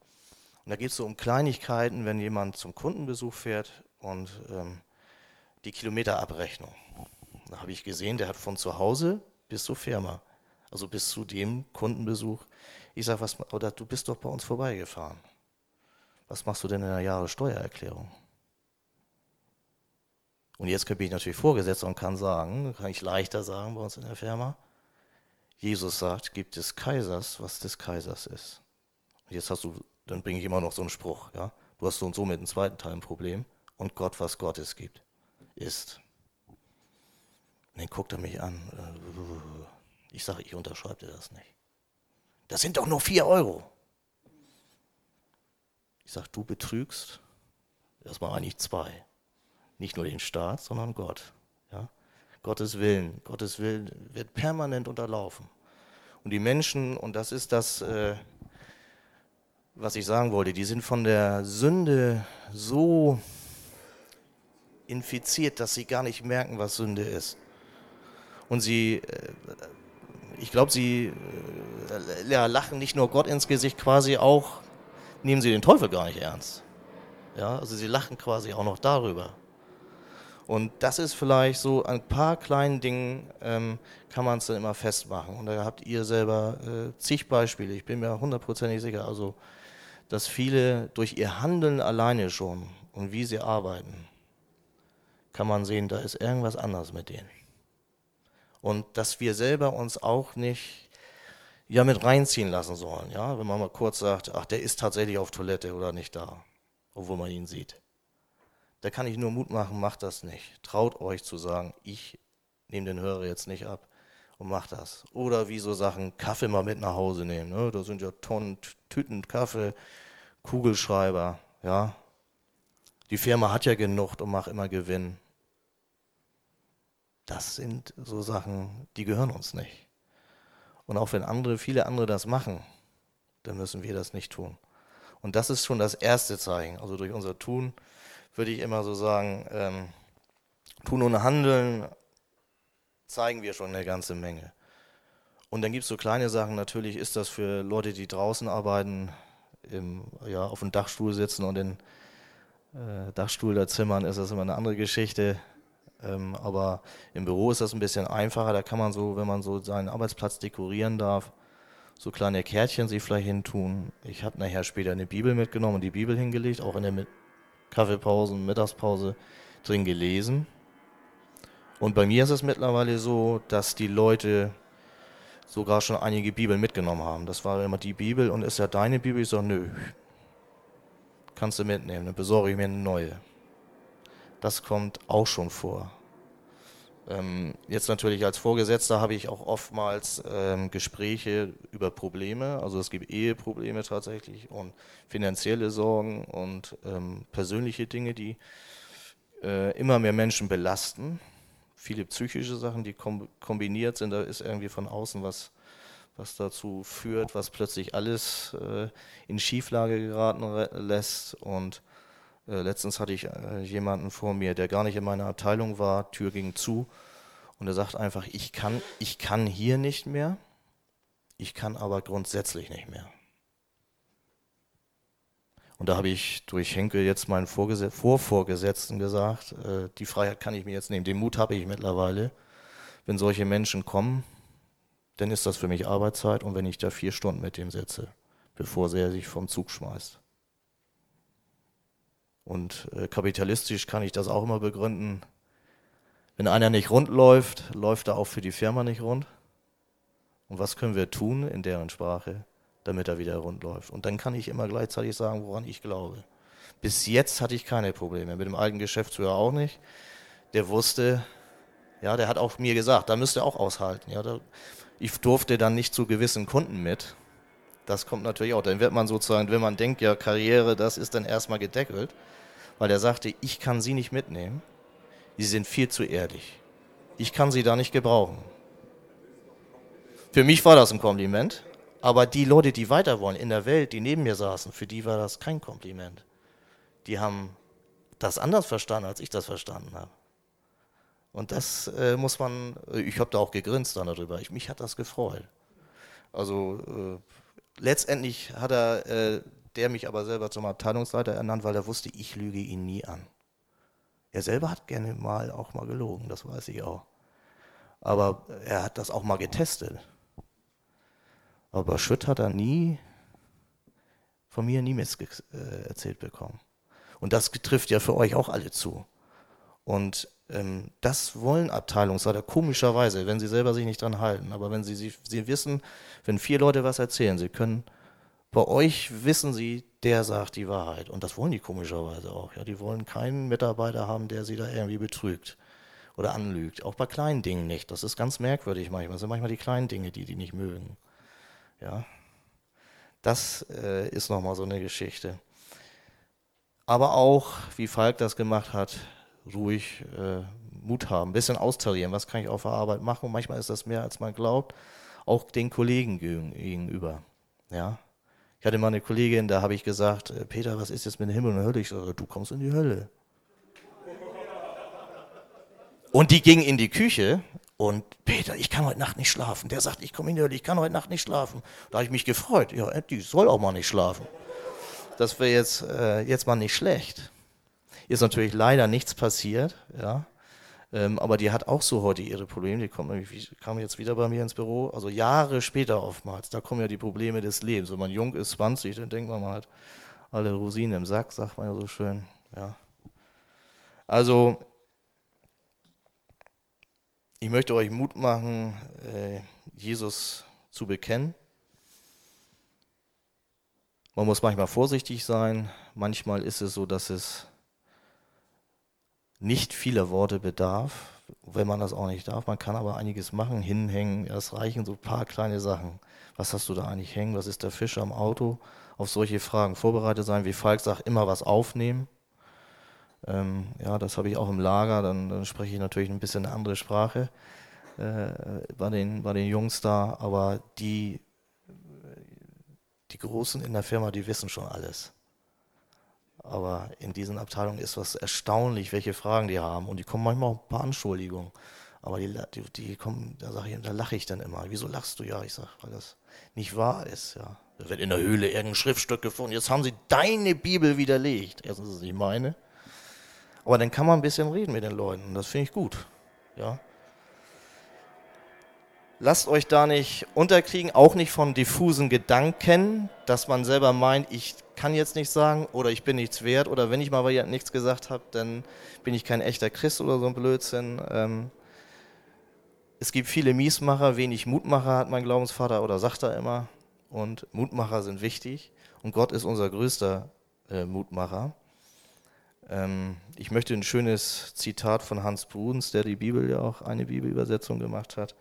[0.64, 4.80] Und da geht es so um Kleinigkeiten, wenn jemand zum Kundenbesuch fährt und ähm,
[5.64, 6.74] die Kilometerabrechnung.
[7.50, 10.20] Da habe ich gesehen, der hat von zu Hause bis zur Firma,
[10.70, 12.44] also bis zu dem Kundenbesuch.
[12.94, 15.18] Ich sage, was, oder du bist doch bei uns vorbeigefahren.
[16.26, 18.10] Was machst du denn in der Jahressteuererklärung?
[20.58, 23.96] Und jetzt bin ich natürlich Vorgesetzter und kann sagen, kann ich leichter sagen bei uns
[23.96, 24.56] in der Firma,
[25.58, 28.62] Jesus sagt, gibt des Kaisers, was des Kaisers ist.
[29.28, 31.52] Und jetzt hast du, dann bringe ich immer noch so einen Spruch, ja.
[31.78, 33.44] Du hast so und so mit dem zweiten Teil ein Problem.
[33.76, 35.02] Und Gott, was Gottes gibt,
[35.54, 36.00] ist.
[36.48, 36.56] Und
[37.82, 38.56] dann guckt er mich an.
[38.72, 41.54] Äh, ich sage, ich unterschreibe dir das nicht.
[42.48, 43.70] Das sind doch nur vier Euro.
[46.04, 47.20] Ich sage, du betrügst.
[48.04, 49.04] Erstmal eigentlich zwei.
[49.76, 51.34] Nicht nur den Staat, sondern Gott.
[52.42, 53.20] Gottes Willen.
[53.24, 55.48] Gottes Willen wird permanent unterlaufen.
[56.24, 58.14] Und die Menschen, und das ist das, äh,
[59.74, 63.18] was ich sagen wollte, die sind von der Sünde so
[64.86, 67.36] infiziert, dass sie gar nicht merken, was Sünde ist.
[68.48, 69.32] Und sie, äh,
[70.38, 71.12] ich glaube, sie
[71.90, 74.60] äh, ja, lachen nicht nur Gott ins Gesicht, quasi auch,
[75.22, 76.62] nehmen sie den Teufel gar nicht ernst.
[77.36, 79.34] Ja, also sie lachen quasi auch noch darüber.
[80.48, 83.78] Und das ist vielleicht so, ein paar kleinen Dingen ähm,
[84.08, 85.36] kann man es dann immer festmachen.
[85.36, 89.34] Und da habt ihr selber äh, zig Beispiele, ich bin mir hundertprozentig sicher, also
[90.08, 94.08] dass viele durch ihr Handeln alleine schon und wie sie arbeiten,
[95.34, 97.28] kann man sehen, da ist irgendwas anders mit denen.
[98.62, 100.88] Und dass wir selber uns auch nicht
[101.68, 105.18] ja mit reinziehen lassen sollen, ja, wenn man mal kurz sagt, ach, der ist tatsächlich
[105.18, 106.42] auf Toilette oder nicht da,
[106.94, 107.78] obwohl man ihn sieht.
[108.80, 110.62] Da kann ich nur Mut machen, macht das nicht.
[110.62, 112.18] Traut euch zu sagen, ich
[112.68, 113.88] nehme den Hörer jetzt nicht ab
[114.38, 115.04] und macht das.
[115.12, 117.50] Oder wie so Sachen, Kaffee mal mit nach Hause nehmen.
[117.50, 117.70] Ne?
[117.72, 118.58] Da sind ja Tonnen,
[118.88, 119.74] Tüten Kaffee,
[120.42, 121.94] Kugelschreiber, ja.
[123.10, 125.18] Die Firma hat ja genug und macht immer Gewinn.
[127.26, 129.86] Das sind so Sachen, die gehören uns nicht.
[130.86, 132.62] Und auch wenn andere, viele andere das machen,
[133.42, 134.56] dann müssen wir das nicht tun.
[135.20, 136.78] Und das ist schon das erste Zeichen.
[136.78, 137.72] Also durch unser Tun
[138.38, 139.88] würde ich immer so sagen, ähm,
[140.84, 141.88] tun und handeln
[143.08, 144.52] zeigen wir schon eine ganze Menge.
[145.50, 149.10] Und dann gibt es so kleine Sachen, natürlich ist das für Leute, die draußen arbeiten,
[149.62, 151.78] im, ja, auf dem Dachstuhl sitzen und den
[152.74, 155.40] äh, Dachstuhl da zimmern, ist das immer eine andere Geschichte.
[156.00, 156.82] Ähm, aber
[157.14, 158.52] im Büro ist das ein bisschen einfacher.
[158.52, 161.32] Da kann man so, wenn man so seinen Arbeitsplatz dekorieren darf,
[161.98, 163.90] so kleine Kärtchen sich vielleicht hintun.
[164.04, 166.92] Ich habe nachher später eine Bibel mitgenommen und die Bibel hingelegt, auch in der
[167.70, 169.14] Kaffeepausen, Mittagspause
[169.62, 170.46] drin gelesen.
[171.80, 174.50] Und bei mir ist es mittlerweile so, dass die Leute
[175.46, 177.26] sogar schon einige Bibeln mitgenommen haben.
[177.26, 179.22] Das war immer die Bibel und ist ja deine Bibel?
[179.22, 179.68] Ich sage, nö,
[181.34, 183.12] kannst du mitnehmen, dann besorge ich mir eine neue.
[184.40, 185.90] Das kommt auch schon vor.
[187.08, 192.60] Ähm, jetzt natürlich als Vorgesetzter habe ich auch oftmals ähm, Gespräche über Probleme.
[192.62, 194.74] Also es gibt Eheprobleme tatsächlich und
[195.08, 198.36] finanzielle Sorgen und ähm, persönliche Dinge, die
[199.42, 201.18] äh, immer mehr Menschen belasten.
[201.76, 204.10] Viele psychische Sachen, die kom kombiniert sind.
[204.10, 205.50] Da ist irgendwie von außen was,
[206.16, 208.88] was dazu führt, was plötzlich alles äh,
[209.28, 210.42] in Schieflage geraten
[210.86, 211.34] lässt.
[211.34, 211.80] Und
[212.48, 216.10] äh, letztens hatte ich äh, jemanden vor mir, der gar nicht in meiner Abteilung war,
[216.10, 216.86] Tür ging zu
[217.58, 220.36] und er sagt einfach, ich kann, ich kann hier nicht mehr,
[221.36, 223.08] ich kann aber grundsätzlich nicht mehr.
[225.78, 230.54] Und da habe ich durch Henkel jetzt meinen Vorges Vorvorgesetzten gesagt, äh, die Freiheit kann
[230.54, 232.32] ich mir jetzt nehmen, den Mut habe ich mittlerweile.
[233.06, 234.24] Wenn solche Menschen kommen,
[235.18, 238.08] dann ist das für mich Arbeitszeit und wenn ich da vier Stunden mit dem sitze,
[238.54, 240.20] bevor er sich vom Zug schmeißt.
[242.48, 245.20] Und äh, kapitalistisch kann ich das auch immer begründen.
[246.38, 249.26] Wenn einer nicht rund läuft, läuft er auch für die Firma nicht rund.
[250.48, 252.46] Und was können wir tun in deren Sprache,
[252.84, 253.90] damit er wieder rund läuft?
[253.90, 256.24] Und dann kann ich immer gleichzeitig sagen, woran ich glaube.
[256.80, 259.78] Bis jetzt hatte ich keine Probleme, mit dem alten Geschäftsführer auch nicht.
[260.54, 261.22] Der wusste,
[262.00, 264.10] ja, der hat auch mir gesagt, da müsst ihr auch aushalten.
[264.10, 264.40] Ja, da,
[264.98, 267.14] ich durfte dann nicht zu gewissen Kunden mit.
[267.84, 268.62] Das kommt natürlich auch.
[268.62, 272.14] Dann wird man sozusagen, wenn man denkt, ja, Karriere, das ist dann erstmal gedeckelt
[272.78, 274.62] weil er sagte, ich kann sie nicht mitnehmen.
[275.36, 276.58] Sie sind viel zu ehrlich.
[277.16, 278.38] Ich kann sie da nicht gebrauchen.
[280.32, 281.64] Für mich war das ein Kompliment,
[282.00, 285.04] aber die Leute, die weiter wollen in der Welt, die neben mir saßen, für die
[285.04, 286.24] war das kein Kompliment.
[287.06, 287.56] Die haben
[288.18, 290.10] das anders verstanden, als ich das verstanden habe.
[291.32, 294.80] Und das äh, muss man, ich habe da auch gegrinst dann darüber, ich, mich hat
[294.80, 295.44] das gefreut.
[296.32, 299.40] Also äh, letztendlich hat er äh,
[299.78, 303.24] der mich aber selber zum Abteilungsleiter ernannt, weil er wusste, ich lüge ihn nie an.
[304.32, 307.06] Er selber hat gerne mal auch mal gelogen, das weiß ich auch.
[308.00, 309.96] Aber er hat das auch mal getestet.
[311.70, 312.98] Aber Schütt hat er nie,
[314.48, 315.20] von mir nie Mist
[315.52, 316.58] äh, erzählt bekommen.
[317.20, 319.06] Und das trifft ja für euch auch alle zu.
[319.84, 324.52] Und ähm, das wollen Abteilungsleiter komischerweise, wenn sie selber sich nicht dran halten.
[324.52, 325.82] Aber wenn sie, sie, sie wissen,
[326.24, 327.84] wenn vier Leute was erzählen, sie können
[328.50, 331.10] Bei euch wissen sie, der sagt die Wahrheit.
[331.10, 332.54] Und das wollen die komischerweise auch.
[332.54, 335.58] Ja, die wollen keinen Mitarbeiter haben, der sie da irgendwie betrügt
[336.16, 336.84] oder anlügt.
[336.84, 337.90] Auch bei kleinen Dingen nicht.
[337.90, 339.14] Das ist ganz merkwürdig manchmal.
[339.14, 340.96] Das sind manchmal die kleinen Dinge, die die nicht mögen.
[341.80, 342.04] Ja,
[343.22, 345.38] das äh, ist nochmal so eine Geschichte.
[346.86, 348.96] Aber auch, wie Falk das gemacht hat,
[349.54, 350.42] ruhig äh,
[350.82, 352.12] Mut haben, ein bisschen austarieren.
[352.12, 353.26] Was kann ich auf der Arbeit machen?
[353.26, 354.74] Und manchmal ist das mehr, als man glaubt.
[355.26, 357.22] Auch den Kollegen gegenüber.
[357.70, 357.98] Ja,
[358.60, 361.28] ich hatte mal eine Kollegin, da habe ich gesagt, äh, Peter, was ist jetzt mit
[361.28, 361.80] dem Himmel und Hölle?
[361.80, 363.08] Ich sage, du kommst in die Hölle.
[366.10, 367.42] Und die ging in die Küche
[367.76, 369.68] und Peter, ich kann heute Nacht nicht schlafen.
[369.68, 371.62] Der sagt, ich komme in die Hölle, ich kann heute Nacht nicht schlafen.
[371.90, 372.72] Da habe ich mich gefreut.
[372.72, 374.26] Ja, äh, die soll auch mal nicht schlafen.
[375.18, 377.30] Das wäre jetzt, äh, jetzt mal nicht schlecht.
[378.08, 380.26] Ist natürlich leider nichts passiert, ja.
[380.90, 382.82] Ähm, aber die hat auch so heute ihre Probleme.
[382.82, 386.48] Die kommt nämlich, kam jetzt wieder bei mir ins Büro, also Jahre später oftmals.
[386.48, 387.90] Da kommen ja die Probleme des Lebens.
[387.90, 389.68] Wenn man jung ist, 20, dann denkt man, man hat
[390.30, 392.24] alle Rosinen im Sack, sagt man ja so schön.
[392.56, 392.74] Ja.
[394.06, 394.58] Also,
[397.40, 398.74] ich möchte euch Mut machen,
[399.14, 399.40] äh,
[399.76, 401.34] Jesus zu bekennen.
[404.14, 405.70] Man muss manchmal vorsichtig sein.
[405.94, 407.46] Manchmal ist es so, dass es
[409.40, 412.46] nicht viele Worte bedarf, wenn man das auch nicht darf.
[412.46, 414.26] Man kann aber einiges machen, hinhängen.
[414.26, 416.00] Es reichen so ein paar kleine Sachen.
[416.36, 417.36] Was hast du da eigentlich hängen?
[417.36, 418.58] Was ist der Fisch am Auto?
[418.96, 420.44] Auf solche Fragen vorbereitet sein.
[420.44, 422.08] Wie Falk sagt, immer was aufnehmen.
[423.26, 425.02] Ähm, ja, das habe ich auch im Lager.
[425.02, 427.28] Dann, dann, spreche ich natürlich ein bisschen eine andere Sprache
[427.96, 428.32] äh,
[428.76, 430.16] bei, den, bei den Jungs da.
[430.20, 431.20] Aber die,
[433.10, 435.12] die Großen in der Firma, die wissen schon alles.
[436.42, 439.88] Aber in diesen Abteilungen ist was erstaunlich, welche Fragen die haben.
[439.88, 441.52] Und die kommen manchmal auch ein paar Anschuldigungen.
[442.00, 444.64] Aber die, die, die kommen, da, sag ich, da lache ich dann immer.
[444.68, 445.24] Wieso lachst du?
[445.24, 446.16] Ja, ich sage, weil das
[446.54, 447.34] nicht wahr ist.
[447.34, 447.56] Ja.
[447.78, 449.52] Da wird in der Höhle irgendein Schriftstück gefunden.
[449.52, 451.64] Jetzt haben sie deine Bibel widerlegt.
[451.64, 452.54] Erstens ist es nicht meine.
[453.64, 455.34] Aber dann kann man ein bisschen reden mit den Leuten.
[455.34, 456.06] Das finde ich gut.
[456.56, 456.78] Ja.
[459.20, 464.54] Lasst euch da nicht unterkriegen, auch nicht von diffusen Gedanken, dass man selber meint, ich
[464.78, 468.10] kann jetzt nichts sagen oder ich bin nichts wert oder wenn ich mal nichts gesagt
[468.10, 468.62] habe, dann
[469.02, 471.02] bin ich kein echter Christ oder so ein Blödsinn.
[471.10, 471.50] Ähm,
[473.00, 476.68] es gibt viele Miesmacher, wenig Mutmacher, hat mein Glaubensvater oder sagt er immer.
[477.10, 478.70] Und Mutmacher sind wichtig
[479.02, 480.30] und Gott ist unser größter
[480.70, 481.56] äh, Mutmacher.
[482.68, 487.06] Ähm, ich möchte ein schönes Zitat von Hans Bruns, der die Bibel ja auch eine
[487.06, 488.36] Bibelübersetzung gemacht hat,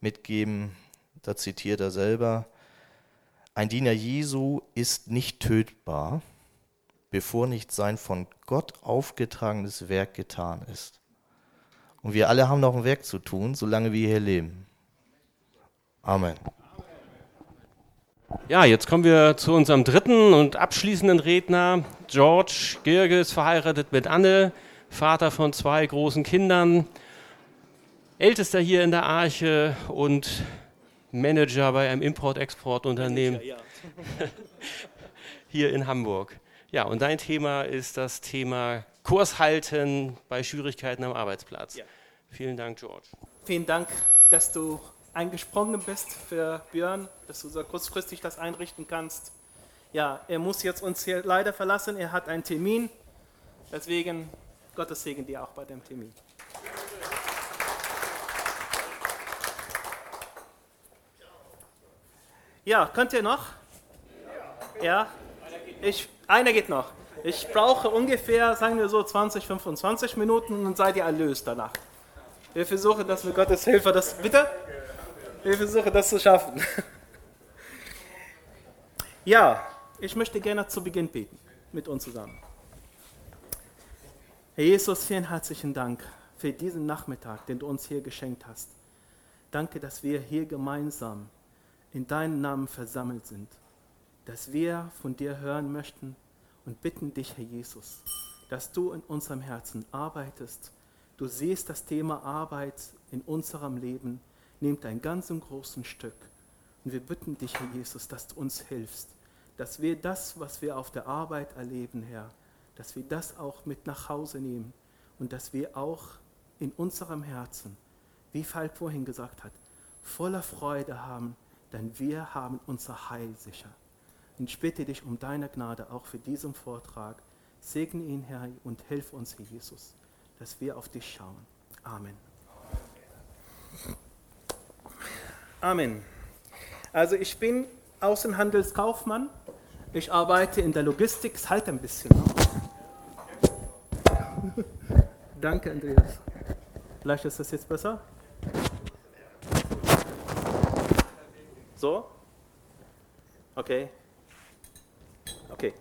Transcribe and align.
mitgeben. 0.00 0.74
Da 1.22 1.36
zitiert 1.36 1.80
er 1.80 1.90
selber. 1.90 2.46
Ein 3.56 3.68
Diener 3.68 3.92
Jesu 3.92 4.62
ist 4.74 5.12
nicht 5.12 5.38
tötbar, 5.38 6.22
bevor 7.10 7.46
nicht 7.46 7.70
sein 7.70 7.98
von 7.98 8.26
Gott 8.46 8.72
aufgetragenes 8.82 9.88
Werk 9.88 10.14
getan 10.14 10.62
ist. 10.72 10.98
Und 12.02 12.14
wir 12.14 12.28
alle 12.28 12.48
haben 12.48 12.58
noch 12.58 12.74
ein 12.74 12.82
Werk 12.82 13.04
zu 13.04 13.20
tun, 13.20 13.54
solange 13.54 13.92
wir 13.92 14.08
hier 14.08 14.18
leben. 14.18 14.66
Amen. 16.02 16.34
Ja, 18.48 18.64
jetzt 18.64 18.88
kommen 18.88 19.04
wir 19.04 19.36
zu 19.36 19.54
unserem 19.54 19.84
dritten 19.84 20.34
und 20.34 20.56
abschließenden 20.56 21.20
Redner. 21.20 21.84
George 22.08 22.78
Girge 22.82 23.20
ist 23.20 23.32
verheiratet 23.32 23.92
mit 23.92 24.08
Anne, 24.08 24.50
Vater 24.90 25.30
von 25.30 25.52
zwei 25.52 25.86
großen 25.86 26.24
Kindern, 26.24 26.88
ältester 28.18 28.58
hier 28.58 28.82
in 28.82 28.90
der 28.90 29.04
Arche 29.04 29.76
und 29.86 30.42
Manager 31.14 31.72
bei 31.72 31.88
einem 31.88 32.02
Import-Export-Unternehmen 32.02 33.40
ja. 33.44 33.56
hier 35.48 35.72
in 35.72 35.86
Hamburg. 35.86 36.38
Ja, 36.70 36.84
und 36.84 37.02
dein 37.02 37.18
Thema 37.18 37.62
ist 37.62 37.96
das 37.96 38.20
Thema 38.20 38.84
Kurs 39.04 39.38
halten 39.38 40.16
bei 40.28 40.42
Schwierigkeiten 40.42 41.04
am 41.04 41.12
Arbeitsplatz. 41.12 41.76
Ja. 41.76 41.84
Vielen 42.30 42.56
Dank, 42.56 42.78
George. 42.78 43.06
Vielen 43.44 43.64
Dank, 43.64 43.88
dass 44.30 44.50
du 44.50 44.80
eingesprungen 45.12 45.80
bist 45.80 46.12
für 46.12 46.62
Björn, 46.72 47.08
dass 47.28 47.40
du 47.42 47.48
so 47.48 47.62
kurzfristig 47.62 48.20
das 48.20 48.38
einrichten 48.38 48.88
kannst. 48.88 49.30
Ja, 49.92 50.20
er 50.26 50.40
muss 50.40 50.64
jetzt 50.64 50.82
uns 50.82 51.04
hier 51.04 51.22
leider 51.24 51.52
verlassen. 51.52 51.96
Er 51.96 52.10
hat 52.10 52.28
einen 52.28 52.42
Termin. 52.42 52.90
Deswegen 53.70 54.28
Gottes 54.74 55.04
Segen 55.04 55.24
dir 55.24 55.44
auch 55.44 55.50
bei 55.50 55.64
dem 55.64 55.84
Termin. 55.84 56.12
Ja, 62.64 62.90
könnt 62.92 63.12
ihr 63.12 63.22
noch? 63.22 63.46
Ja? 64.80 65.06
Ich, 65.82 66.08
einer 66.26 66.52
geht 66.52 66.70
noch. 66.70 66.92
Ich 67.22 67.48
brauche 67.52 67.90
ungefähr, 67.90 68.56
sagen 68.56 68.78
wir 68.78 68.88
so, 68.88 69.02
20, 69.02 69.46
25 69.46 70.16
Minuten 70.16 70.54
und 70.54 70.64
dann 70.64 70.76
seid 70.76 70.96
ihr 70.96 71.04
erlöst 71.04 71.46
danach. 71.46 71.72
Wir 72.54 72.64
versuchen 72.64 73.06
das 73.06 73.24
mit 73.24 73.34
Gottes 73.34 73.64
Hilfe, 73.64 73.92
das, 73.92 74.14
bitte? 74.14 74.48
Wir 75.42 75.56
versuchen 75.56 75.92
das 75.92 76.08
zu 76.08 76.18
schaffen. 76.18 76.62
Ja, 79.26 79.66
ich 80.00 80.14
möchte 80.16 80.38
gerne 80.38 80.68
zu 80.68 80.84
Beginn 80.84 81.08
beten, 81.08 81.38
mit 81.72 81.88
uns 81.88 82.04
zusammen. 82.04 82.38
Herr 84.54 84.64
Jesus, 84.64 85.06
vielen 85.06 85.30
herzlichen 85.30 85.72
Dank 85.72 86.06
für 86.36 86.52
diesen 86.52 86.84
Nachmittag, 86.84 87.46
den 87.46 87.58
du 87.58 87.66
uns 87.66 87.88
hier 87.88 88.02
geschenkt 88.02 88.46
hast. 88.46 88.68
Danke, 89.50 89.80
dass 89.80 90.02
wir 90.02 90.20
hier 90.20 90.44
gemeinsam 90.44 91.30
in 91.94 92.06
deinem 92.08 92.40
Namen 92.40 92.66
versammelt 92.66 93.26
sind, 93.26 93.48
dass 94.26 94.52
wir 94.52 94.90
von 95.00 95.16
dir 95.16 95.38
hören 95.38 95.72
möchten 95.72 96.16
und 96.66 96.82
bitten 96.82 97.14
dich, 97.14 97.36
Herr 97.36 97.44
Jesus, 97.44 98.02
dass 98.50 98.72
du 98.72 98.92
in 98.92 99.00
unserem 99.02 99.40
Herzen 99.40 99.84
arbeitest. 99.92 100.72
Du 101.16 101.28
siehst 101.28 101.70
das 101.70 101.84
Thema 101.84 102.22
Arbeit 102.24 102.82
in 103.12 103.20
unserem 103.22 103.76
Leben, 103.76 104.20
nimmt 104.60 104.84
ein 104.84 105.00
ganz 105.00 105.28
großen 105.28 105.84
Stück. 105.84 106.16
Und 106.84 106.92
wir 106.92 107.00
bitten 107.00 107.38
dich, 107.38 107.58
Herr 107.58 107.68
Jesus, 107.72 108.08
dass 108.08 108.26
du 108.26 108.40
uns 108.40 108.60
hilfst, 108.60 109.10
dass 109.56 109.80
wir 109.80 109.94
das, 109.94 110.38
was 110.40 110.60
wir 110.62 110.76
auf 110.76 110.90
der 110.90 111.06
Arbeit 111.06 111.56
erleben, 111.56 112.02
Herr, 112.02 112.28
dass 112.74 112.96
wir 112.96 113.04
das 113.04 113.38
auch 113.38 113.66
mit 113.66 113.86
nach 113.86 114.08
Hause 114.08 114.40
nehmen 114.40 114.72
und 115.20 115.32
dass 115.32 115.52
wir 115.52 115.76
auch 115.76 116.08
in 116.58 116.72
unserem 116.72 117.22
Herzen, 117.22 117.76
wie 118.32 118.42
Falk 118.42 118.76
vorhin 118.76 119.04
gesagt 119.04 119.44
hat, 119.44 119.52
voller 120.02 120.42
Freude 120.42 121.06
haben, 121.06 121.36
denn 121.74 121.98
wir 121.98 122.34
haben 122.34 122.60
unser 122.66 123.10
Heil 123.10 123.34
sicher. 123.36 123.68
Und 124.38 124.48
ich 124.48 124.58
bitte 124.60 124.84
dich 124.84 125.04
um 125.04 125.18
deine 125.18 125.48
Gnade 125.48 125.90
auch 125.90 126.06
für 126.06 126.18
diesen 126.18 126.54
Vortrag. 126.54 127.16
Segne 127.60 128.04
ihn, 128.04 128.22
Herr, 128.22 128.48
und 128.62 128.80
hilf 128.88 129.12
uns, 129.12 129.36
Herr 129.38 129.44
Jesus, 129.44 129.94
dass 130.38 130.60
wir 130.60 130.78
auf 130.78 130.88
dich 130.88 131.14
schauen. 131.14 131.36
Amen. 131.82 132.16
Amen. 135.60 136.02
Also 136.92 137.16
ich 137.16 137.38
bin 137.38 137.66
Außenhandelskaufmann 138.00 139.28
Ich 139.92 140.12
arbeite 140.12 140.60
in 140.60 140.72
der 140.72 140.84
Logistik. 140.84 141.34
Es 141.34 141.50
halt 141.50 141.68
ein 141.68 141.78
bisschen. 141.78 142.10
Danke, 145.40 145.72
Andreas. 145.72 146.18
Vielleicht 147.00 147.24
ist 147.24 147.40
das 147.40 147.50
jetzt 147.50 147.68
besser. 147.68 148.00
So? 151.84 152.06
Okay. 153.54 153.90
Okay. 155.50 155.74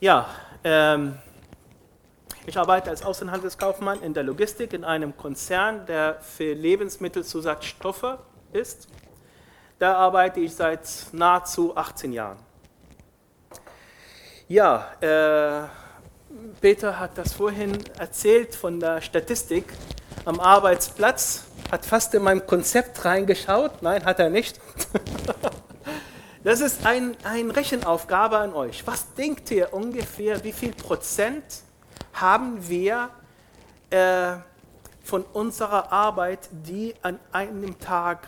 Ja, 0.00 0.28
ähm, 0.64 1.16
ich 2.44 2.58
arbeite 2.58 2.90
als 2.90 3.04
Außenhandelskaufmann 3.04 4.02
in 4.02 4.14
der 4.14 4.24
Logistik 4.24 4.72
in 4.72 4.82
einem 4.82 5.16
Konzern, 5.16 5.86
der 5.86 6.20
für 6.20 6.54
Lebensmittelzusatzstoffe 6.54 8.18
ist. 8.52 8.88
Da 9.78 9.94
arbeite 9.94 10.40
ich 10.40 10.56
seit 10.56 10.88
nahezu 11.12 11.76
18 11.76 12.12
Jahren. 12.12 12.38
Ja, 14.48 14.88
äh, 15.00 15.68
Peter 16.60 16.98
hat 16.98 17.16
das 17.16 17.32
vorhin 17.32 17.78
erzählt 17.96 18.56
von 18.56 18.80
der 18.80 19.02
Statistik 19.02 19.72
am 20.24 20.40
Arbeitsplatz, 20.40 21.44
hat 21.70 21.86
fast 21.86 22.14
in 22.14 22.22
mein 22.22 22.46
Konzept 22.46 23.04
reingeschaut. 23.04 23.82
Nein, 23.82 24.04
hat 24.04 24.18
er 24.18 24.30
nicht. 24.30 24.60
Das 26.44 26.60
ist 26.60 26.84
eine 26.84 27.14
ein 27.22 27.52
Rechenaufgabe 27.52 28.36
an 28.36 28.52
euch. 28.52 28.84
Was 28.84 29.14
denkt 29.14 29.48
ihr 29.52 29.72
ungefähr, 29.72 30.42
wie 30.42 30.50
viel 30.50 30.72
Prozent 30.72 31.44
haben 32.14 32.68
wir 32.68 33.10
äh, 33.90 34.38
von 35.04 35.22
unserer 35.34 35.92
Arbeit, 35.92 36.48
die 36.50 36.94
an 37.02 37.20
einem 37.30 37.78
Tag 37.78 38.26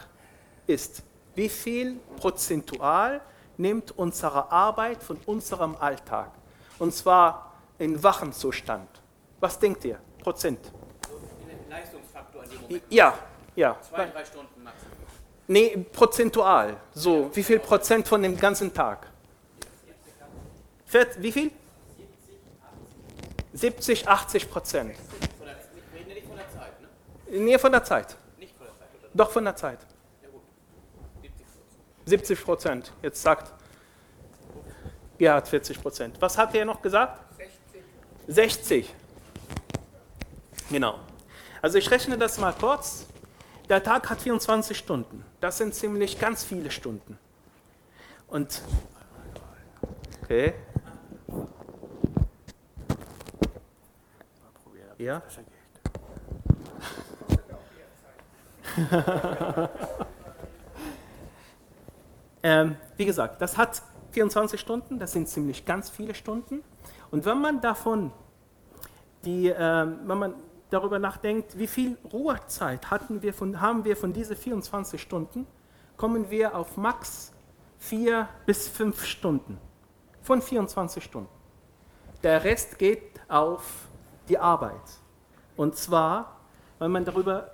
ist? 0.68 1.02
Wie 1.34 1.48
viel 1.48 1.96
prozentual 2.16 3.20
nimmt 3.56 3.90
unsere 3.98 4.52
Arbeit 4.52 5.02
von 5.02 5.16
unserem 5.26 5.74
Alltag? 5.74 6.30
Und 6.78 6.94
zwar 6.94 7.54
in 7.78 8.00
wachen 8.00 8.32
Zustand. 8.32 8.88
Was 9.40 9.58
denkt 9.58 9.84
ihr? 9.84 9.98
Prozent? 10.22 10.60
Moment. 12.64 12.82
Ja, 12.90 13.18
ja. 13.56 13.76
Zwei, 13.80 14.06
drei 14.06 14.24
Stunden 14.24 14.62
maximal. 14.62 14.96
Nee, 15.46 15.76
prozentual. 15.92 16.76
So, 16.94 17.30
wie 17.34 17.42
viel 17.42 17.58
Prozent 17.58 18.08
von 18.08 18.22
dem 18.22 18.36
ganzen 18.38 18.72
Tag? 18.72 19.06
Wie 21.18 21.32
viel? 21.32 21.50
70, 23.52 24.08
80 24.08 24.50
Prozent. 24.50 24.96
Von 24.96 25.46
der, 25.46 25.56
nicht, 25.94 26.08
nicht 26.08 26.26
von 26.26 26.36
der 26.36 26.50
Zeit, 26.50 26.80
ne? 26.80 26.88
Nee, 27.40 27.58
von 27.58 27.72
der 27.72 27.84
Zeit. 27.84 28.16
Nicht 28.38 28.56
von 28.56 28.66
der 28.66 28.76
Zeit. 28.78 28.88
Oder? 29.00 29.10
Doch 29.14 29.30
von 29.30 29.44
der 29.44 29.56
Zeit. 29.56 29.78
Ja 30.22 30.28
gut. 30.28 30.42
70 31.22 31.46
Prozent. 31.46 32.04
70 32.04 32.44
Prozent. 32.44 32.92
Jetzt 33.02 33.22
sagt 33.22 33.52
Gerhard 35.18 35.48
40 35.48 35.82
Prozent. 35.82 36.16
Was 36.20 36.36
habt 36.38 36.54
ihr 36.54 36.64
noch 36.64 36.82
gesagt? 36.82 37.20
60. 37.36 37.82
60. 38.28 38.94
Genau. 40.70 40.98
Also 41.64 41.78
ich 41.78 41.90
rechne 41.90 42.18
das 42.18 42.36
mal 42.36 42.52
kurz. 42.52 43.06
Der 43.70 43.82
Tag 43.82 44.10
hat 44.10 44.20
24 44.20 44.76
Stunden. 44.76 45.24
Das 45.40 45.56
sind 45.56 45.74
ziemlich 45.74 46.18
ganz 46.18 46.44
viele 46.44 46.70
Stunden. 46.70 47.18
Und 48.28 48.60
okay. 50.22 50.52
Ja. 54.98 55.22
Ähm, 62.46 62.76
wie 62.98 63.06
gesagt, 63.06 63.40
das 63.40 63.56
hat 63.56 63.80
24 64.10 64.60
Stunden, 64.60 64.98
das 64.98 65.12
sind 65.12 65.30
ziemlich 65.30 65.64
ganz 65.64 65.88
viele 65.88 66.14
Stunden. 66.14 66.62
Und 67.10 67.24
wenn 67.24 67.40
man 67.40 67.62
davon, 67.62 68.12
die, 69.24 69.48
ähm, 69.48 70.00
wenn 70.04 70.18
man 70.18 70.34
darüber 70.70 70.98
nachdenkt, 70.98 71.58
wie 71.58 71.66
viel 71.66 71.96
Ruhezeit 72.12 72.90
hatten 72.90 73.22
wir 73.22 73.32
von, 73.32 73.60
haben 73.60 73.84
wir 73.84 73.96
von 73.96 74.12
diesen 74.12 74.36
24 74.36 75.00
Stunden, 75.00 75.46
kommen 75.96 76.30
wir 76.30 76.56
auf 76.56 76.76
max 76.76 77.32
4 77.78 78.28
bis 78.46 78.68
5 78.68 79.04
Stunden 79.04 79.58
von 80.22 80.40
24 80.40 81.04
Stunden. 81.04 81.28
Der 82.22 82.42
Rest 82.44 82.78
geht 82.78 83.20
auf 83.28 83.88
die 84.28 84.38
Arbeit. 84.38 84.80
Und 85.56 85.76
zwar, 85.76 86.40
wenn 86.78 86.90
man 86.90 87.04
darüber, 87.04 87.50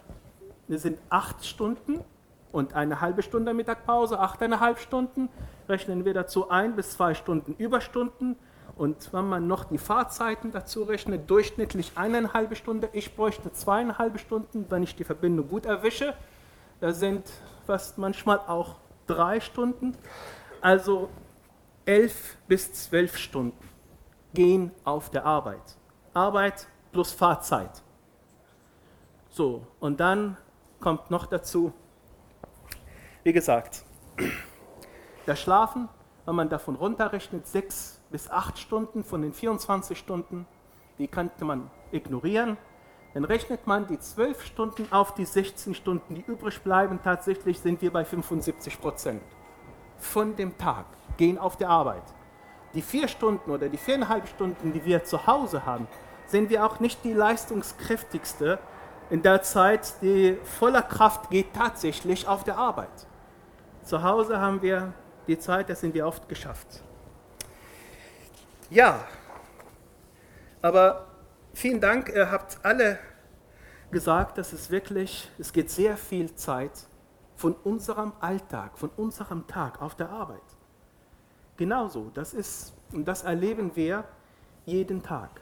das 0.68 0.82
sind 0.82 0.98
8 1.10 1.44
Stunden 1.44 2.00
und 2.52 2.74
eine 2.74 3.00
halbe 3.00 3.22
Stunde 3.22 3.52
Mittagpause, 3.54 4.18
achteinhalb 4.18 4.78
Stunden, 4.78 5.28
rechnen 5.68 6.04
wir 6.04 6.14
dazu 6.14 6.48
ein 6.48 6.76
bis 6.76 6.92
zwei 6.92 7.14
Stunden 7.14 7.54
Überstunden. 7.54 8.36
Und 8.80 9.12
wenn 9.12 9.28
man 9.28 9.46
noch 9.46 9.64
die 9.64 9.76
Fahrzeiten 9.76 10.52
dazu 10.52 10.84
rechnet, 10.84 11.28
durchschnittlich 11.28 11.92
eineinhalb 11.96 12.56
Stunden, 12.56 12.88
ich 12.94 13.14
bräuchte 13.14 13.52
zweieinhalb 13.52 14.18
Stunden, 14.18 14.64
wenn 14.70 14.82
ich 14.82 14.96
die 14.96 15.04
Verbindung 15.04 15.50
gut 15.50 15.66
erwische. 15.66 16.14
Das 16.80 16.98
sind 16.98 17.30
fast 17.66 17.98
manchmal 17.98 18.38
auch 18.38 18.76
drei 19.06 19.38
Stunden. 19.40 19.98
Also 20.62 21.10
elf 21.84 22.38
bis 22.48 22.72
zwölf 22.72 23.18
Stunden 23.18 23.68
gehen 24.32 24.70
auf 24.84 25.10
der 25.10 25.26
Arbeit. 25.26 25.76
Arbeit 26.14 26.66
plus 26.90 27.12
Fahrzeit. 27.12 27.82
So, 29.28 29.66
und 29.80 30.00
dann 30.00 30.38
kommt 30.80 31.10
noch 31.10 31.26
dazu, 31.26 31.74
wie 33.24 33.34
gesagt, 33.34 33.84
das 35.26 35.38
Schlafen, 35.38 35.90
wenn 36.24 36.34
man 36.34 36.48
davon 36.48 36.76
runterrechnet, 36.76 37.46
sechs 37.46 37.99
bis 38.10 38.30
acht 38.30 38.58
Stunden 38.58 39.04
von 39.04 39.22
den 39.22 39.32
24 39.32 39.98
Stunden, 39.98 40.46
die 40.98 41.08
könnte 41.08 41.44
man 41.44 41.70
ignorieren. 41.92 42.56
Dann 43.14 43.24
rechnet 43.24 43.66
man 43.66 43.86
die 43.86 43.98
12 43.98 44.44
Stunden 44.44 44.92
auf 44.92 45.14
die 45.14 45.24
16 45.24 45.74
Stunden, 45.74 46.14
die 46.14 46.24
übrig 46.26 46.60
bleiben. 46.62 47.00
Tatsächlich 47.02 47.58
sind 47.58 47.82
wir 47.82 47.92
bei 47.92 48.04
75 48.04 48.80
Prozent 48.80 49.22
von 49.98 50.36
dem 50.36 50.56
Tag 50.56 50.86
gehen 51.16 51.38
auf 51.38 51.56
die 51.56 51.66
Arbeit. 51.66 52.02
Die 52.74 52.82
vier 52.82 53.08
Stunden 53.08 53.50
oder 53.50 53.68
die 53.68 53.76
viereinhalb 53.76 54.28
Stunden, 54.28 54.72
die 54.72 54.84
wir 54.84 55.04
zu 55.04 55.26
Hause 55.26 55.66
haben, 55.66 55.88
sind 56.26 56.50
wir 56.50 56.64
auch 56.64 56.78
nicht 56.78 57.02
die 57.04 57.12
leistungskräftigste 57.12 58.58
in 59.10 59.22
der 59.22 59.42
Zeit, 59.42 60.00
die 60.02 60.38
voller 60.44 60.82
Kraft 60.82 61.30
geht 61.30 61.52
tatsächlich 61.52 62.28
auf 62.28 62.44
der 62.44 62.58
Arbeit. 62.58 63.08
Zu 63.82 64.02
Hause 64.02 64.40
haben 64.40 64.62
wir 64.62 64.92
die 65.26 65.38
Zeit, 65.38 65.68
das 65.68 65.80
sind 65.80 65.94
wir 65.94 66.06
oft 66.06 66.28
geschafft. 66.28 66.84
Ja, 68.70 69.04
aber 70.62 71.08
vielen 71.52 71.80
Dank, 71.80 72.08
ihr 72.08 72.30
habt 72.30 72.58
alle 72.62 73.00
gesagt, 73.90 74.38
dass 74.38 74.52
es 74.52 74.70
wirklich, 74.70 75.28
es 75.38 75.52
geht 75.52 75.70
sehr 75.70 75.96
viel 75.96 76.32
Zeit 76.36 76.86
von 77.34 77.54
unserem 77.64 78.12
Alltag, 78.20 78.78
von 78.78 78.90
unserem 78.90 79.48
Tag 79.48 79.82
auf 79.82 79.96
der 79.96 80.10
Arbeit. 80.10 80.40
Genauso, 81.56 82.12
das 82.14 82.32
ist, 82.32 82.72
und 82.92 83.08
das 83.08 83.24
erleben 83.24 83.74
wir 83.74 84.04
jeden 84.66 85.02
Tag. 85.02 85.40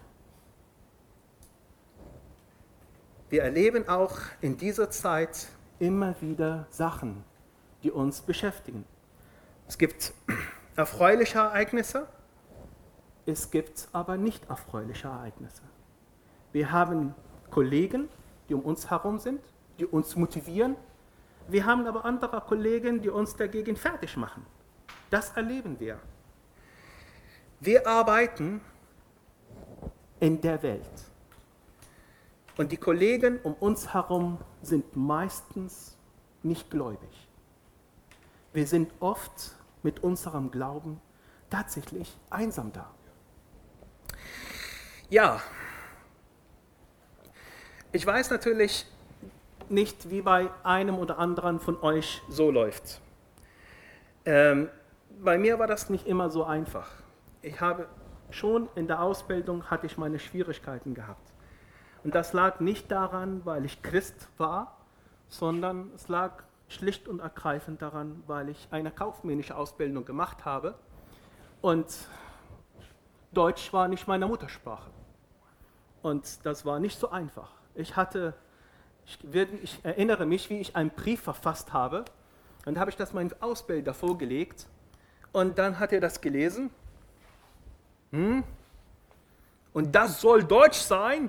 Wir 3.28 3.42
erleben 3.42 3.90
auch 3.90 4.16
in 4.40 4.56
dieser 4.56 4.88
Zeit 4.88 5.48
immer 5.78 6.14
wieder 6.22 6.66
Sachen, 6.70 7.24
die 7.82 7.90
uns 7.90 8.22
beschäftigen. 8.22 8.86
Es 9.68 9.76
gibt 9.76 10.14
erfreuliche 10.76 11.40
Ereignisse, 11.40 12.08
es 13.28 13.50
gibt 13.50 13.88
aber 13.92 14.16
nicht 14.16 14.48
erfreuliche 14.48 15.08
Ereignisse. 15.08 15.62
Wir 16.52 16.72
haben 16.72 17.14
Kollegen, 17.50 18.08
die 18.48 18.54
um 18.54 18.62
uns 18.62 18.88
herum 18.88 19.18
sind, 19.18 19.42
die 19.78 19.84
uns 19.84 20.16
motivieren. 20.16 20.76
Wir 21.46 21.66
haben 21.66 21.86
aber 21.86 22.06
andere 22.06 22.40
Kollegen, 22.40 23.02
die 23.02 23.10
uns 23.10 23.36
dagegen 23.36 23.76
fertig 23.76 24.16
machen. 24.16 24.46
Das 25.10 25.36
erleben 25.36 25.78
wir. 25.78 25.98
Wir 27.60 27.86
arbeiten 27.86 28.62
in 30.20 30.40
der 30.40 30.62
Welt. 30.62 30.90
Und 32.56 32.72
die 32.72 32.78
Kollegen 32.78 33.40
um 33.42 33.52
uns 33.54 33.92
herum 33.92 34.38
sind 34.62 34.96
meistens 34.96 35.98
nicht 36.42 36.70
gläubig. 36.70 37.28
Wir 38.54 38.66
sind 38.66 38.90
oft 39.00 39.54
mit 39.82 40.02
unserem 40.02 40.50
Glauben 40.50 40.98
tatsächlich 41.50 42.16
einsam 42.30 42.72
da. 42.72 42.90
Ja, 45.10 45.40
ich 47.92 48.06
weiß 48.06 48.28
natürlich 48.28 48.84
nicht, 49.70 50.10
wie 50.10 50.20
bei 50.20 50.50
einem 50.62 50.98
oder 50.98 51.18
anderen 51.18 51.60
von 51.60 51.80
euch 51.80 52.20
so 52.28 52.50
läuft. 52.50 53.00
Ähm, 54.26 54.68
bei 55.22 55.38
mir 55.38 55.58
war 55.58 55.66
das 55.66 55.88
nicht 55.88 56.06
immer 56.06 56.28
so 56.28 56.44
einfach. 56.44 56.90
Ich 57.40 57.58
habe 57.58 57.88
schon 58.30 58.68
in 58.74 58.86
der 58.86 59.00
Ausbildung 59.00 59.70
hatte 59.70 59.86
ich 59.86 59.96
meine 59.96 60.18
Schwierigkeiten 60.18 60.92
gehabt. 60.92 61.32
Und 62.04 62.14
das 62.14 62.34
lag 62.34 62.60
nicht 62.60 62.90
daran, 62.90 63.40
weil 63.46 63.64
ich 63.64 63.82
Christ 63.82 64.28
war, 64.36 64.76
sondern 65.28 65.90
es 65.94 66.08
lag 66.08 66.42
schlicht 66.68 67.08
und 67.08 67.20
ergreifend 67.20 67.80
daran, 67.80 68.22
weil 68.26 68.50
ich 68.50 68.68
eine 68.70 68.90
kaufmännische 68.90 69.56
Ausbildung 69.56 70.04
gemacht 70.04 70.44
habe. 70.44 70.74
Und 71.62 71.86
Deutsch 73.32 73.72
war 73.72 73.88
nicht 73.88 74.06
meine 74.06 74.26
Muttersprache. 74.26 74.97
Und 76.08 76.44
das 76.46 76.64
war 76.64 76.80
nicht 76.80 76.98
so 76.98 77.10
einfach. 77.10 77.50
Ich 77.74 77.96
hatte, 77.96 78.34
ich, 79.04 79.18
ich 79.62 79.78
erinnere 79.82 80.24
mich, 80.24 80.48
wie 80.48 80.58
ich 80.58 80.74
einen 80.74 80.90
Brief 80.90 81.20
verfasst 81.20 81.72
habe. 81.72 82.04
Und 82.64 82.74
da 82.74 82.80
habe 82.80 82.90
ich 82.90 82.96
das 82.96 83.12
meinem 83.12 83.30
Ausbilder 83.40 83.92
vorgelegt. 83.92 84.66
Und 85.32 85.58
dann 85.58 85.78
hat 85.78 85.92
er 85.92 86.00
das 86.00 86.20
gelesen. 86.20 86.70
Hm? 88.10 88.42
Und 89.74 89.94
das 89.94 90.20
soll 90.20 90.44
Deutsch 90.44 90.78
sein? 90.78 91.28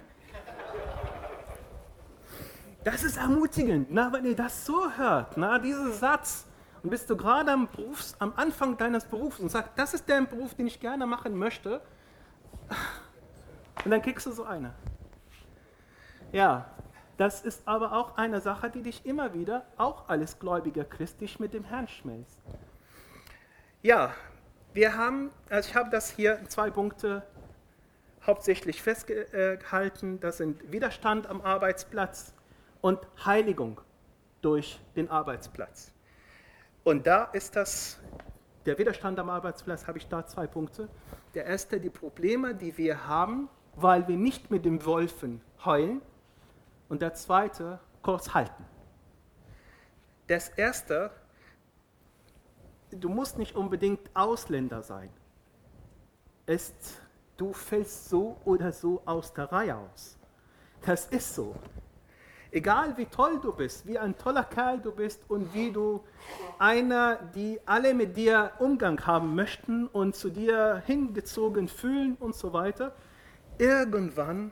Das 2.85 3.03
ist 3.03 3.17
ermutigend, 3.17 3.87
na, 3.91 4.11
wenn 4.13 4.23
ihr 4.23 4.37
das 4.37 4.65
so 4.65 4.89
hört, 4.91 5.35
na, 5.35 5.59
diesen 5.59 5.91
Satz. 5.91 6.45
Und 6.81 6.89
bist 6.89 7.09
du 7.09 7.17
gerade 7.17 7.51
am, 7.51 7.67
Berufs-, 7.67 8.15
am 8.19 8.31
Anfang 8.37 8.77
deines 8.77 9.03
Berufs 9.03 9.41
und 9.41 9.49
sagst, 9.49 9.73
das 9.75 9.93
ist 9.93 10.07
der 10.07 10.21
Beruf, 10.21 10.55
den 10.55 10.67
ich 10.67 10.79
gerne 10.79 11.05
machen 11.05 11.37
möchte. 11.37 11.81
Und 13.85 13.91
dann 13.91 14.01
kriegst 14.01 14.25
du 14.25 14.31
so 14.31 14.43
eine. 14.43 14.73
Ja, 16.31 16.69
das 17.17 17.41
ist 17.41 17.67
aber 17.67 17.93
auch 17.93 18.17
eine 18.17 18.39
Sache, 18.39 18.69
die 18.69 18.81
dich 18.81 19.05
immer 19.05 19.33
wieder, 19.33 19.65
auch 19.77 20.07
als 20.07 20.39
gläubiger 20.39 20.85
Christ, 20.85 21.19
dich 21.21 21.39
mit 21.39 21.53
dem 21.53 21.63
Herrn 21.63 21.87
schmelzt. 21.87 22.39
Ja, 23.81 24.13
wir 24.73 24.95
haben, 24.95 25.31
also 25.49 25.69
ich 25.69 25.75
habe 25.75 25.89
das 25.89 26.09
hier 26.09 26.37
in 26.39 26.49
zwei 26.49 26.69
Punkte 26.69 27.23
hauptsächlich 28.25 28.81
festgehalten. 28.81 30.19
Das 30.19 30.37
sind 30.37 30.71
Widerstand 30.71 31.27
am 31.27 31.41
Arbeitsplatz 31.41 32.33
und 32.81 32.99
Heiligung 33.25 33.81
durch 34.41 34.79
den 34.95 35.09
Arbeitsplatz. 35.09 35.91
Und 36.83 37.07
da 37.07 37.25
ist 37.25 37.55
das, 37.55 37.99
der 38.65 38.77
Widerstand 38.77 39.19
am 39.19 39.29
Arbeitsplatz, 39.29 39.87
habe 39.87 39.97
ich 39.97 40.07
da 40.07 40.25
zwei 40.25 40.47
Punkte. 40.47 40.87
Der 41.33 41.45
erste, 41.45 41.79
die 41.79 41.89
Probleme, 41.89 42.55
die 42.55 42.77
wir 42.77 43.07
haben, 43.07 43.49
weil 43.81 44.07
wir 44.07 44.17
nicht 44.17 44.51
mit 44.51 44.65
den 44.65 44.85
Wolfen 44.85 45.41
heulen. 45.63 46.01
Und 46.87 47.01
der 47.01 47.13
zweite, 47.13 47.79
kurz 48.01 48.33
halten. 48.33 48.65
Das 50.27 50.49
erste, 50.49 51.11
du 52.91 53.09
musst 53.09 53.37
nicht 53.37 53.55
unbedingt 53.55 53.99
Ausländer 54.15 54.81
sein. 54.81 55.09
Ist, 56.45 56.99
du 57.37 57.53
fällst 57.53 58.09
so 58.09 58.37
oder 58.45 58.71
so 58.71 59.01
aus 59.05 59.33
der 59.33 59.51
Reihe 59.51 59.75
aus. 59.75 60.17
Das 60.85 61.05
ist 61.07 61.35
so. 61.35 61.55
Egal 62.51 62.97
wie 62.97 63.05
toll 63.05 63.39
du 63.39 63.53
bist, 63.53 63.85
wie 63.85 63.99
ein 63.99 64.17
toller 64.17 64.43
Kerl 64.43 64.79
du 64.79 64.91
bist 64.91 65.21
und 65.27 65.53
wie 65.53 65.71
du 65.71 66.03
einer, 66.57 67.17
die 67.35 67.59
alle 67.67 67.93
mit 67.93 68.17
dir 68.17 68.53
Umgang 68.57 69.05
haben 69.05 69.35
möchten 69.35 69.85
und 69.85 70.15
zu 70.15 70.31
dir 70.31 70.81
hingezogen 70.87 71.67
fühlen 71.67 72.15
und 72.19 72.33
so 72.33 72.51
weiter, 72.51 72.95
irgendwann 73.59 74.51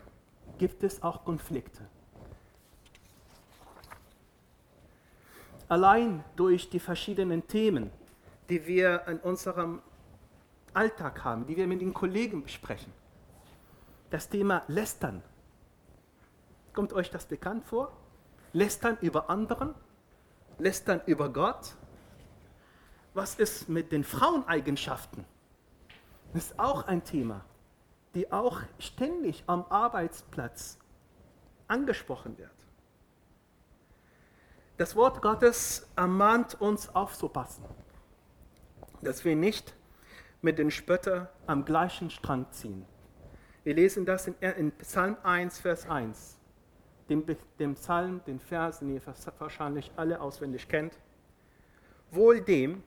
gibt 0.59 0.83
es 0.83 1.01
auch 1.01 1.25
Konflikte. 1.25 1.81
Allein 5.67 6.23
durch 6.35 6.69
die 6.69 6.79
verschiedenen 6.79 7.47
Themen, 7.47 7.89
die 8.49 8.67
wir 8.67 9.07
in 9.07 9.17
unserem 9.19 9.81
Alltag 10.75 11.23
haben, 11.23 11.47
die 11.47 11.57
wir 11.57 11.65
mit 11.65 11.81
den 11.81 11.93
Kollegen 11.93 12.43
besprechen. 12.43 12.93
Das 14.11 14.29
Thema 14.29 14.61
Lästern 14.67 15.23
Kommt 16.77 16.93
euch 16.93 17.09
das 17.09 17.25
bekannt 17.25 17.65
vor? 17.65 17.91
Lästern 18.53 18.99
über 19.01 19.31
anderen? 19.31 19.73
Lästern 20.59 21.01
über 21.07 21.33
Gott? 21.33 21.75
Was 23.15 23.33
ist 23.33 23.67
mit 23.67 23.91
den 23.91 24.03
Fraueneigenschaften? 24.03 25.25
Das 26.33 26.43
ist 26.43 26.59
auch 26.59 26.85
ein 26.85 27.03
Thema, 27.03 27.43
die 28.15 28.31
auch 28.31 28.61
ständig 28.79 29.43
am 29.47 29.65
Arbeitsplatz 29.69 30.77
angesprochen 31.67 32.37
wird. 32.37 32.49
Das 34.77 34.95
Wort 34.95 35.21
Gottes 35.21 35.87
ermahnt 35.95 36.59
uns 36.61 36.93
aufzupassen, 36.95 37.65
dass 39.01 39.25
wir 39.25 39.35
nicht 39.35 39.75
mit 40.41 40.59
den 40.59 40.71
Spötter 40.71 41.31
am 41.47 41.65
gleichen 41.65 42.09
Strang 42.09 42.45
ziehen. 42.51 42.85
Wir 43.63 43.73
lesen 43.73 44.05
das 44.05 44.27
in, 44.27 44.35
in 44.39 44.71
Psalm 44.71 45.17
1, 45.23 45.59
Vers 45.59 45.89
1 45.89 46.37
dem, 47.09 47.25
dem 47.59 47.75
Psalm, 47.75 48.21
den 48.25 48.39
Vers, 48.39 48.79
den 48.79 48.93
ihr 48.93 49.01
wahrscheinlich 49.39 49.91
alle 49.95 50.21
auswendig 50.21 50.67
kennt. 50.67 50.97
Wohl 52.11 52.41
dem, 52.41 52.83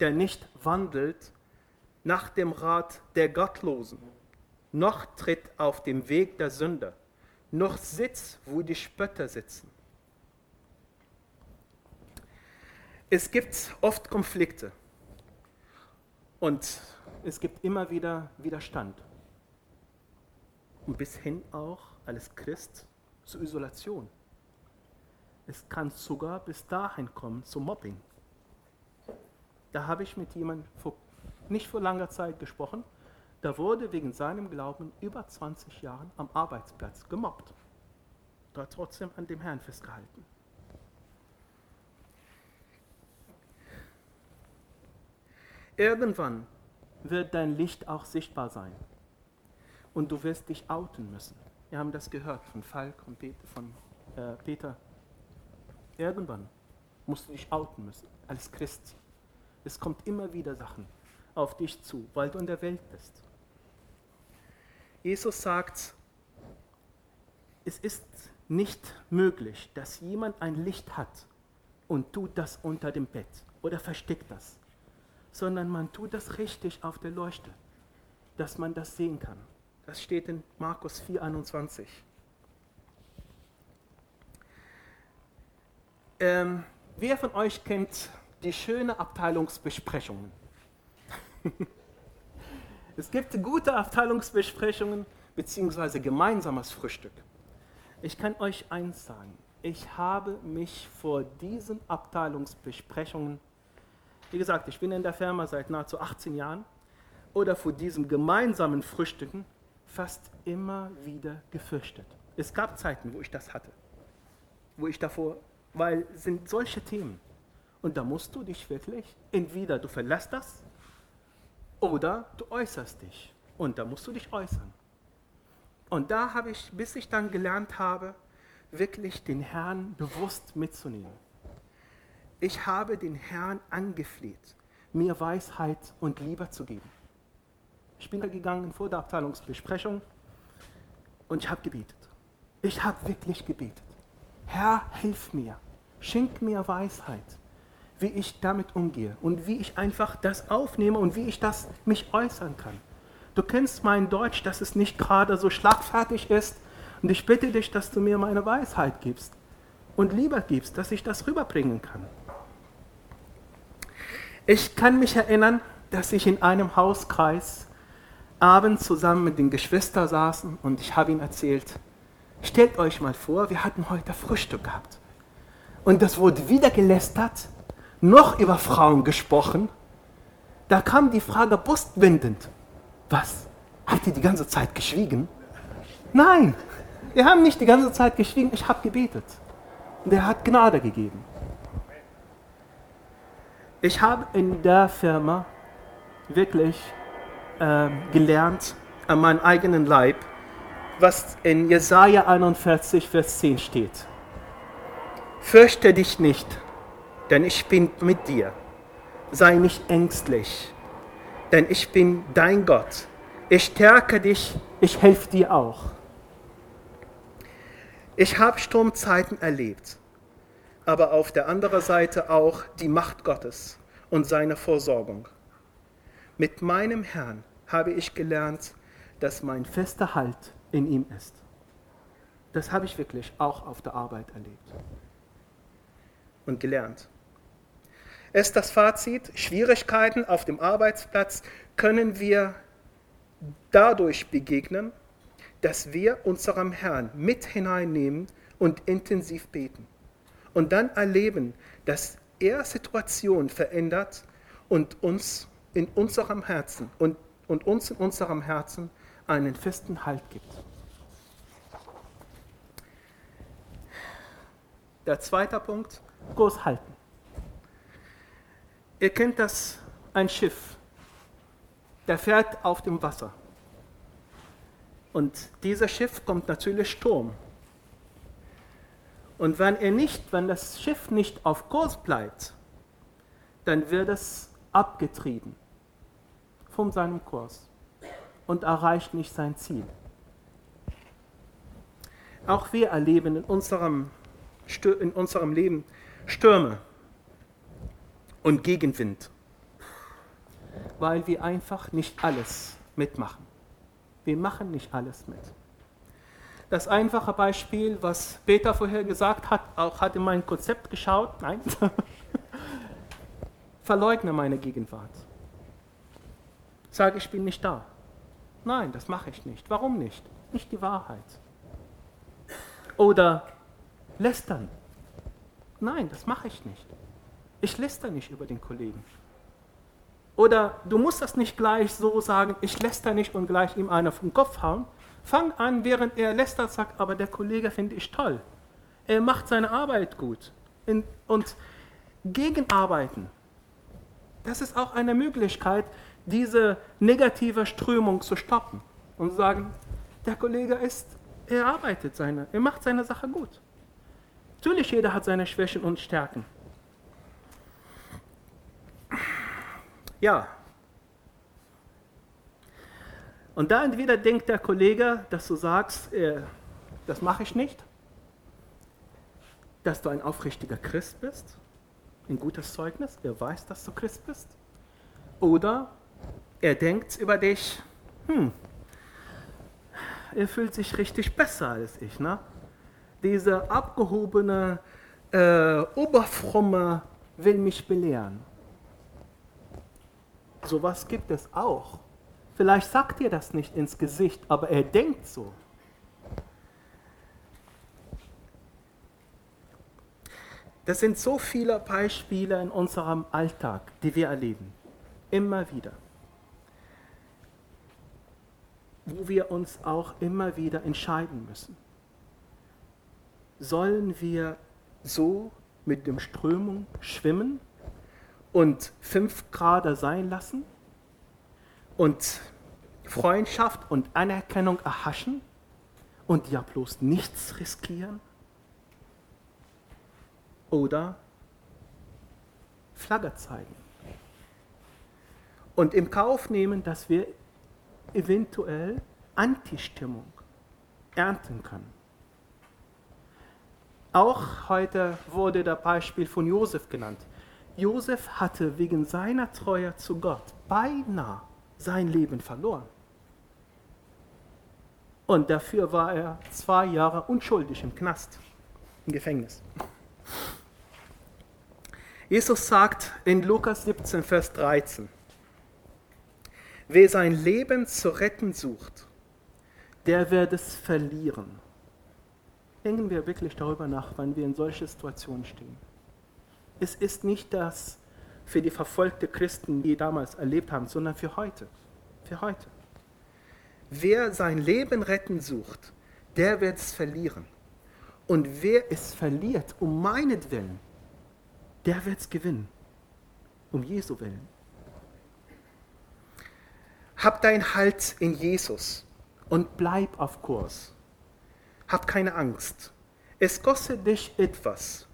der 0.00 0.10
nicht 0.10 0.48
wandelt 0.62 1.32
nach 2.04 2.28
dem 2.30 2.52
Rat 2.52 3.00
der 3.14 3.28
Gottlosen, 3.28 3.98
noch 4.72 5.04
tritt 5.16 5.50
auf 5.58 5.82
dem 5.82 6.08
Weg 6.08 6.38
der 6.38 6.50
Sünder, 6.50 6.94
noch 7.50 7.76
sitzt, 7.76 8.38
wo 8.46 8.62
die 8.62 8.74
Spötter 8.74 9.28
sitzen. 9.28 9.70
Es 13.10 13.30
gibt 13.30 13.76
oft 13.82 14.08
Konflikte 14.08 14.72
und 16.40 16.80
es 17.24 17.38
gibt 17.38 17.62
immer 17.62 17.90
wieder 17.90 18.30
Widerstand. 18.38 19.00
Und 20.86 20.96
bis 20.98 21.14
hin 21.16 21.42
auch 21.52 21.80
als 22.06 22.34
Christ 22.34 22.86
zur 23.24 23.42
Isolation. 23.42 24.08
Es 25.46 25.68
kann 25.68 25.90
sogar 25.90 26.40
bis 26.40 26.66
dahin 26.66 27.14
kommen, 27.14 27.44
zum 27.44 27.64
Mobbing. 27.64 28.00
Da 29.72 29.86
habe 29.86 30.02
ich 30.02 30.16
mit 30.16 30.34
jemandem 30.34 30.66
vor, 30.78 30.96
nicht 31.48 31.68
vor 31.68 31.80
langer 31.80 32.08
Zeit 32.08 32.38
gesprochen, 32.38 32.82
da 33.42 33.58
wurde 33.58 33.92
wegen 33.92 34.12
seinem 34.12 34.48
Glauben 34.48 34.92
über 35.00 35.26
20 35.26 35.82
Jahren 35.82 36.10
am 36.16 36.30
Arbeitsplatz 36.32 37.08
gemobbt. 37.08 37.52
Hat 38.56 38.72
trotzdem 38.72 39.10
an 39.16 39.26
dem 39.26 39.40
Herrn 39.40 39.60
festgehalten. 39.60 40.24
Irgendwann 45.76 46.46
wird 47.02 47.34
dein 47.34 47.56
Licht 47.56 47.88
auch 47.88 48.04
sichtbar 48.04 48.48
sein 48.48 48.72
und 49.92 50.12
du 50.12 50.22
wirst 50.22 50.48
dich 50.48 50.70
outen 50.70 51.10
müssen. 51.10 51.36
Wir 51.70 51.78
haben 51.78 51.90
das 51.90 52.10
gehört 52.10 52.44
von 52.44 52.62
Falk 52.62 52.94
und 53.06 53.18
von 53.52 53.74
äh, 54.14 54.36
Peter. 54.44 54.76
Irgendwann 55.98 56.48
musst 57.06 57.26
du 57.26 57.32
dich 57.32 57.50
outen 57.50 57.86
müssen 57.86 58.06
als 58.28 58.52
Christ. 58.52 58.94
Es 59.64 59.80
kommt 59.80 60.06
immer 60.06 60.32
wieder 60.32 60.54
Sachen 60.54 60.86
auf 61.34 61.56
dich 61.56 61.82
zu, 61.82 62.06
weil 62.14 62.30
du 62.30 62.38
in 62.38 62.46
der 62.46 62.60
Welt 62.62 62.80
bist. 62.90 63.24
Jesus 65.02 65.42
sagt, 65.42 65.94
es 67.64 67.78
ist 67.78 68.04
nicht 68.48 68.94
möglich, 69.10 69.70
dass 69.74 70.00
jemand 70.00 70.40
ein 70.40 70.64
Licht 70.64 70.96
hat 70.96 71.26
und 71.88 72.12
tut 72.12 72.36
das 72.38 72.58
unter 72.62 72.92
dem 72.92 73.06
Bett 73.06 73.26
oder 73.62 73.78
versteckt 73.78 74.30
das, 74.30 74.58
sondern 75.32 75.68
man 75.68 75.92
tut 75.92 76.14
das 76.14 76.38
richtig 76.38 76.82
auf 76.84 76.98
der 76.98 77.10
Leuchte, 77.10 77.50
dass 78.36 78.58
man 78.58 78.74
das 78.74 78.96
sehen 78.96 79.18
kann. 79.18 79.38
Das 79.86 80.00
steht 80.00 80.28
in 80.28 80.42
Markus 80.58 81.02
4,21. 81.02 81.86
Ähm, 86.20 86.62
wer 86.96 87.16
von 87.16 87.34
euch 87.34 87.64
kennt 87.64 88.08
die 88.44 88.52
schöne 88.52 88.98
Abteilungsbesprechungen? 89.00 90.30
es 92.96 93.10
gibt 93.10 93.42
gute 93.42 93.74
Abteilungsbesprechungen 93.74 95.06
bzw. 95.34 95.98
gemeinsames 95.98 96.70
Frühstück. 96.70 97.12
Ich 98.02 98.18
kann 98.18 98.34
euch 98.38 98.66
eins 98.68 99.06
sagen. 99.06 99.36
Ich 99.62 99.96
habe 99.96 100.38
mich 100.42 100.88
vor 101.00 101.22
diesen 101.24 101.80
Abteilungsbesprechungen, 101.88 103.40
wie 104.30 104.38
gesagt, 104.38 104.68
ich 104.68 104.78
bin 104.78 104.92
in 104.92 105.02
der 105.02 105.12
Firma 105.12 105.46
seit 105.46 105.70
nahezu 105.70 106.00
18 106.00 106.34
Jahren, 106.34 106.64
oder 107.32 107.56
vor 107.56 107.72
diesem 107.72 108.08
gemeinsamen 108.08 108.82
Frühstücken 108.82 109.46
fast 109.86 110.30
immer 110.44 110.90
wieder 111.04 111.40
gefürchtet. 111.50 112.06
Es 112.36 112.52
gab 112.52 112.78
Zeiten, 112.78 113.14
wo 113.14 113.20
ich 113.20 113.30
das 113.30 113.54
hatte, 113.54 113.70
wo 114.76 114.86
ich 114.86 114.98
davor, 114.98 115.36
weil 115.72 116.06
sind 116.14 116.48
solche 116.48 116.82
Themen. 116.82 117.20
Und 117.80 117.96
da 117.96 118.04
musst 118.04 118.34
du 118.34 118.42
dich 118.42 118.68
wirklich, 118.68 119.16
entweder 119.32 119.78
du 119.78 119.88
verlässt 119.88 120.32
das 120.32 120.62
oder 121.82 122.26
du 122.36 122.50
äußerst 122.50 123.02
dich. 123.02 123.34
Und 123.58 123.78
da 123.78 123.84
musst 123.84 124.06
du 124.06 124.12
dich 124.12 124.32
äußern. 124.32 124.72
Und 125.90 126.10
da 126.10 126.32
habe 126.32 126.50
ich, 126.50 126.70
bis 126.72 126.96
ich 126.96 127.08
dann 127.08 127.30
gelernt 127.30 127.78
habe, 127.78 128.14
wirklich 128.70 129.24
den 129.24 129.40
Herrn 129.40 129.94
bewusst 129.96 130.56
mitzunehmen. 130.56 131.12
Ich 132.40 132.66
habe 132.66 132.96
den 132.96 133.14
Herrn 133.14 133.60
angefleht, 133.68 134.56
mir 134.92 135.20
Weisheit 135.20 135.92
und 136.00 136.18
Liebe 136.20 136.48
zu 136.48 136.64
geben. 136.64 136.88
Ich 137.98 138.08
bin 138.10 138.20
da 138.20 138.26
gegangen 138.26 138.72
vor 138.72 138.88
der 138.88 139.00
Abteilungsbesprechung 139.00 140.00
und 141.28 141.44
ich 141.44 141.50
habe 141.50 141.62
gebetet. 141.62 142.08
Ich 142.62 142.82
habe 142.82 143.06
wirklich 143.06 143.44
gebetet. 143.44 143.82
Herr, 144.46 144.90
hilf 144.94 145.34
mir. 145.34 145.58
Schenk 146.00 146.42
mir 146.42 146.66
Weisheit. 146.66 147.38
Wie 148.02 148.08
ich 148.08 148.40
damit 148.40 148.74
umgehe 148.74 149.16
und 149.22 149.46
wie 149.46 149.56
ich 149.56 149.78
einfach 149.78 150.16
das 150.16 150.50
aufnehme 150.50 150.98
und 150.98 151.16
wie 151.16 151.26
ich 151.26 151.40
das 151.40 151.68
mich 151.84 152.12
äußern 152.12 152.56
kann. 152.56 152.78
Du 153.34 153.42
kennst 153.42 153.82
mein 153.84 154.10
Deutsch, 154.10 154.42
dass 154.42 154.60
es 154.60 154.76
nicht 154.76 154.98
gerade 154.98 155.36
so 155.36 155.48
schlagfertig 155.48 156.30
ist 156.30 156.56
und 157.00 157.10
ich 157.10 157.24
bitte 157.24 157.50
dich, 157.50 157.70
dass 157.70 157.90
du 157.90 158.00
mir 158.00 158.18
meine 158.18 158.44
Weisheit 158.44 159.00
gibst 159.00 159.32
und 159.96 160.12
lieber 160.12 160.40
gibst, 160.40 160.76
dass 160.76 160.92
ich 160.92 161.02
das 161.02 161.26
rüberbringen 161.26 161.80
kann. 161.80 162.04
Ich 164.44 164.74
kann 164.74 164.98
mich 164.98 165.16
erinnern, 165.16 165.60
dass 165.90 166.12
ich 166.12 166.26
in 166.26 166.42
einem 166.42 166.76
Hauskreis 166.76 167.68
abends 168.40 168.84
zusammen 168.84 169.24
mit 169.24 169.38
den 169.38 169.50
Geschwistern 169.50 170.08
saßen 170.08 170.58
und 170.62 170.80
ich 170.80 170.96
habe 170.96 171.12
ihnen 171.12 171.20
erzählt, 171.20 171.78
stellt 172.42 172.78
euch 172.78 173.00
mal 173.00 173.14
vor, 173.14 173.50
wir 173.50 173.62
hatten 173.62 173.88
heute 173.88 174.12
Frühstück 174.12 174.64
gehabt. 174.64 174.98
Und 175.84 176.02
das 176.02 176.18
wurde 176.18 176.48
wieder 176.48 176.70
gelästert, 176.70 177.48
noch 178.02 178.38
über 178.38 178.58
Frauen 178.58 179.04
gesprochen. 179.04 179.70
Da 180.68 180.82
kam 180.82 181.10
die 181.10 181.20
Frage 181.20 181.56
brustwindend, 181.56 182.50
was? 183.08 183.46
Habt 183.86 184.06
ihr 184.06 184.12
die 184.12 184.20
ganze 184.20 184.46
Zeit 184.46 184.74
geschwiegen? 184.74 185.28
Nein, 186.12 186.54
wir 187.14 187.24
haben 187.24 187.42
nicht 187.42 187.60
die 187.60 187.66
ganze 187.66 187.92
Zeit 187.92 188.16
geschwiegen, 188.16 188.50
ich 188.52 188.68
habe 188.68 188.80
gebetet. 188.82 189.24
Und 190.04 190.12
er 190.12 190.26
hat 190.26 190.44
Gnade 190.44 190.80
gegeben. 190.80 191.24
Ich 193.80 194.00
habe 194.00 194.26
in 194.32 194.62
der 194.62 194.88
Firma 194.88 195.46
wirklich 196.28 196.80
äh, 197.58 197.88
gelernt, 198.12 198.74
an 199.06 199.20
meinem 199.20 199.40
eigenen 199.40 199.86
Leib, 199.86 200.16
was 200.98 201.36
in 201.42 201.68
Jesaja 201.68 202.26
41, 202.26 203.08
Vers 203.08 203.38
10 203.38 203.58
steht. 203.58 204.06
Fürchte 205.40 205.92
dich 205.92 206.18
nicht, 206.18 206.46
denn 207.32 207.44
ich 207.44 207.64
bin 207.64 207.90
mit 208.02 208.28
dir. 208.28 208.52
Sei 209.30 209.54
nicht 209.54 209.88
ängstlich, 209.88 210.70
denn 211.50 211.64
ich 211.70 211.90
bin 211.90 212.26
dein 212.34 212.66
Gott. 212.66 213.08
Ich 213.48 213.64
stärke 213.64 214.20
dich, 214.20 214.54
ich 214.82 215.00
helfe 215.00 215.30
dir 215.30 215.50
auch. 215.50 215.92
Ich 218.16 218.38
habe 218.38 218.58
Sturmzeiten 218.58 219.40
erlebt, 219.40 219.96
aber 220.84 221.14
auf 221.14 221.32
der 221.32 221.48
anderen 221.48 221.80
Seite 221.80 222.28
auch 222.28 222.64
die 222.80 222.88
Macht 222.88 223.24
Gottes 223.24 223.78
und 224.10 224.26
seine 224.26 224.54
Versorgung. 224.54 225.26
Mit 226.36 226.60
meinem 226.60 227.02
Herrn 227.02 227.44
habe 227.66 227.92
ich 227.92 228.12
gelernt, 228.12 228.74
dass 229.20 229.42
mein 229.42 229.64
fester 229.64 230.14
Halt 230.14 230.52
in 230.70 230.86
ihm 230.86 231.06
ist. 231.16 231.34
Das 232.52 232.72
habe 232.72 232.84
ich 232.84 232.98
wirklich 232.98 233.32
auch 233.38 233.66
auf 233.66 233.80
der 233.80 233.94
Arbeit 233.94 234.28
erlebt 234.34 234.74
und 236.44 236.60
gelernt. 236.60 237.08
Ist 238.32 238.56
das 238.56 238.70
Fazit, 238.70 239.30
Schwierigkeiten 239.34 240.24
auf 240.24 240.44
dem 240.44 240.58
Arbeitsplatz 240.58 241.42
können 241.76 242.18
wir 242.18 242.54
dadurch 243.70 244.28
begegnen, 244.28 244.92
dass 245.60 245.92
wir 245.92 246.18
unserem 246.24 246.72
Herrn 246.72 247.10
mit 247.14 247.44
hineinnehmen 247.44 248.26
und 248.58 248.80
intensiv 248.86 249.48
beten. 249.48 249.86
Und 250.54 250.72
dann 250.72 250.90
erleben, 250.90 251.54
dass 251.84 252.16
er 252.38 252.64
Situationen 252.64 253.48
verändert 253.48 254.24
und 254.68 255.02
uns 255.02 255.48
in 255.74 255.86
unserem 255.94 256.44
Herzen 256.44 256.90
und, 256.98 257.16
und 257.48 257.66
uns 257.66 257.90
in 257.90 257.96
unserem 257.98 258.42
Herzen 258.42 258.90
einen 259.26 259.54
festen 259.54 260.04
Halt 260.04 260.22
gibt. 260.30 260.64
Der 265.06 265.20
zweite 265.20 265.58
Punkt, 265.60 266.00
Kurs 266.34 266.64
halten. 266.64 266.91
Ihr 269.02 269.10
kennt 269.10 269.40
das, 269.40 269.80
ein 270.14 270.28
Schiff, 270.28 270.76
der 272.06 272.16
fährt 272.16 272.64
auf 272.64 272.82
dem 272.82 273.02
Wasser. 273.02 273.32
Und 275.12 275.48
dieser 275.64 275.88
Schiff 275.88 276.24
kommt 276.24 276.46
natürlich 276.46 276.92
Sturm. 276.92 277.32
Und 279.38 279.58
wenn 279.58 279.74
er 279.74 279.90
nicht, 279.90 280.32
wenn 280.32 280.46
das 280.46 280.80
Schiff 280.80 281.10
nicht 281.10 281.44
auf 281.44 281.68
Kurs 281.68 282.00
bleibt, 282.00 282.54
dann 283.64 283.90
wird 283.90 284.08
es 284.08 284.52
abgetrieben 284.70 285.56
von 286.70 286.92
seinem 286.92 287.24
Kurs 287.24 287.68
und 288.46 288.62
erreicht 288.62 289.14
nicht 289.14 289.34
sein 289.34 289.56
Ziel. 289.56 289.82
Auch 292.46 292.72
wir 292.72 292.90
erleben 292.90 293.34
in 293.34 293.42
unserem, 293.42 294.12
in 294.84 295.10
unserem 295.10 295.52
Leben 295.52 295.82
Stürme 296.26 296.78
und 298.42 298.64
Gegenwind, 298.64 299.30
weil 300.98 301.26
wir 301.26 301.42
einfach 301.42 301.92
nicht 301.92 302.22
alles 302.24 302.76
mitmachen. 302.96 303.46
Wir 304.24 304.36
machen 304.36 304.70
nicht 304.70 304.92
alles 304.94 305.26
mit. 305.26 305.40
Das 306.70 306.88
einfache 306.88 307.32
Beispiel, 307.32 307.98
was 308.00 308.40
Peter 308.46 308.72
vorher 308.72 309.04
gesagt 309.04 309.50
hat, 309.50 309.60
auch 309.76 310.00
hat 310.00 310.16
in 310.16 310.22
mein 310.22 310.44
Konzept 310.46 310.88
geschaut, 310.88 311.42
nein, 311.42 311.60
verleugne 313.82 314.32
meine 314.32 314.56
Gegenwart. 314.56 315.10
Sage, 316.90 317.18
ich 317.18 317.28
bin 317.30 317.44
nicht 317.44 317.64
da. 317.64 317.84
Nein, 318.64 318.92
das 318.92 319.08
mache 319.08 319.30
ich 319.30 319.44
nicht. 319.44 319.68
Warum 319.68 319.98
nicht? 319.98 320.24
Nicht 320.52 320.70
die 320.72 320.80
Wahrheit. 320.80 321.40
Oder 322.96 323.46
lästern. 324.18 324.68
Nein, 325.80 326.08
das 326.10 326.26
mache 326.26 326.48
ich 326.48 326.64
nicht. 326.64 326.86
Ich 327.62 327.78
läster 327.78 328.10
nicht 328.10 328.30
über 328.30 328.44
den 328.44 328.60
Kollegen. 328.60 329.02
Oder 330.36 330.80
du 330.84 330.98
musst 330.98 331.22
das 331.22 331.36
nicht 331.36 331.56
gleich 331.56 331.94
so 331.94 332.20
sagen, 332.20 332.56
ich 332.60 332.82
läster 332.82 333.14
nicht 333.14 333.34
und 333.34 333.46
gleich 333.46 333.76
ihm 333.76 333.88
einer 333.88 334.12
vom 334.12 334.34
Kopf 334.34 334.60
hauen. 334.60 334.84
Fang 335.22 335.52
an, 335.52 335.84
während 335.84 336.18
er 336.18 336.34
lästert, 336.34 336.72
sagt, 336.72 337.00
aber 337.00 337.14
der 337.14 337.28
Kollege 337.28 337.70
finde 337.70 337.94
ich 337.94 338.10
toll. 338.10 338.40
Er 339.06 339.20
macht 339.20 339.46
seine 339.46 339.70
Arbeit 339.70 340.18
gut. 340.18 340.52
Und 341.28 341.56
gegenarbeiten, 342.24 343.30
das 344.42 344.60
ist 344.60 344.76
auch 344.76 344.94
eine 344.94 345.14
Möglichkeit, 345.14 345.84
diese 346.26 346.76
negative 346.98 347.64
Strömung 347.64 348.20
zu 348.22 348.34
stoppen 348.34 348.80
und 349.18 349.32
sagen, 349.34 349.72
der 350.26 350.34
Kollege 350.34 350.74
ist, 350.74 351.06
er 351.46 351.66
arbeitet 351.66 352.16
seine, 352.16 352.48
er 352.50 352.60
macht 352.60 352.82
seine 352.82 353.04
Sache 353.04 353.28
gut. 353.28 353.60
Natürlich, 354.56 354.90
jeder 354.90 355.14
hat 355.14 355.24
seine 355.24 355.46
Schwächen 355.46 355.82
und 355.82 356.00
Stärken. 356.00 356.44
Ja. 360.20 360.46
Und 363.54 363.70
da 363.70 363.84
entweder 363.84 364.16
denkt 364.16 364.48
der 364.48 364.58
Kollege, 364.58 365.26
dass 365.30 365.48
du 365.48 365.56
sagst, 365.56 366.12
äh, 366.12 366.42
das 367.06 367.20
mache 367.20 367.42
ich 367.42 367.54
nicht, 367.54 367.84
dass 369.82 370.00
du 370.00 370.08
ein 370.08 370.22
aufrichtiger 370.22 370.76
Christ 370.76 371.20
bist, 371.20 371.56
ein 372.28 372.38
gutes 372.38 372.72
Zeugnis, 372.72 373.18
er 373.22 373.38
weiß, 373.38 373.66
dass 373.66 373.84
du 373.84 373.92
Christ 373.92 374.24
bist, 374.26 374.48
oder 375.40 375.90
er 376.60 376.76
denkt 376.76 377.18
über 377.18 377.36
dich, 377.36 377.82
hm, 378.28 378.52
er 380.34 380.48
fühlt 380.48 380.74
sich 380.74 380.96
richtig 380.98 381.34
besser 381.36 381.68
als 381.70 382.00
ich. 382.00 382.18
Ne? 382.20 382.38
Dieser 383.22 383.70
abgehobene, 383.70 384.78
äh, 385.30 385.80
oberfromme 385.94 387.02
will 387.36 387.58
mich 387.58 387.86
belehren. 387.86 388.40
Sowas 390.64 391.08
gibt 391.08 391.30
es 391.30 391.48
auch. 391.52 391.98
Vielleicht 392.54 392.90
sagt 392.90 393.20
ihr 393.20 393.30
das 393.30 393.54
nicht 393.54 393.76
ins 393.76 393.98
Gesicht, 393.98 394.40
aber 394.48 394.68
er 394.70 394.82
denkt 394.82 395.26
so. 395.26 395.52
Das 400.84 401.00
sind 401.00 401.16
so 401.16 401.38
viele 401.38 401.78
Beispiele 401.78 402.60
in 402.60 402.70
unserem 402.70 403.24
Alltag, 403.30 403.92
die 404.02 404.14
wir 404.14 404.28
erleben. 404.28 404.72
Immer 405.30 405.70
wieder. 405.70 405.92
Wo 409.06 409.28
wir 409.28 409.50
uns 409.50 409.78
auch 409.84 410.14
immer 410.20 410.56
wieder 410.56 410.82
entscheiden 410.82 411.46
müssen. 411.46 411.76
Sollen 413.60 414.20
wir 414.20 414.56
so 415.04 415.52
mit 415.84 416.06
dem 416.06 416.18
Strömung 416.18 416.86
schwimmen 417.00 417.60
und 418.52 418.92
fünf 419.00 419.50
Grad 419.50 419.96
sein 419.96 420.28
lassen 420.28 420.64
und 421.96 422.40
Freundschaft 423.04 423.90
und 423.90 424.10
Anerkennung 424.14 424.78
erhaschen 424.80 425.40
und 426.26 426.50
ja 426.50 426.60
bloß 426.62 427.00
nichts 427.02 427.58
riskieren? 427.58 428.20
Oder 430.70 431.16
Flagge 432.94 433.34
zeigen 433.34 433.74
und 435.74 435.94
im 435.94 436.10
Kauf 436.10 436.50
nehmen, 436.50 436.82
dass 436.82 437.08
wir 437.08 437.26
eventuell 438.14 439.00
Antistimmung 439.34 440.32
ernten 441.14 441.62
können. 441.62 441.92
Auch 444.12 444.68
heute 444.68 445.16
wurde 445.28 445.64
das 445.64 445.82
Beispiel 445.82 446.26
von 446.26 446.46
Josef 446.46 446.88
genannt 446.88 447.26
Josef 447.76 448.28
hatte 448.28 448.78
wegen 448.78 449.04
seiner 449.04 449.50
Treue 449.52 449.96
zu 449.96 450.20
Gott 450.20 450.42
beinahe 450.68 451.40
sein 451.78 452.08
Leben 452.08 452.40
verloren. 452.40 452.84
Und 455.26 455.48
dafür 455.48 455.92
war 455.92 456.14
er 456.14 456.38
zwei 456.50 456.86
Jahre 456.86 457.22
unschuldig 457.22 457.82
im 457.82 457.94
Knast, 457.94 458.38
im 459.06 459.12
Gefängnis. 459.12 459.62
Jesus 462.28 462.66
sagt 462.66 463.12
in 463.24 463.42
Lukas 463.42 463.84
17, 463.84 464.22
Vers 464.22 464.52
13, 464.52 465.08
wer 466.88 467.08
sein 467.08 467.32
Leben 467.32 467.86
zu 467.86 468.10
retten 468.10 468.52
sucht, 468.52 469.06
der 470.06 470.30
wird 470.30 470.52
es 470.52 470.74
verlieren. 470.74 471.60
Denken 472.84 473.10
wir 473.10 473.26
wirklich 473.26 473.54
darüber 473.54 473.86
nach, 473.86 474.12
wann 474.16 474.34
wir 474.34 474.44
in 474.44 474.54
solche 474.54 474.86
Situationen 474.86 475.44
stehen. 475.44 475.76
Es 476.82 476.96
ist 476.96 477.22
nicht 477.22 477.54
das 477.54 477.96
für 478.44 478.60
die 478.60 478.70
verfolgte 478.70 479.28
Christen, 479.28 479.84
die 479.84 479.96
damals 479.96 480.34
erlebt 480.34 480.72
haben, 480.72 480.88
sondern 480.88 481.14
für 481.14 481.36
heute. 481.36 481.68
Für 482.24 482.40
heute. 482.40 482.66
Wer 483.88 484.32
sein 484.32 484.58
Leben 484.58 485.04
retten 485.04 485.38
sucht, 485.38 485.92
der 486.36 486.60
wird 486.60 486.78
es 486.78 486.92
verlieren. 486.92 487.44
Und 488.26 488.64
wer 488.64 488.90
es 488.90 489.14
verliert, 489.14 489.76
um 489.78 490.02
meinetwillen, 490.02 490.80
der 491.86 492.04
wird 492.04 492.18
es 492.18 492.28
gewinnen. 492.28 492.66
Um 493.70 493.84
Jesu 493.84 494.18
willen. 494.18 494.48
Hab 497.16 497.42
dein 497.42 497.76
Halt 497.76 498.16
in 498.18 498.34
Jesus 498.34 499.06
und 499.48 499.76
bleib 499.76 500.18
auf 500.18 500.42
Kurs. 500.42 500.92
Hab 501.86 502.08
keine 502.08 502.34
Angst. 502.34 502.92
Es 503.38 503.62
kostet 503.62 504.04
dich 504.04 504.34
etwas, 504.36 505.06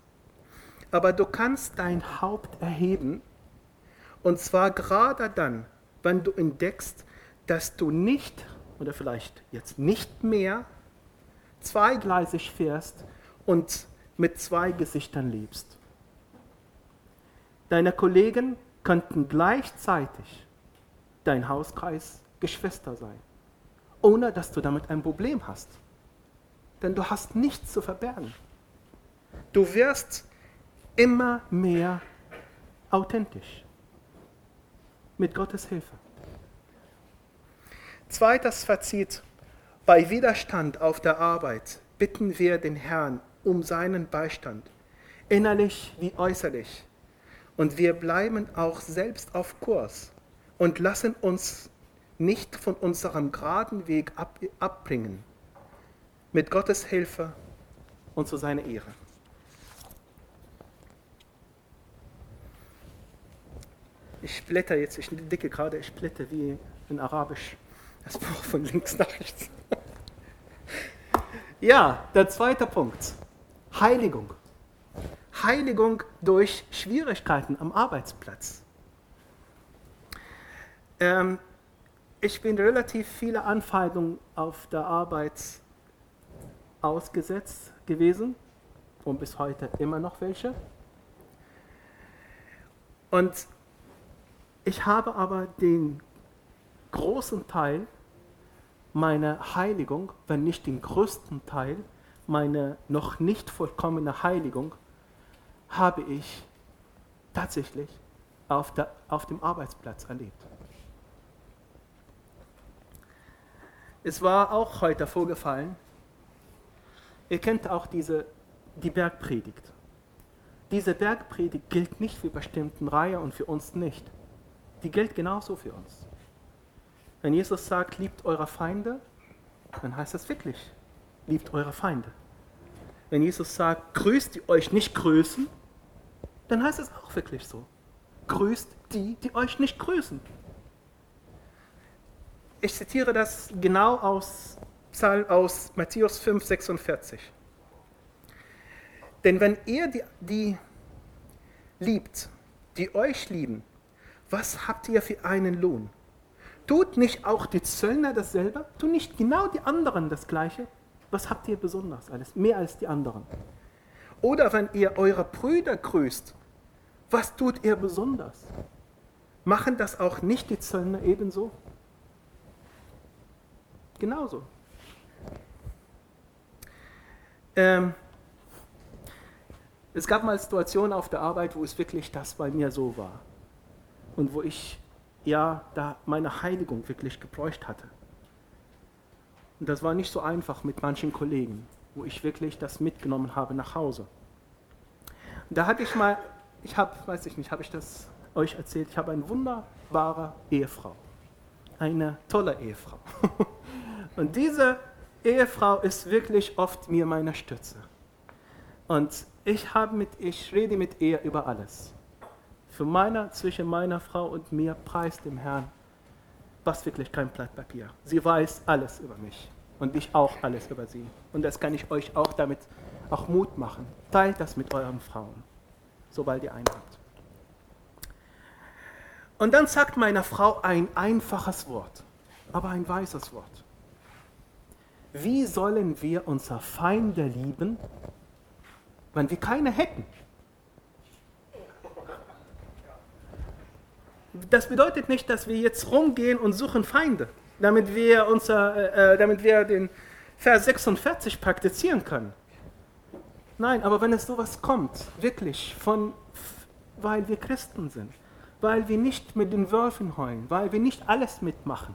aber 0.90 1.12
du 1.12 1.26
kannst 1.26 1.78
dein 1.78 2.20
Haupt 2.20 2.60
erheben 2.62 3.22
und 4.22 4.38
zwar 4.38 4.70
gerade 4.70 5.30
dann, 5.30 5.66
wenn 6.02 6.22
du 6.24 6.32
entdeckst, 6.32 7.04
dass 7.46 7.76
du 7.76 7.90
nicht 7.90 8.46
oder 8.78 8.92
vielleicht 8.92 9.42
jetzt 9.52 9.78
nicht 9.78 10.22
mehr 10.22 10.64
zweigleisig 11.60 12.50
fährst 12.50 13.04
und 13.46 13.86
mit 14.16 14.38
zwei 14.40 14.72
Gesichtern 14.72 15.30
lebst. 15.30 15.78
Deine 17.68 17.92
Kollegen 17.92 18.56
könnten 18.82 19.28
gleichzeitig 19.28 20.46
dein 21.24 21.48
Hauskreis 21.48 22.20
Geschwister 22.40 22.94
sein, 22.96 23.18
ohne 24.00 24.32
dass 24.32 24.52
du 24.52 24.60
damit 24.60 24.90
ein 24.90 25.02
Problem 25.02 25.46
hast. 25.46 25.68
Denn 26.82 26.94
du 26.94 27.04
hast 27.04 27.34
nichts 27.34 27.72
zu 27.72 27.82
verbergen. 27.82 28.32
Du 29.52 29.74
wirst 29.74 30.27
immer 30.98 31.42
mehr 31.48 32.02
authentisch 32.90 33.64
mit 35.16 35.32
Gottes 35.32 35.66
Hilfe. 35.68 35.94
Zweites 38.08 38.64
Fazit. 38.64 39.22
Bei 39.86 40.10
Widerstand 40.10 40.80
auf 40.80 41.00
der 41.00 41.18
Arbeit 41.20 41.78
bitten 41.98 42.38
wir 42.40 42.58
den 42.58 42.74
Herrn 42.74 43.20
um 43.44 43.62
seinen 43.62 44.08
Beistand, 44.08 44.68
innerlich 45.28 45.94
wie 46.00 46.12
äußerlich. 46.16 46.84
Und 47.56 47.78
wir 47.78 47.92
bleiben 47.92 48.48
auch 48.56 48.80
selbst 48.80 49.36
auf 49.36 49.60
Kurs 49.60 50.10
und 50.58 50.80
lassen 50.80 51.14
uns 51.20 51.70
nicht 52.18 52.56
von 52.56 52.74
unserem 52.74 53.30
geraden 53.30 53.86
Weg 53.86 54.12
ab, 54.16 54.40
abbringen. 54.58 55.22
Mit 56.32 56.50
Gottes 56.50 56.84
Hilfe 56.84 57.32
und 58.16 58.26
zu 58.26 58.36
seiner 58.36 58.64
Ehre. 58.64 58.92
Ich 64.20 64.44
blätter 64.44 64.76
jetzt, 64.76 64.98
ich 64.98 65.08
decke 65.10 65.48
gerade, 65.48 65.78
ich 65.78 65.92
blätter 65.92 66.30
wie 66.30 66.58
in 66.88 67.00
Arabisch. 67.00 67.56
Das 68.04 68.18
Buch 68.18 68.42
von 68.42 68.64
links 68.64 68.98
nach 68.98 69.08
rechts. 69.20 69.50
ja, 71.60 72.04
der 72.14 72.28
zweite 72.28 72.66
Punkt. 72.66 73.14
Heiligung. 73.78 74.34
Heiligung 75.42 76.02
durch 76.20 76.64
Schwierigkeiten 76.70 77.56
am 77.60 77.70
Arbeitsplatz. 77.70 78.62
Ähm, 80.98 81.38
ich 82.20 82.40
bin 82.40 82.58
relativ 82.58 83.06
viele 83.06 83.44
Anfeindungen 83.44 84.18
auf 84.34 84.66
der 84.68 84.84
Arbeit 84.84 85.40
ausgesetzt 86.80 87.72
gewesen 87.86 88.34
und 89.04 89.20
bis 89.20 89.38
heute 89.38 89.68
immer 89.78 90.00
noch 90.00 90.20
welche. 90.20 90.54
Und 93.10 93.46
ich 94.68 94.84
habe 94.84 95.14
aber 95.14 95.46
den 95.46 96.02
großen 96.92 97.46
Teil 97.46 97.86
meiner 98.92 99.54
Heiligung, 99.54 100.12
wenn 100.26 100.44
nicht 100.44 100.66
den 100.66 100.82
größten 100.82 101.46
Teil 101.46 101.76
meiner 102.26 102.76
noch 102.86 103.18
nicht 103.18 103.48
vollkommene 103.48 104.22
Heiligung, 104.22 104.74
habe 105.70 106.02
ich 106.02 106.46
tatsächlich 107.32 107.88
auf, 108.48 108.74
der, 108.74 108.92
auf 109.08 109.24
dem 109.24 109.42
Arbeitsplatz 109.42 110.04
erlebt. 110.04 110.46
Es 114.04 114.20
war 114.20 114.52
auch 114.52 114.82
heute 114.82 115.06
vorgefallen, 115.06 115.76
ihr 117.30 117.38
kennt 117.38 117.70
auch 117.70 117.86
diese, 117.86 118.26
die 118.76 118.90
Bergpredigt. 118.90 119.72
Diese 120.70 120.92
Bergpredigt 120.92 121.70
gilt 121.70 122.00
nicht 122.02 122.18
für 122.18 122.28
bestimmten 122.28 122.88
Reihe 122.88 123.18
und 123.18 123.34
für 123.34 123.46
uns 123.46 123.74
nicht. 123.74 124.04
Die 124.82 124.90
gilt 124.90 125.14
genauso 125.14 125.56
für 125.56 125.72
uns. 125.72 126.06
Wenn 127.22 127.34
Jesus 127.34 127.66
sagt, 127.66 127.98
liebt 127.98 128.24
eure 128.24 128.46
Feinde, 128.46 129.00
dann 129.82 129.96
heißt 129.96 130.14
das 130.14 130.28
wirklich, 130.28 130.56
liebt 131.26 131.52
eure 131.52 131.72
Feinde. 131.72 132.10
Wenn 133.10 133.22
Jesus 133.22 133.54
sagt, 133.54 133.94
grüßt 133.94 134.36
die 134.36 134.48
euch 134.48 134.72
nicht 134.72 134.94
grüßen, 134.94 135.48
dann 136.48 136.62
heißt 136.62 136.78
es 136.78 136.92
auch 136.92 137.14
wirklich 137.14 137.46
so. 137.46 137.66
Grüßt 138.26 138.68
die, 138.92 139.16
die 139.16 139.34
euch 139.34 139.58
nicht 139.58 139.78
grüßen. 139.78 140.20
Ich 142.60 142.74
zitiere 142.74 143.12
das 143.12 143.50
genau 143.60 143.96
aus, 143.96 144.58
aus 145.28 145.72
Matthäus 145.76 146.18
5, 146.18 146.44
46. 146.44 147.20
Denn 149.24 149.40
wenn 149.40 149.58
ihr 149.66 149.88
die, 149.88 150.02
die 150.20 150.58
liebt, 151.78 152.28
die 152.76 152.94
euch 152.94 153.30
lieben, 153.30 153.62
was 154.30 154.68
habt 154.68 154.88
ihr 154.88 155.02
für 155.02 155.24
einen 155.24 155.60
Lohn? 155.60 155.90
Tut 156.66 156.98
nicht 156.98 157.24
auch 157.24 157.46
die 157.46 157.62
Zöllner 157.62 158.12
dasselbe? 158.12 158.66
Tun 158.78 158.92
nicht 158.92 159.16
genau 159.16 159.48
die 159.48 159.60
anderen 159.60 160.10
das 160.10 160.26
Gleiche? 160.26 160.66
Was 161.10 161.30
habt 161.30 161.48
ihr 161.48 161.56
besonders 161.56 162.10
alles? 162.10 162.36
Mehr 162.36 162.58
als 162.58 162.76
die 162.76 162.86
anderen. 162.86 163.26
Oder 164.20 164.52
wenn 164.52 164.68
ihr 164.74 164.98
eure 164.98 165.24
Brüder 165.24 165.76
grüßt, 165.76 166.34
was 167.10 167.36
tut 167.36 167.64
ihr 167.64 167.76
besonders? 167.76 168.44
Machen 169.44 169.78
das 169.78 169.98
auch 169.98 170.20
nicht 170.20 170.50
die 170.50 170.58
Zöllner 170.58 171.02
ebenso? 171.02 171.50
Genauso. 173.98 174.42
Ähm, 177.56 177.94
es 179.94 180.06
gab 180.06 180.22
mal 180.22 180.38
Situationen 180.38 180.92
auf 180.92 181.08
der 181.08 181.20
Arbeit, 181.20 181.56
wo 181.56 181.64
es 181.64 181.78
wirklich 181.78 182.12
das 182.12 182.34
bei 182.34 182.50
mir 182.50 182.70
so 182.70 182.94
war 182.98 183.20
und 184.18 184.34
wo 184.34 184.42
ich 184.42 184.80
ja 185.24 185.62
da 185.74 185.96
meine 186.04 186.42
Heiligung 186.42 186.86
wirklich 186.88 187.20
gebräucht 187.20 187.68
hatte. 187.68 187.84
Und 189.60 189.68
das 189.68 189.82
war 189.84 189.94
nicht 189.94 190.10
so 190.10 190.20
einfach 190.20 190.64
mit 190.64 190.82
manchen 190.82 191.12
Kollegen, 191.12 191.64
wo 191.94 192.04
ich 192.04 192.24
wirklich 192.24 192.58
das 192.58 192.80
mitgenommen 192.80 193.36
habe 193.36 193.54
nach 193.54 193.76
Hause. 193.76 194.06
Da 195.50 195.66
hatte 195.66 195.84
ich 195.84 195.94
mal, 195.94 196.18
ich 196.64 196.76
habe, 196.76 196.94
weiß 197.06 197.26
ich 197.26 197.36
nicht, 197.36 197.52
habe 197.52 197.62
ich 197.62 197.70
das 197.70 198.08
euch 198.34 198.56
erzählt, 198.56 198.88
ich 198.90 198.98
habe 198.98 199.12
eine 199.12 199.26
wunderbare 199.28 200.32
Ehefrau. 200.50 200.96
Eine 201.78 202.16
tolle 202.28 202.60
Ehefrau. 202.60 202.98
Und 204.16 204.34
diese 204.34 204.80
Ehefrau 205.22 205.78
ist 205.78 206.10
wirklich 206.10 206.58
oft 206.58 206.90
mir 206.90 207.06
meine 207.06 207.34
Stütze. 207.34 207.76
Und 208.88 209.26
ich, 209.44 209.74
habe 209.74 209.96
mit, 209.96 210.08
ich 210.18 210.52
rede 210.52 210.76
mit 210.76 211.00
ihr 211.00 211.22
über 211.22 211.46
alles 211.46 211.94
für 212.68 212.84
meiner, 212.84 213.30
zwischen 213.30 213.66
meiner 213.66 214.00
Frau 214.00 214.26
und 214.26 214.52
mir 214.52 214.74
preist 214.74 215.24
dem 215.24 215.38
Herrn, 215.38 215.70
was 216.64 216.84
wirklich 216.84 217.10
kein 217.10 217.28
Blatt 217.28 217.54
Papier. 217.54 217.90
Sie 218.04 218.22
weiß 218.24 218.62
alles 218.66 219.00
über 219.00 219.16
mich 219.16 219.50
und 219.78 219.96
ich 219.96 220.14
auch 220.14 220.32
alles 220.42 220.70
über 220.70 220.86
sie. 220.86 221.06
Und 221.32 221.42
das 221.42 221.58
kann 221.60 221.74
ich 221.74 221.90
euch 221.90 222.14
auch 222.16 222.32
damit 222.34 222.58
auch 223.10 223.28
Mut 223.28 223.56
machen. 223.56 223.86
Teilt 224.10 224.38
das 224.40 224.56
mit 224.56 224.72
euren 224.74 225.00
Frauen, 225.00 225.42
sobald 226.10 226.42
ihr 226.42 226.52
einen 226.54 226.68
habt. 226.68 226.98
Und 229.38 229.54
dann 229.54 229.66
sagt 229.66 229.96
meine 229.96 230.24
Frau 230.24 230.60
ein 230.62 230.88
einfaches 230.96 231.68
Wort, 231.68 232.04
aber 232.52 232.70
ein 232.70 232.86
weißes 232.86 233.32
Wort. 233.32 233.64
Wie 235.12 235.46
sollen 235.46 236.02
wir 236.02 236.26
unsere 236.28 236.60
Feinde 236.60 237.24
lieben, 237.24 237.78
wenn 239.14 239.30
wir 239.30 239.38
keine 239.38 239.70
hätten? 239.70 240.04
Das 244.50 244.68
bedeutet 244.68 245.08
nicht, 245.08 245.28
dass 245.30 245.48
wir 245.48 245.56
jetzt 245.56 245.90
rumgehen 245.90 246.38
und 246.38 246.52
suchen 246.52 246.84
Feinde, 246.84 247.28
damit 247.58 247.94
wir, 247.94 248.26
unser, 248.28 249.12
äh, 249.12 249.18
damit 249.18 249.42
wir 249.42 249.64
den 249.64 249.90
Vers 250.36 250.66
46 250.66 251.40
praktizieren 251.40 252.04
können. 252.04 252.32
Nein, 253.58 253.82
aber 253.82 254.00
wenn 254.00 254.12
es 254.12 254.26
sowas 254.26 254.62
kommt, 254.62 255.04
wirklich, 255.20 255.74
von, 255.78 256.12
weil 256.96 257.26
wir 257.26 257.36
Christen 257.36 257.90
sind, 257.90 258.12
weil 258.60 258.88
wir 258.88 258.98
nicht 258.98 259.34
mit 259.36 259.52
den 259.52 259.72
Wölfen 259.72 260.16
heulen, 260.16 260.46
weil 260.48 260.72
wir 260.72 260.80
nicht 260.80 261.08
alles 261.08 261.42
mitmachen, 261.42 261.94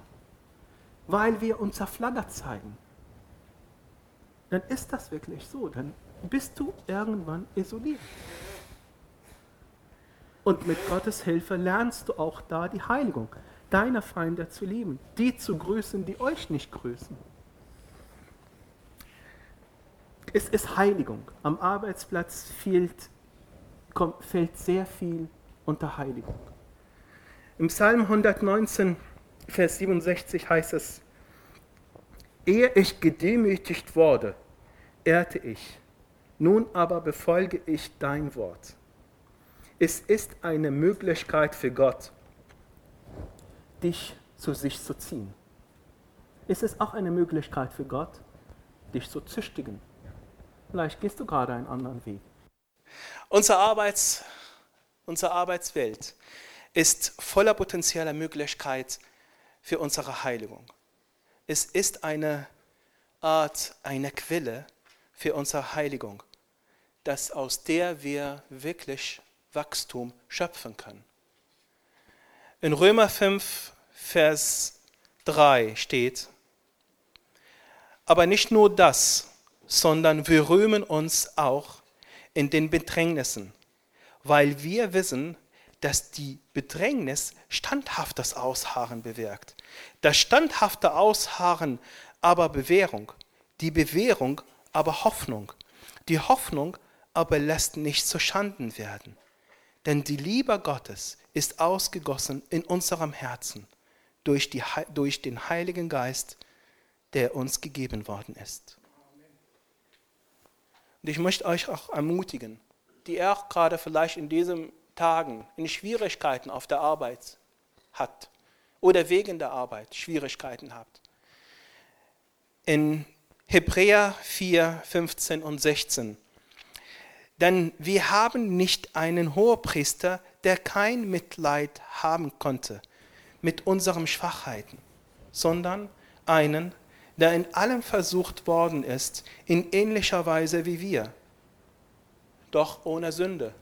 weil 1.08 1.40
wir 1.42 1.60
unser 1.60 1.88
Flagger 1.88 2.28
zeigen, 2.28 2.78
dann 4.50 4.62
ist 4.70 4.94
das 4.94 5.12
wirklich 5.12 5.48
so. 5.48 5.68
Dann 5.68 5.94
bist 6.30 6.60
du 6.60 6.74
irgendwann 6.88 7.48
isoliert. 7.56 8.00
Und 10.44 10.68
mit 10.68 10.78
Gottes 10.90 11.24
Hilfe 11.24 11.56
lernst 11.56 12.10
du 12.10 12.14
auch 12.14 12.42
da 12.42 12.68
die 12.68 12.82
Heiligung, 12.82 13.30
deine 13.70 14.02
Feinde 14.02 14.50
zu 14.50 14.66
lieben, 14.66 15.00
die 15.18 15.38
zu 15.38 15.58
grüßen, 15.58 16.06
die 16.06 16.20
euch 16.20 16.50
nicht 16.50 16.72
grüßen. 16.72 17.16
Es 20.34 20.50
ist 20.50 20.78
Heiligung. 20.78 21.22
Am 21.44 21.60
Arbeitsplatz 21.60 22.52
fehlt, 22.52 23.10
kommt, 23.94 24.24
fällt 24.26 24.58
sehr 24.58 24.86
viel 24.86 25.30
unter 25.66 25.98
Heiligung. 25.98 26.36
Im 27.58 27.68
Psalm 27.68 28.02
119, 28.02 28.98
Vers 29.48 29.78
67 29.78 30.50
heißt 30.50 30.74
es, 30.74 31.02
Ehe 32.46 32.72
ich 32.76 33.00
gedemütigt 33.00 33.96
wurde, 33.96 34.36
ehrte 35.06 35.38
ich, 35.38 35.80
nun 36.40 36.66
aber 36.74 37.00
befolge 37.00 37.62
ich 37.66 37.98
dein 38.00 38.36
Wort. 38.36 38.76
Es 39.86 40.00
ist 40.00 40.32
eine 40.42 40.72
Möglichkeit 40.72 41.54
für 41.54 41.70
Gott, 41.70 42.14
dich 43.84 44.16
zu 44.38 44.54
sich 44.54 44.82
zu 44.82 44.94
ziehen. 44.94 45.34
Es 46.48 46.64
ist 46.64 46.80
auch 46.80 46.94
eine 46.94 47.12
Möglichkeit 47.12 47.74
für 47.74 47.84
Gott, 47.84 48.22
dich 48.94 49.10
zu 49.10 49.20
züchtigen. 49.20 49.82
Vielleicht 50.72 51.02
gehst 51.02 51.20
du 51.20 51.26
gerade 51.26 51.52
einen 51.52 51.68
anderen 51.68 52.06
Weg. 52.06 52.22
Unsere, 53.28 53.60
Arbeits, 53.60 54.24
unsere 55.06 55.34
Arbeitswelt 55.34 56.16
ist 56.74 57.22
voller 57.22 57.54
potenzieller 57.54 58.14
Möglichkeit 58.14 59.00
für 59.62 59.80
unsere 59.80 60.24
Heiligung. 60.24 60.66
Es 61.46 61.66
ist 61.66 62.06
eine 62.06 62.48
Art, 63.20 63.76
eine 63.84 64.12
Quelle 64.12 64.66
für 65.12 65.34
unsere 65.34 65.76
Heiligung, 65.76 66.24
dass 67.04 67.32
aus 67.32 67.66
der 67.66 68.02
wir 68.02 68.44
wirklich 68.48 69.22
Wachstum 69.54 70.14
schöpfen 70.28 70.78
können. 70.78 71.04
In 72.62 72.74
Römer 72.74 73.10
5, 73.10 73.74
Vers 73.92 74.80
3 75.26 75.76
steht, 75.76 76.28
aber 78.06 78.26
nicht 78.26 78.52
nur 78.52 78.74
das, 78.74 79.30
sondern 79.66 80.28
wir 80.28 80.50
rühmen 80.50 80.84
uns 80.84 81.38
auch 81.38 81.82
in 82.34 82.50
den 82.50 82.70
Bedrängnissen, 82.70 83.54
weil 84.24 84.64
wir 84.64 84.94
wissen, 84.94 85.38
dass 85.82 86.12
die 86.12 86.40
Bedrängnis 86.54 87.34
standhaftes 87.50 88.36
Ausharren 88.36 89.02
bewirkt. 89.02 89.56
Das 90.02 90.18
standhafte 90.18 90.94
Ausharren 90.94 91.80
aber 92.22 92.50
Bewährung, 92.50 93.12
die 93.60 93.72
Bewährung 93.72 94.42
aber 94.72 95.04
Hoffnung, 95.04 95.52
die 96.08 96.20
Hoffnung 96.20 96.78
aber 97.14 97.38
lässt 97.40 97.78
nicht 97.78 98.08
zu 98.08 98.20
Schanden 98.20 98.78
werden. 98.78 99.18
Denn 99.86 100.04
die 100.04 100.18
Liebe 100.18 100.60
Gottes 100.60 101.18
ist 101.34 101.60
ausgegossen 101.60 102.42
in 102.50 102.64
unserem 102.64 103.14
Herzen 103.14 103.68
durch, 104.24 104.50
die, 104.50 104.64
durch 104.94 105.22
den 105.22 105.50
Heiligen 105.50 105.90
Geist, 105.90 106.38
der 107.14 107.36
uns 107.36 107.62
gegeben 107.62 108.08
worden 108.08 108.36
ist. 108.36 108.78
Und 111.02 111.10
ich 111.10 111.20
möchte 111.20 111.46
euch 111.46 111.68
auch 111.68 111.90
ermutigen, 111.90 112.60
die 113.08 113.22
auch 113.22 113.50
gerade 113.50 113.78
vielleicht 113.78 114.18
in 114.18 114.30
diesen 114.30 114.72
Tagen 114.96 115.46
in 115.58 115.68
Schwierigkeiten 115.68 116.50
auf 116.50 116.66
der 116.66 116.80
Arbeit 116.80 117.38
hat 117.92 118.30
oder 118.80 119.10
wegen 119.10 119.38
der 119.38 119.52
Arbeit 119.52 119.94
Schwierigkeiten 119.96 120.74
habt. 120.74 121.02
In 122.66 123.06
Hebräer 123.46 124.16
4, 124.22 124.82
15 124.86 125.44
und 125.44 125.60
16. 125.62 126.18
Denn 127.44 127.74
wir 127.78 128.10
haben 128.10 128.56
nicht 128.56 128.96
einen 128.96 129.36
Hohepriester, 129.36 130.22
der 130.46 130.56
kein 130.56 131.10
Mitleid 131.10 131.82
haben 131.92 132.32
konnte 132.40 132.82
mit 133.42 133.68
unseren 133.68 134.08
Schwachheiten, 134.08 134.78
sondern 135.34 135.90
einen, 136.26 136.74
der 137.18 137.34
in 137.34 137.54
allem 137.54 137.82
versucht 137.82 138.48
worden 138.48 138.86
ist, 138.86 139.26
in 139.46 139.74
ähnlicher 139.74 140.26
Weise 140.26 140.66
wie 140.66 140.80
wir, 140.80 141.14
doch 142.50 142.86
ohne 142.86 143.12
Sünde. 143.12 143.54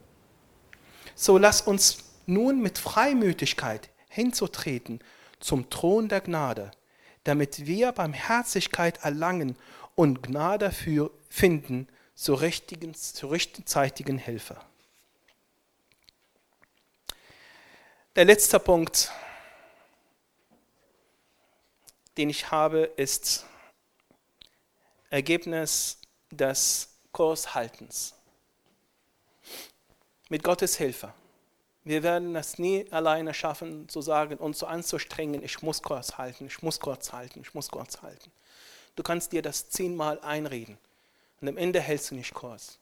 So 1.15 1.39
lass 1.39 1.61
uns 1.61 2.03
nun 2.27 2.61
mit 2.61 2.77
Freimütigkeit 2.77 3.89
hinzutreten 4.09 4.99
zum 5.39 5.71
Thron 5.71 6.07
der 6.07 6.21
Gnade, 6.21 6.69
damit 7.23 7.65
wir 7.65 7.93
Barmherzigkeit 7.93 9.03
erlangen 9.03 9.55
und 9.95 10.21
Gnade 10.21 10.69
für 10.69 11.09
finden 11.29 11.87
zur 12.21 12.39
richtigen, 12.41 12.93
zur 12.93 13.31
rechtzeitigen 13.31 14.19
Hilfe. 14.19 14.55
Der 18.15 18.25
letzte 18.25 18.59
Punkt, 18.59 19.11
den 22.17 22.29
ich 22.29 22.51
habe, 22.51 22.81
ist 22.95 23.47
Ergebnis 25.09 25.97
des 26.29 26.89
Kurshaltens. 27.11 28.13
Mit 30.29 30.43
Gottes 30.43 30.77
Hilfe. 30.77 31.11
Wir 31.83 32.03
werden 32.03 32.35
es 32.35 32.59
nie 32.59 32.85
alleine 32.91 33.33
schaffen, 33.33 33.89
zu 33.89 33.99
sagen, 34.01 34.37
uns 34.37 34.59
so 34.59 34.67
anzustrengen, 34.67 35.41
ich 35.41 35.63
muss 35.63 35.81
Kurs 35.81 36.19
halten, 36.19 36.45
ich 36.45 36.61
muss 36.61 36.79
Kurs 36.79 37.11
halten, 37.11 37.41
ich 37.41 37.55
muss 37.55 37.69
Kurs 37.69 38.03
halten. 38.03 38.31
Du 38.95 39.01
kannst 39.01 39.31
dir 39.31 39.41
das 39.41 39.71
zehnmal 39.71 40.19
einreden 40.19 40.77
und 41.41 41.49
am 41.49 41.57
Ende 41.57 41.81
hältst 41.81 42.11
du 42.11 42.15
nicht 42.15 42.33
Kurs. 42.33 42.79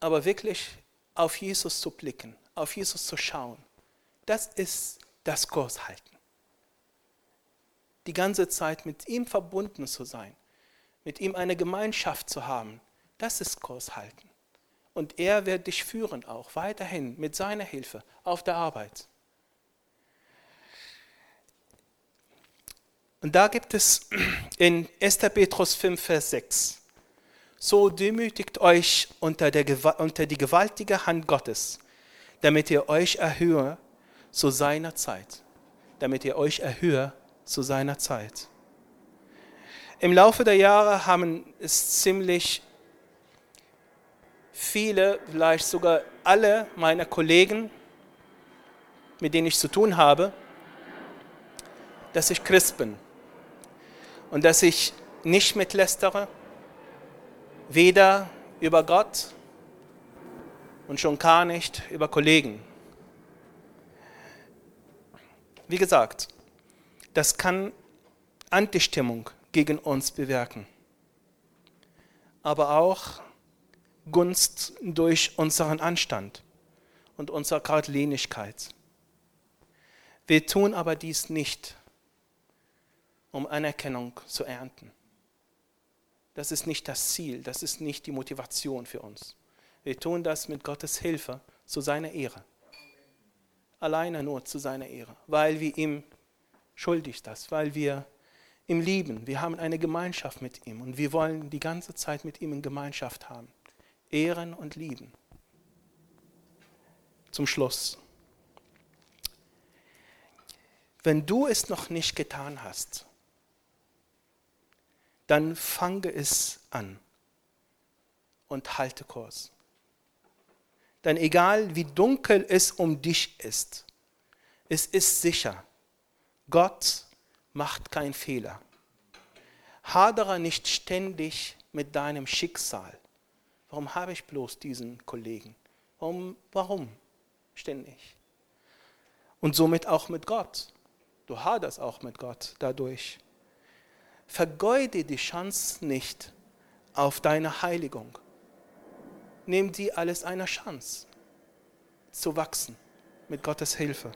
Aber 0.00 0.24
wirklich 0.24 0.68
auf 1.14 1.36
Jesus 1.36 1.80
zu 1.80 1.90
blicken, 1.90 2.36
auf 2.54 2.76
Jesus 2.76 3.06
zu 3.06 3.16
schauen, 3.16 3.58
das 4.26 4.48
ist 4.48 4.98
das 5.24 5.48
Kurshalten 5.48 6.08
die 8.08 8.14
ganze 8.14 8.48
Zeit 8.48 8.86
mit 8.86 9.06
ihm 9.06 9.26
verbunden 9.26 9.86
zu 9.86 10.04
sein, 10.04 10.34
mit 11.04 11.20
ihm 11.20 11.36
eine 11.36 11.56
Gemeinschaft 11.56 12.30
zu 12.30 12.46
haben, 12.46 12.80
das 13.18 13.42
ist 13.42 13.60
Kurs 13.60 13.96
halten. 13.96 14.30
Und 14.94 15.18
er 15.20 15.44
wird 15.44 15.66
dich 15.66 15.84
führen 15.84 16.24
auch 16.24 16.56
weiterhin 16.56 17.20
mit 17.20 17.36
seiner 17.36 17.64
Hilfe 17.64 18.02
auf 18.24 18.42
der 18.42 18.56
Arbeit. 18.56 19.06
Und 23.20 23.34
da 23.34 23.48
gibt 23.48 23.74
es 23.74 24.08
in 24.56 24.88
1. 25.02 25.18
Petrus 25.18 25.74
5, 25.74 26.00
Vers 26.00 26.30
6, 26.30 26.80
so 27.58 27.88
demütigt 27.88 28.60
euch 28.60 29.08
unter, 29.20 29.50
der, 29.50 30.00
unter 30.00 30.26
die 30.26 30.38
gewaltige 30.38 31.06
Hand 31.06 31.26
Gottes, 31.26 31.78
damit 32.40 32.70
ihr 32.70 32.88
euch 32.88 33.16
erhöhe 33.16 33.76
zu 34.30 34.50
seiner 34.50 34.94
Zeit, 34.94 35.42
damit 35.98 36.24
ihr 36.24 36.36
euch 36.36 36.60
erhöhe 36.60 37.12
zu 37.44 37.62
seiner 37.62 37.98
Zeit. 37.98 38.48
Im 40.00 40.12
Laufe 40.12 40.44
der 40.44 40.54
Jahre 40.54 41.06
haben 41.06 41.44
es 41.58 42.00
ziemlich 42.02 42.62
viele, 44.52 45.18
vielleicht 45.30 45.66
sogar 45.66 46.02
alle 46.22 46.68
meiner 46.76 47.04
Kollegen, 47.04 47.70
mit 49.20 49.34
denen 49.34 49.48
ich 49.48 49.58
zu 49.58 49.66
tun 49.66 49.96
habe, 49.96 50.32
dass 52.12 52.30
ich 52.30 52.44
Christ 52.44 52.76
bin 52.76 52.96
und 54.30 54.44
dass 54.44 54.62
ich 54.62 54.92
nicht 55.24 55.56
mitlästere, 55.56 56.28
weder 57.68 58.30
über 58.60 58.82
Gott 58.82 59.34
und 60.86 60.98
schon 60.98 61.18
gar 61.18 61.44
nicht 61.44 61.82
über 61.90 62.08
Kollegen. 62.08 62.60
Wie 65.68 65.76
gesagt, 65.76 66.28
das 67.12 67.36
kann 67.36 67.72
Antistimmung 68.50 69.28
gegen 69.52 69.78
uns 69.78 70.10
bewirken, 70.10 70.66
aber 72.42 72.70
auch 72.70 73.20
Gunst 74.10 74.72
durch 74.80 75.36
unseren 75.36 75.80
Anstand 75.80 76.42
und 77.18 77.30
unsere 77.30 77.60
Gradlinigkeit. 77.60 78.70
Wir 80.26 80.46
tun 80.46 80.72
aber 80.72 80.96
dies 80.96 81.28
nicht, 81.28 81.76
um 83.30 83.46
Anerkennung 83.46 84.12
zu 84.26 84.44
ernten. 84.44 84.90
Das 86.38 86.52
ist 86.52 86.68
nicht 86.68 86.86
das 86.86 87.14
Ziel, 87.14 87.42
das 87.42 87.64
ist 87.64 87.80
nicht 87.80 88.06
die 88.06 88.12
Motivation 88.12 88.86
für 88.86 89.00
uns. 89.00 89.34
Wir 89.82 89.98
tun 89.98 90.22
das 90.22 90.46
mit 90.46 90.62
Gottes 90.62 90.96
Hilfe 90.96 91.40
zu 91.66 91.80
seiner 91.80 92.12
Ehre. 92.12 92.44
alleine 93.80 94.22
nur 94.22 94.44
zu 94.44 94.60
seiner 94.60 94.86
Ehre, 94.86 95.16
weil 95.26 95.58
wir 95.58 95.76
ihm 95.76 96.04
schuldig 96.76 97.24
das, 97.24 97.50
weil 97.50 97.74
wir 97.74 98.06
ihm 98.68 98.80
lieben. 98.80 99.26
Wir 99.26 99.40
haben 99.40 99.58
eine 99.58 99.80
Gemeinschaft 99.80 100.40
mit 100.40 100.64
ihm 100.64 100.80
und 100.80 100.96
wir 100.96 101.12
wollen 101.12 101.50
die 101.50 101.58
ganze 101.58 101.96
Zeit 101.96 102.24
mit 102.24 102.40
ihm 102.40 102.52
in 102.52 102.62
Gemeinschaft 102.62 103.28
haben. 103.28 103.48
Ehren 104.08 104.54
und 104.54 104.76
lieben. 104.76 105.12
Zum 107.32 107.48
Schluss. 107.48 107.98
Wenn 111.02 111.26
du 111.26 111.48
es 111.48 111.68
noch 111.68 111.90
nicht 111.90 112.14
getan 112.14 112.62
hast, 112.62 113.07
dann 115.28 115.54
fange 115.54 116.12
es 116.12 116.58
an 116.70 116.98
und 118.48 118.78
halte 118.78 119.04
Kurs. 119.04 119.52
Denn 121.04 121.16
egal 121.16 121.76
wie 121.76 121.84
dunkel 121.84 122.44
es 122.48 122.72
um 122.72 123.00
dich 123.00 123.38
ist, 123.38 123.84
es 124.68 124.86
ist 124.86 125.22
sicher, 125.22 125.62
Gott 126.50 127.04
macht 127.52 127.90
keinen 127.90 128.14
Fehler. 128.14 128.60
Hadere 129.84 130.38
nicht 130.38 130.66
ständig 130.66 131.56
mit 131.72 131.94
deinem 131.94 132.26
Schicksal. 132.26 132.98
Warum 133.70 133.94
habe 133.94 134.12
ich 134.12 134.24
bloß 134.24 134.58
diesen 134.58 135.04
Kollegen? 135.06 135.54
Warum, 135.98 136.36
warum 136.52 136.88
ständig? 137.54 138.16
Und 139.40 139.54
somit 139.54 139.86
auch 139.86 140.08
mit 140.08 140.26
Gott. 140.26 140.68
Du 141.26 141.38
haderst 141.38 141.80
auch 141.80 142.02
mit 142.02 142.18
Gott 142.18 142.54
dadurch. 142.58 143.18
Vergeude 144.28 145.04
die 145.04 145.16
Chance 145.16 145.84
nicht 145.84 146.32
auf 146.94 147.20
deine 147.20 147.62
Heiligung. 147.62 148.18
Nimm 149.46 149.72
die 149.72 149.92
alles 149.92 150.22
eine 150.22 150.44
Chance 150.44 151.06
zu 152.12 152.36
wachsen 152.36 152.76
mit 153.28 153.42
Gottes 153.42 153.74
Hilfe. 153.74 154.12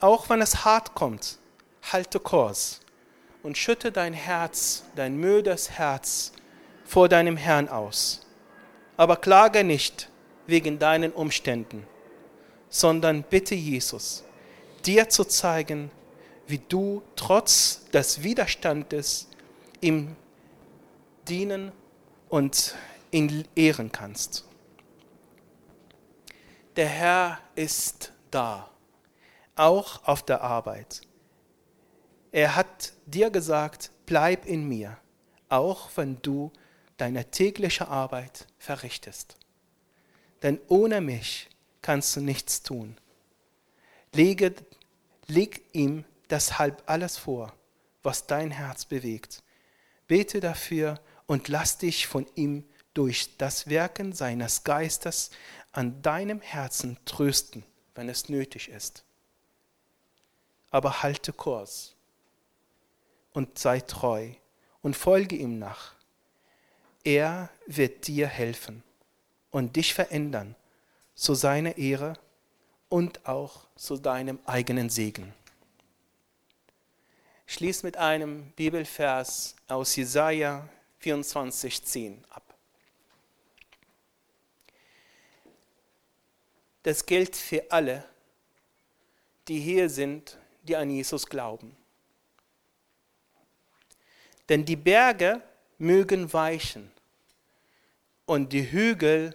Auch 0.00 0.28
wenn 0.28 0.42
es 0.42 0.64
hart 0.64 0.94
kommt, 0.94 1.38
halte 1.92 2.18
Kurs 2.18 2.80
und 3.42 3.56
schütte 3.56 3.92
dein 3.92 4.12
Herz, 4.12 4.84
dein 4.96 5.16
müdes 5.16 5.70
Herz 5.70 6.32
vor 6.84 7.08
deinem 7.08 7.36
Herrn 7.36 7.68
aus. 7.68 8.26
Aber 8.96 9.16
klage 9.16 9.62
nicht 9.62 10.10
wegen 10.46 10.78
deinen 10.78 11.12
Umständen, 11.12 11.86
sondern 12.68 13.22
bitte 13.22 13.54
Jesus, 13.54 14.24
dir 14.84 15.08
zu 15.08 15.24
zeigen, 15.24 15.90
wie 16.50 16.58
du 16.58 17.02
trotz 17.16 17.84
des 17.92 18.22
Widerstandes 18.22 19.28
ihm 19.80 20.16
dienen 21.28 21.72
und 22.28 22.74
ihn 23.10 23.46
ehren 23.54 23.92
kannst. 23.92 24.44
Der 26.76 26.88
Herr 26.88 27.38
ist 27.54 28.12
da, 28.30 28.70
auch 29.56 30.04
auf 30.06 30.22
der 30.22 30.42
Arbeit. 30.42 31.02
Er 32.32 32.56
hat 32.56 32.92
dir 33.06 33.30
gesagt, 33.30 33.90
bleib 34.06 34.46
in 34.46 34.68
mir, 34.68 34.98
auch 35.48 35.90
wenn 35.96 36.20
du 36.22 36.52
deine 36.96 37.30
tägliche 37.30 37.88
Arbeit 37.88 38.46
verrichtest. 38.58 39.36
Denn 40.42 40.60
ohne 40.68 41.00
mich 41.00 41.48
kannst 41.82 42.14
du 42.16 42.20
nichts 42.20 42.62
tun. 42.62 42.96
Lege, 44.12 44.54
leg 45.26 45.62
ihm 45.72 46.04
deshalb 46.30 46.82
alles 46.86 47.16
vor, 47.16 47.52
was 48.02 48.26
dein 48.26 48.50
Herz 48.50 48.84
bewegt. 48.84 49.42
Bete 50.06 50.40
dafür 50.40 51.00
und 51.26 51.48
lass 51.48 51.78
dich 51.78 52.06
von 52.06 52.26
ihm 52.34 52.64
durch 52.94 53.36
das 53.36 53.68
Wirken 53.68 54.12
seines 54.12 54.64
Geistes 54.64 55.30
an 55.72 56.02
deinem 56.02 56.40
Herzen 56.40 56.98
trösten, 57.04 57.64
wenn 57.94 58.08
es 58.08 58.28
nötig 58.28 58.68
ist. 58.68 59.04
Aber 60.70 61.02
halte 61.02 61.32
Kurs 61.32 61.94
und 63.32 63.58
sei 63.58 63.80
treu 63.80 64.32
und 64.82 64.96
folge 64.96 65.36
ihm 65.36 65.58
nach. 65.58 65.94
Er 67.04 67.50
wird 67.66 68.06
dir 68.06 68.26
helfen 68.26 68.82
und 69.50 69.76
dich 69.76 69.94
verändern 69.94 70.56
zu 71.14 71.34
seiner 71.34 71.78
Ehre 71.78 72.14
und 72.88 73.26
auch 73.26 73.66
zu 73.76 73.96
deinem 73.96 74.38
eigenen 74.46 74.90
Segen. 74.90 75.32
Schließ 77.50 77.82
mit 77.82 77.96
einem 77.96 78.52
Bibelvers 78.52 79.56
aus 79.66 79.96
Jesaja 79.96 80.68
24,10 81.02 82.18
ab. 82.30 82.54
Das 86.84 87.04
gilt 87.04 87.34
für 87.34 87.68
alle, 87.72 88.04
die 89.48 89.58
hier 89.58 89.90
sind, 89.90 90.38
die 90.62 90.76
an 90.76 90.90
Jesus 90.90 91.26
glauben. 91.26 91.76
Denn 94.48 94.64
die 94.64 94.76
Berge 94.76 95.42
mögen 95.76 96.32
weichen 96.32 96.92
und 98.26 98.52
die 98.52 98.70
Hügel 98.70 99.34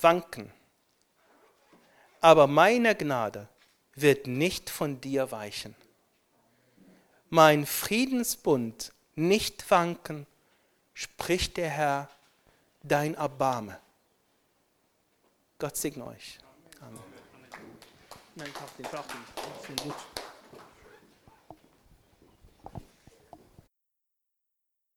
wanken. 0.00 0.52
Aber 2.20 2.48
meine 2.48 2.96
Gnade 2.96 3.48
wird 3.94 4.26
nicht 4.26 4.68
von 4.68 5.00
dir 5.00 5.30
weichen. 5.30 5.76
Mein 7.34 7.64
Friedensbund 7.64 8.92
nicht 9.14 9.70
wanken, 9.70 10.26
spricht 10.92 11.56
der 11.56 11.70
Herr, 11.70 12.10
dein 12.82 13.14
Erbarme. 13.14 13.80
Gott 15.58 15.74
segne 15.74 16.08
euch. 16.08 16.38
Amen. 16.82 17.00
Nein, 18.34 18.50
braucht 18.52 18.78
den, 18.78 18.84
braucht 18.84 19.10
den. 19.66 19.76
Gut. 19.76 19.94